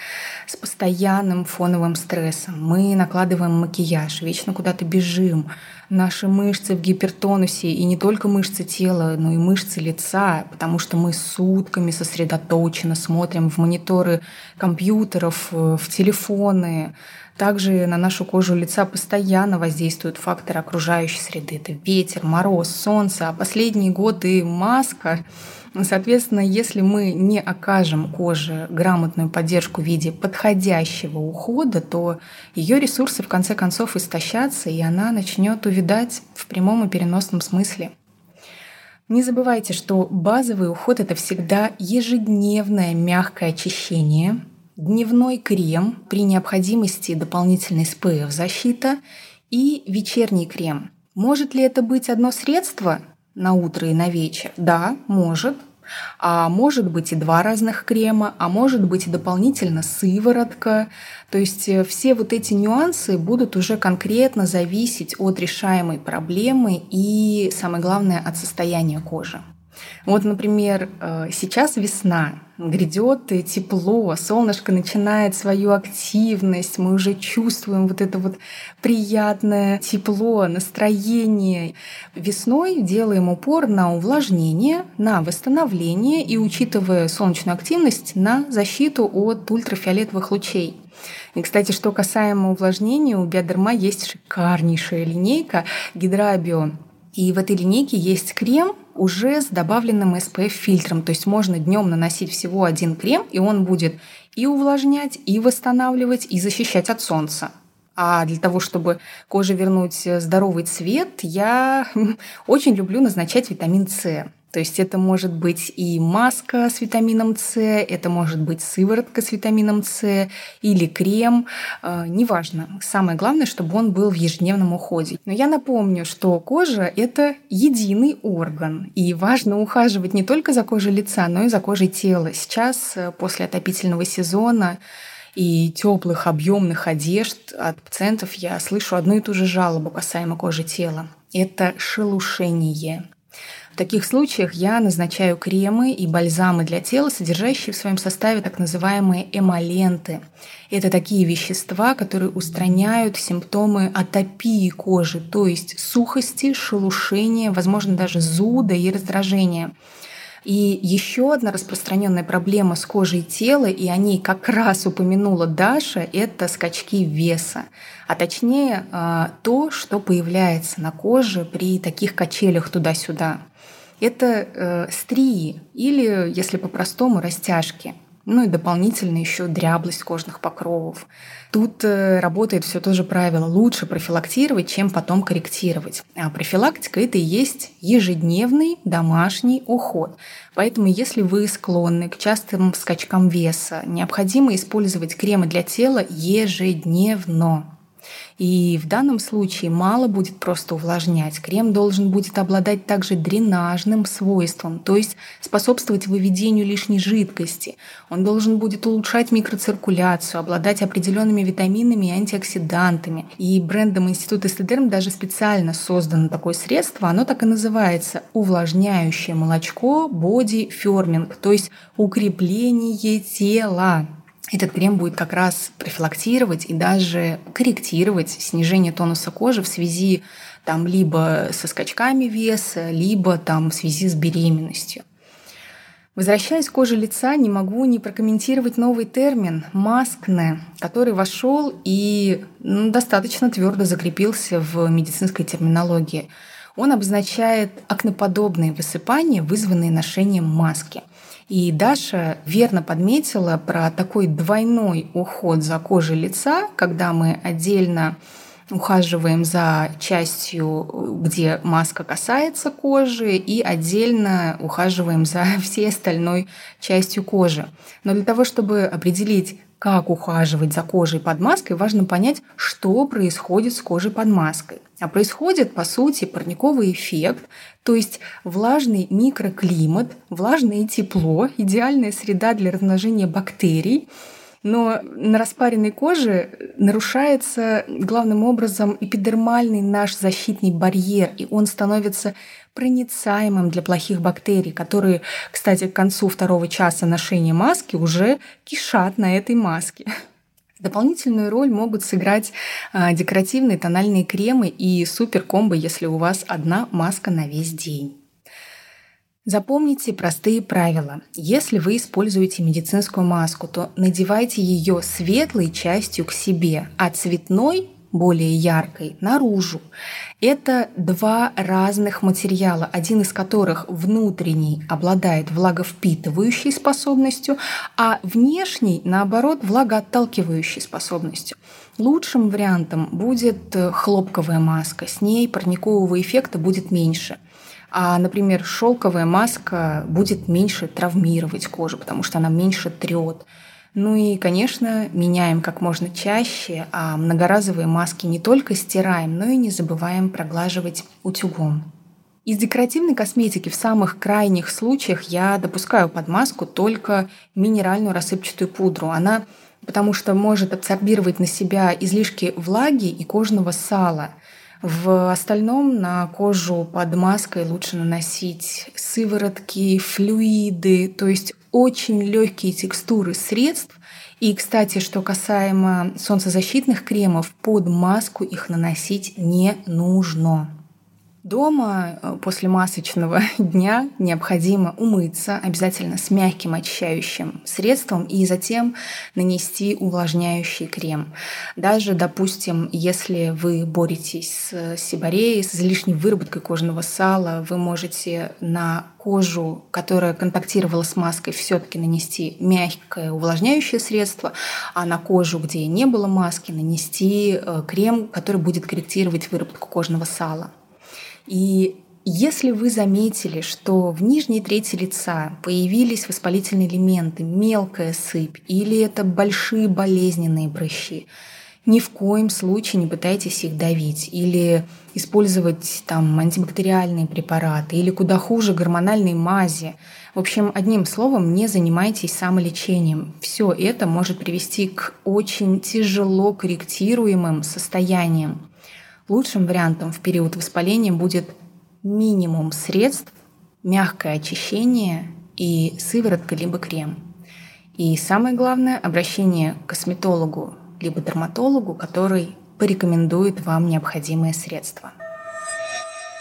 с 0.47 0.55
постоянным 0.55 1.45
фоновым 1.45 1.95
стрессом. 1.95 2.61
Мы 2.61 2.95
накладываем 2.95 3.53
макияж, 3.59 4.21
вечно 4.21 4.53
куда-то 4.53 4.85
бежим. 4.85 5.47
Наши 5.89 6.27
мышцы 6.27 6.75
в 6.75 6.81
гипертонусе, 6.81 7.69
и 7.69 7.83
не 7.83 7.97
только 7.97 8.27
мышцы 8.27 8.63
тела, 8.63 9.15
но 9.17 9.31
и 9.31 9.37
мышцы 9.37 9.79
лица, 9.79 10.45
потому 10.51 10.79
что 10.79 10.97
мы 10.97 11.13
сутками 11.13 11.91
сосредоточенно 11.91 12.95
смотрим 12.95 13.49
в 13.49 13.57
мониторы 13.57 14.21
компьютеров, 14.57 15.49
э, 15.51 15.77
в 15.79 15.89
телефоны. 15.89 16.95
Также 17.37 17.85
на 17.85 17.97
нашу 17.97 18.23
кожу 18.23 18.55
лица 18.55 18.85
постоянно 18.85 19.59
воздействуют 19.59 20.17
факторы 20.17 20.59
окружающей 20.59 21.19
среды. 21.19 21.57
Это 21.57 21.73
ветер, 21.73 22.23
мороз, 22.23 22.69
солнце, 22.69 23.27
а 23.27 23.33
последние 23.33 23.91
годы 23.91 24.43
маска 24.43 25.25
Соответственно, 25.83 26.39
если 26.39 26.79
мы 26.79 27.11
не 27.11 27.39
окажем 27.39 28.11
коже 28.11 28.67
грамотную 28.69 29.29
поддержку 29.29 29.81
в 29.81 29.85
виде 29.85 30.11
подходящего 30.11 31.19
ухода, 31.19 31.81
то 31.81 32.19
ее 32.53 32.79
ресурсы 32.79 33.21
в 33.21 33.27
конце 33.27 33.55
концов 33.55 33.97
истощатся, 33.97 34.69
и 34.69 34.81
она 34.81 35.11
начнет 35.11 35.65
увидать 35.65 36.21
в 36.33 36.47
прямом 36.47 36.85
и 36.85 36.89
переносном 36.89 37.41
смысле. 37.41 37.91
Не 39.09 39.21
забывайте, 39.21 39.73
что 39.73 40.07
базовый 40.09 40.69
уход 40.69 40.99
это 40.99 41.13
всегда 41.13 41.71
ежедневное 41.77 42.93
мягкое 42.93 43.49
очищение, 43.49 44.39
дневной 44.77 45.37
крем, 45.37 46.03
при 46.09 46.23
необходимости 46.23 47.13
дополнительный 47.13 47.83
SPF 47.83 48.31
защита 48.31 48.99
и 49.49 49.83
вечерний 49.87 50.45
крем. 50.45 50.91
Может 51.13 51.53
ли 51.53 51.63
это 51.63 51.81
быть 51.81 52.09
одно 52.09 52.31
средство? 52.31 53.01
на 53.35 53.53
утро 53.53 53.87
и 53.87 53.93
на 53.93 54.09
вечер? 54.09 54.51
Да, 54.57 54.97
может. 55.07 55.57
А 56.17 56.49
может 56.49 56.89
быть 56.89 57.11
и 57.11 57.15
два 57.15 57.43
разных 57.43 57.85
крема, 57.85 58.33
а 58.39 58.49
может 58.49 58.83
быть 58.83 59.05
и 59.05 59.11
дополнительно 59.11 59.83
сыворотка. 59.83 60.87
То 61.29 61.37
есть 61.37 61.69
э, 61.69 61.83
все 61.83 62.15
вот 62.15 62.33
эти 62.33 62.55
нюансы 62.55 63.19
будут 63.19 63.55
уже 63.55 63.77
конкретно 63.77 64.47
зависеть 64.47 65.13
от 65.19 65.39
решаемой 65.39 65.99
проблемы 65.99 66.81
и, 66.89 67.53
самое 67.55 67.83
главное, 67.83 68.19
от 68.19 68.35
состояния 68.35 68.99
кожи. 68.99 69.43
Вот, 70.05 70.23
например, 70.23 70.89
э, 71.01 71.29
сейчас 71.31 71.77
весна, 71.77 72.39
грядет 72.57 73.27
тепло, 73.45 74.15
солнышко 74.15 74.71
начинает 74.71 75.35
свою 75.35 75.71
активность, 75.71 76.77
мы 76.77 76.93
уже 76.93 77.13
чувствуем 77.15 77.87
вот 77.87 78.01
это 78.01 78.17
вот 78.17 78.37
приятное 78.81 79.77
тепло, 79.79 80.47
настроение. 80.47 81.73
Весной 82.15 82.81
делаем 82.81 83.29
упор 83.29 83.67
на 83.67 83.93
увлажнение, 83.93 84.85
на 84.97 85.21
восстановление 85.21 86.23
и, 86.23 86.37
учитывая 86.37 87.07
солнечную 87.07 87.55
активность, 87.55 88.15
на 88.15 88.45
защиту 88.49 89.09
от 89.11 89.49
ультрафиолетовых 89.51 90.31
лучей. 90.31 90.79
И, 91.35 91.41
кстати, 91.41 91.73
что 91.73 91.91
касаемо 91.91 92.51
увлажнения, 92.51 93.17
у 93.17 93.25
Биодерма 93.25 93.73
есть 93.73 94.07
шикарнейшая 94.07 95.03
линейка 95.03 95.65
Гидрабио. 95.93 96.71
И 97.15 97.31
в 97.31 97.37
этой 97.37 97.55
линейке 97.55 97.97
есть 97.97 98.33
крем, 98.33 98.75
уже 98.93 99.41
с 99.41 99.47
добавленным 99.47 100.15
SPF-фильтром. 100.15 101.01
То 101.01 101.11
есть 101.11 101.25
можно 101.25 101.57
днем 101.57 101.89
наносить 101.89 102.31
всего 102.31 102.65
один 102.65 102.95
крем, 102.95 103.25
и 103.31 103.39
он 103.39 103.63
будет 103.63 103.95
и 104.35 104.45
увлажнять, 104.45 105.17
и 105.25 105.39
восстанавливать, 105.39 106.27
и 106.29 106.39
защищать 106.39 106.89
от 106.89 107.01
солнца. 107.01 107.51
А 107.95 108.25
для 108.25 108.37
того, 108.37 108.59
чтобы 108.59 108.99
коже 109.29 109.53
вернуть 109.53 110.07
здоровый 110.19 110.65
цвет, 110.65 111.19
я 111.21 111.87
очень 112.47 112.75
люблю 112.75 112.99
назначать 112.99 113.49
витамин 113.49 113.87
С. 113.87 114.25
То 114.55 114.59
есть 114.59 114.79
это 114.79 114.97
может 114.97 115.33
быть 115.33 115.73
и 115.75 115.99
маска 115.99 116.69
с 116.69 116.79
витамином 116.79 117.35
С, 117.35 117.59
это 117.59 118.09
может 118.09 118.39
быть 118.39 118.61
сыворотка 118.61 119.21
с 119.21 119.33
витамином 119.33 119.83
С 119.83 120.29
или 120.61 120.85
крем, 120.85 121.47
э, 121.83 122.05
неважно. 122.07 122.69
Самое 122.81 123.17
главное, 123.17 123.47
чтобы 123.47 123.77
он 123.77 123.91
был 123.91 124.09
в 124.09 124.13
ежедневном 124.13 124.71
уходе. 124.71 125.19
Но 125.25 125.33
я 125.33 125.47
напомню, 125.47 126.05
что 126.05 126.39
кожа— 126.39 126.83
это 126.95 127.35
единый 127.49 128.17
орган, 128.21 128.93
и 128.95 129.13
важно 129.13 129.59
ухаживать 129.59 130.13
не 130.13 130.23
только 130.23 130.53
за 130.53 130.63
кожей 130.63 130.93
лица, 130.93 131.27
но 131.27 131.43
и 131.43 131.49
за 131.49 131.59
кожей 131.59 131.89
тела. 131.89 132.31
Сейчас, 132.33 132.93
э, 132.95 133.11
после 133.11 133.47
отопительного 133.47 134.05
сезона, 134.05 134.77
и 135.35 135.69
теплых 135.69 136.27
объемных 136.27 136.87
одежд 136.87 137.51
от 137.59 137.81
пациентов 137.81 138.35
я 138.35 138.57
слышу 138.61 138.95
одну 138.95 139.17
и 139.17 139.19
ту 139.19 139.33
же 139.33 139.45
жалобу 139.45 139.89
касаемо 139.89 140.37
кожи 140.37 140.63
тела. 140.63 141.09
Это 141.33 141.73
шелушение. 141.77 143.09
В 143.75 143.77
таких 143.77 144.05
случаях 144.05 144.53
я 144.53 144.79
назначаю 144.79 145.35
кремы 145.35 145.91
и 145.91 146.07
бальзамы 146.07 146.63
для 146.63 146.79
тела, 146.79 147.09
содержащие 147.09 147.73
в 147.73 147.75
своем 147.75 147.97
составе 147.97 148.39
так 148.39 148.57
называемые 148.57 149.27
эмоленты. 149.37 150.21
Это 150.71 150.89
такие 150.89 151.25
вещества, 151.25 151.93
которые 151.93 152.29
устраняют 152.29 153.17
симптомы 153.17 153.91
атопии 153.93 154.69
кожи, 154.69 155.19
то 155.19 155.45
есть 155.45 155.77
сухости, 155.77 156.53
шелушения, 156.53 157.51
возможно, 157.51 157.97
даже 157.97 158.21
зуда 158.21 158.73
и 158.73 158.89
раздражения. 158.89 159.73
И 160.45 160.79
еще 160.81 161.33
одна 161.33 161.51
распространенная 161.51 162.23
проблема 162.23 162.75
с 162.75 162.85
кожей 162.85 163.23
тела, 163.23 163.65
и 163.65 163.89
о 163.89 163.97
ней 163.97 164.19
как 164.19 164.47
раз 164.47 164.85
упомянула 164.85 165.47
Даша, 165.47 166.07
это 166.13 166.47
скачки 166.47 167.03
веса. 167.03 167.65
А 168.07 168.15
точнее, 168.15 168.85
а, 168.93 169.31
то, 169.41 169.69
что 169.69 169.99
появляется 169.99 170.79
на 170.79 170.91
коже 170.91 171.43
при 171.43 171.77
таких 171.77 172.15
качелях 172.15 172.69
туда-сюда 172.69 173.41
это 174.05 174.47
э, 174.53 174.87
стрии 174.91 175.61
или, 175.73 176.31
если 176.31 176.57
по-простому, 176.57 177.21
растяжки. 177.21 177.95
Ну 178.25 178.43
и 178.43 178.47
дополнительно 178.47 179.19
еще 179.19 179.45
дряблость 179.45 180.03
кожных 180.03 180.39
покровов. 180.39 181.05
Тут 181.51 181.83
э, 181.83 182.19
работает 182.19 182.63
все 182.65 182.79
то 182.79 182.91
же 182.93 183.03
правило. 183.03 183.45
Лучше 183.45 183.85
профилактировать, 183.85 184.67
чем 184.67 184.89
потом 184.89 185.21
корректировать. 185.21 186.03
А 186.15 186.31
профилактика 186.31 186.99
это 186.99 187.19
и 187.19 187.21
есть 187.21 187.73
ежедневный 187.81 188.77
домашний 188.83 189.63
уход. 189.67 190.17
Поэтому, 190.55 190.87
если 190.87 191.21
вы 191.21 191.47
склонны 191.47 192.09
к 192.09 192.17
частым 192.17 192.73
скачкам 192.73 193.29
веса, 193.29 193.83
необходимо 193.85 194.55
использовать 194.55 195.15
кремы 195.15 195.45
для 195.45 195.61
тела 195.61 196.03
ежедневно. 196.09 197.74
И 198.37 198.79
в 198.81 198.87
данном 198.87 199.19
случае 199.19 199.71
мало 199.71 200.07
будет 200.07 200.37
просто 200.37 200.75
увлажнять. 200.75 201.39
Крем 201.39 201.73
должен 201.73 202.09
будет 202.09 202.37
обладать 202.37 202.85
также 202.85 203.15
дренажным 203.15 204.05
свойством, 204.05 204.79
то 204.79 204.95
есть 204.95 205.15
способствовать 205.41 206.07
выведению 206.07 206.65
лишней 206.65 206.99
жидкости. 206.99 207.77
Он 208.09 208.23
должен 208.23 208.57
будет 208.57 208.85
улучшать 208.85 209.31
микроциркуляцию, 209.31 210.39
обладать 210.39 210.81
определенными 210.81 211.41
витаминами 211.43 212.07
и 212.07 212.11
антиоксидантами. 212.11 213.25
И 213.37 213.61
брендом 213.61 214.09
Института 214.09 214.47
Эстедерм 214.47 214.89
даже 214.89 215.09
специально 215.11 215.73
создано 215.73 216.29
такое 216.29 216.53
средство, 216.53 217.09
оно 217.09 217.25
так 217.25 217.43
и 217.43 217.45
называется 217.45 218.23
увлажняющее 218.33 219.35
молочко 219.35 220.07
боди 220.07 220.69
ферминг, 220.69 221.35
то 221.35 221.51
есть 221.51 221.71
укрепление 221.97 223.19
тела 223.19 224.07
этот 224.51 224.71
крем 224.71 224.97
будет 224.97 225.15
как 225.15 225.33
раз 225.33 225.71
профилактировать 225.77 226.65
и 226.65 226.73
даже 226.73 227.39
корректировать 227.53 228.29
снижение 228.29 228.91
тонуса 228.91 229.31
кожи 229.31 229.61
в 229.63 229.67
связи 229.67 230.23
там 230.65 230.87
либо 230.87 231.49
со 231.51 231.67
скачками 231.67 232.25
веса, 232.25 232.91
либо 232.91 233.37
там 233.37 233.69
в 233.69 233.73
связи 233.73 234.07
с 234.07 234.15
беременностью. 234.15 235.03
Возвращаясь 236.15 236.69
к 236.69 236.71
коже 236.71 236.95
лица, 236.95 237.35
не 237.35 237.49
могу 237.49 237.83
не 237.83 237.99
прокомментировать 237.99 238.77
новый 238.77 239.03
термин 239.03 239.65
«маскне», 239.73 240.61
который 240.79 241.11
вошел 241.11 241.73
и 241.83 242.45
ну, 242.59 242.89
достаточно 242.89 243.51
твердо 243.51 243.83
закрепился 243.83 244.61
в 244.61 244.87
медицинской 244.87 245.43
терминологии. 245.43 246.29
Он 246.77 246.93
обозначает 246.93 247.71
акноподобные 247.89 248.71
высыпания, 248.71 249.41
вызванные 249.41 249.91
ношением 249.91 250.45
маски. 250.45 251.03
И 251.47 251.71
Даша 251.71 252.39
верно 252.45 252.81
подметила 252.81 253.61
про 253.63 253.91
такой 253.91 254.25
двойной 254.25 255.11
уход 255.13 255.61
за 255.61 255.77
кожей 255.77 256.17
лица, 256.17 256.67
когда 256.75 257.13
мы 257.13 257.39
отдельно 257.43 258.15
ухаживаем 258.71 259.45
за 259.45 259.91
частью, 259.99 261.19
где 261.21 261.59
маска 261.63 262.03
касается 262.03 262.71
кожи, 262.71 263.35
и 263.35 263.61
отдельно 263.61 264.57
ухаживаем 264.59 265.25
за 265.25 265.45
всей 265.61 265.89
остальной 265.89 266.47
частью 266.79 267.23
кожи. 267.23 267.67
Но 268.03 268.13
для 268.13 268.23
того, 268.23 268.43
чтобы 268.43 268.83
определить, 268.83 269.59
как 269.77 270.09
ухаживать 270.09 270.73
за 270.73 270.81
кожей 270.81 271.19
под 271.19 271.39
маской, 271.39 271.73
важно 271.73 272.05
понять, 272.05 272.41
что 272.55 273.05
происходит 273.05 273.73
с 273.73 273.81
кожей 273.81 274.09
под 274.09 274.27
маской. 274.27 274.81
А 274.99 275.07
происходит, 275.07 275.73
по 275.73 275.83
сути, 275.83 276.25
парниковый 276.25 276.91
эффект, 276.91 277.45
то 277.83 277.93
есть 277.93 278.19
влажный 278.43 279.05
микроклимат, 279.09 280.13
влажное 280.29 280.87
тепло, 280.87 281.49
идеальная 281.57 282.11
среда 282.11 282.53
для 282.53 282.71
размножения 282.71 283.27
бактерий– 283.27 284.07
но 284.65 284.99
на 285.03 285.37
распаренной 285.37 285.91
коже 285.91 286.73
нарушается 286.77 287.85
главным 287.87 288.43
образом 288.43 288.97
эпидермальный 288.99 289.83
наш 289.83 290.17
защитный 290.17 290.71
барьер, 290.71 291.29
и 291.37 291.47
он 291.51 291.67
становится 291.67 292.33
проницаемым 292.73 293.69
для 293.69 293.83
плохих 293.83 294.21
бактерий, 294.21 294.71
которые, 294.71 295.21
кстати, 295.51 295.85
к 295.85 295.93
концу 295.93 296.29
второго 296.29 296.67
часа 296.67 297.05
ношения 297.05 297.53
маски 297.53 297.95
уже 297.95 298.39
кишат 298.63 299.19
на 299.19 299.37
этой 299.37 299.53
маске. 299.53 300.05
Дополнительную 300.79 301.51
роль 301.51 301.69
могут 301.69 302.03
сыграть 302.03 302.51
а, 302.91 303.13
декоративные 303.13 303.77
тональные 303.77 304.23
кремы 304.23 304.67
и 304.67 305.05
суперкомбо, 305.05 305.75
если 305.75 306.07
у 306.07 306.17
вас 306.17 306.43
одна 306.47 306.89
маска 306.91 307.29
на 307.29 307.47
весь 307.47 307.71
день. 307.71 308.24
Запомните 309.45 310.11
простые 310.11 310.63
правила. 310.63 311.21
Если 311.35 311.77
вы 311.77 311.97
используете 311.97 312.63
медицинскую 312.63 313.27
маску, 313.27 313.67
то 313.67 313.91
надевайте 313.95 314.63
ее 314.63 315.03
светлой 315.03 315.69
частью 315.69 316.25
к 316.25 316.31
себе, 316.31 316.89
а 316.97 317.11
цветной 317.11 317.89
более 318.11 318.55
яркой 318.55 319.17
наружу. 319.21 319.81
Это 320.41 320.89
два 320.97 321.51
разных 321.55 322.23
материала, 322.23 322.89
один 322.91 323.21
из 323.21 323.33
которых 323.33 323.85
внутренний 323.87 324.83
обладает 324.89 325.51
влаговпитывающей 325.51 326.71
способностью, 326.71 327.57
а 327.97 328.19
внешний, 328.23 329.01
наоборот, 329.03 329.59
влагоотталкивающей 329.61 330.81
способностью. 330.81 331.55
Лучшим 331.99 332.49
вариантом 332.49 333.09
будет 333.11 333.75
хлопковая 333.93 334.59
маска, 334.59 335.07
с 335.07 335.21
ней 335.21 335.47
парникового 335.47 336.19
эффекта 336.19 336.57
будет 336.57 336.89
меньше. 336.89 337.37
А, 337.97 338.17
например, 338.17 338.65
шелковая 338.65 339.25
маска 339.25 340.03
будет 340.09 340.49
меньше 340.49 340.89
травмировать 340.89 341.67
кожу, 341.67 341.97
потому 341.97 342.23
что 342.23 342.39
она 342.39 342.49
меньше 342.49 342.89
трет. 342.89 343.45
Ну 343.93 344.15
и, 344.15 344.35
конечно, 344.35 345.07
меняем 345.13 345.61
как 345.61 345.79
можно 345.79 346.09
чаще, 346.09 346.87
а 346.91 347.15
многоразовые 347.15 347.87
маски 347.87 348.25
не 348.25 348.37
только 348.37 348.75
стираем, 348.75 349.37
но 349.37 349.45
и 349.45 349.55
не 349.55 349.69
забываем 349.69 350.29
проглаживать 350.29 351.05
утюгом. 351.23 351.89
Из 352.43 352.57
декоративной 352.57 353.15
косметики 353.15 353.69
в 353.69 353.75
самых 353.75 354.19
крайних 354.19 354.71
случаях 354.71 355.29
я 355.29 355.57
допускаю 355.57 356.09
под 356.09 356.27
маску 356.27 356.65
только 356.65 357.29
минеральную 357.55 358.13
рассыпчатую 358.13 358.67
пудру. 358.67 359.07
Она 359.07 359.43
потому 359.85 360.11
что 360.11 360.33
может 360.33 360.73
абсорбировать 360.73 361.39
на 361.39 361.45
себя 361.45 361.95
излишки 361.97 362.53
влаги 362.57 363.07
и 363.07 363.23
кожного 363.23 363.71
сала– 363.71 364.31
в 364.81 365.31
остальном 365.31 365.99
на 365.99 366.27
кожу 366.27 366.85
под 366.85 367.15
маской 367.15 367.65
лучше 367.65 367.97
наносить 367.97 368.89
сыворотки, 368.95 369.97
флюиды, 369.97 371.07
то 371.07 371.27
есть 371.27 371.53
очень 371.71 372.23
легкие 372.23 372.73
текстуры 372.73 373.33
средств. 373.33 373.99
И, 374.39 374.53
кстати, 374.53 374.99
что 374.99 375.21
касаемо 375.21 376.13
солнцезащитных 376.17 377.03
кремов, 377.03 377.53
под 377.61 377.87
маску 377.87 378.43
их 378.43 378.69
наносить 378.69 379.37
не 379.37 379.77
нужно. 379.85 380.69
Дома 381.45 382.17
э, 382.23 382.37
после 382.41 382.67
масочного 382.69 383.39
дня 383.59 384.09
необходимо 384.17 384.95
умыться 384.97 385.59
обязательно 385.61 386.17
с 386.17 386.31
мягким 386.31 386.73
очищающим 386.73 387.61
средством 387.65 388.23
и 388.23 388.47
затем 388.47 388.95
нанести 389.35 389.95
увлажняющий 389.95 390.87
крем. 390.87 391.35
Даже, 391.75 392.15
допустим, 392.15 392.89
если 392.91 393.51
вы 393.55 393.85
боретесь 393.85 394.71
с 394.71 394.97
сибареей, 394.97 395.63
с 395.63 395.75
излишней 395.75 396.15
выработкой 396.15 396.63
кожного 396.63 397.01
сала, 397.01 397.63
вы 397.69 397.77
можете 397.77 398.53
на 398.59 399.05
кожу, 399.19 399.85
которая 399.91 400.33
контактировала 400.33 401.03
с 401.03 401.15
маской, 401.15 401.51
все-таки 401.51 401.99
нанести 401.99 402.57
мягкое 402.59 403.31
увлажняющее 403.31 403.99
средство, 403.99 404.53
а 404.95 405.05
на 405.05 405.19
кожу, 405.19 405.59
где 405.59 405.85
не 405.85 406.07
было 406.07 406.25
маски, 406.25 406.71
нанести 406.71 407.59
э, 407.61 407.83
крем, 407.87 408.29
который 408.29 408.59
будет 408.59 408.87
корректировать 408.87 409.51
выработку 409.51 409.87
кожного 409.87 410.23
сала. 410.23 410.71
И 411.47 411.95
если 412.23 412.71
вы 412.71 412.89
заметили, 412.89 413.61
что 413.61 414.09
в 414.09 414.23
нижней 414.23 414.59
трети 414.59 414.95
лица 414.95 415.57
появились 415.63 416.27
воспалительные 416.27 416.87
элементы, 416.87 417.43
мелкая 417.43 418.13
сыпь 418.13 418.57
или 418.67 418.99
это 418.99 419.23
большие 419.23 419.87
болезненные 419.87 420.69
прыщи, 420.69 421.27
ни 421.85 421.99
в 421.99 422.09
коем 422.09 422.49
случае 422.49 423.03
не 423.03 423.07
пытайтесь 423.07 423.63
их 423.63 423.77
давить 423.77 424.29
или 424.31 424.83
использовать 425.13 426.03
там 426.07 426.39
антибактериальные 426.39 427.27
препараты 427.27 427.95
или 427.97 428.09
куда 428.09 428.39
хуже 428.39 428.73
гормональные 428.73 429.35
мази. 429.35 429.95
В 430.33 430.39
общем, 430.39 430.71
одним 430.73 431.05
словом, 431.05 431.53
не 431.53 431.67
занимайтесь 431.67 432.33
самолечением. 432.33 433.35
Все 433.39 433.71
это 433.71 434.07
может 434.07 434.39
привести 434.39 434.87
к 434.87 435.13
очень 435.25 435.79
тяжело 435.79 436.53
корректируемым 436.53 437.61
состояниям. 437.61 438.67
Лучшим 439.27 439.65
вариантом 439.65 440.11
в 440.11 440.19
период 440.19 440.55
воспаления 440.55 441.11
будет 441.11 441.49
минимум 442.03 442.71
средств, 442.71 443.33
мягкое 443.81 444.33
очищение 444.33 445.31
и 445.55 445.95
сыворотка 445.97 446.55
либо 446.55 446.77
крем. 446.77 447.17
И 447.97 448.15
самое 448.17 448.55
главное– 448.55 448.97
обращение 449.03 449.73
к 449.85 449.89
косметологу 449.89 450.75
либо 451.01 451.21
дерматологу, 451.21 451.95
который 451.95 452.55
порекомендует 452.77 453.65
вам 453.65 453.87
необходимые 453.87 454.53
средства. 454.53 455.11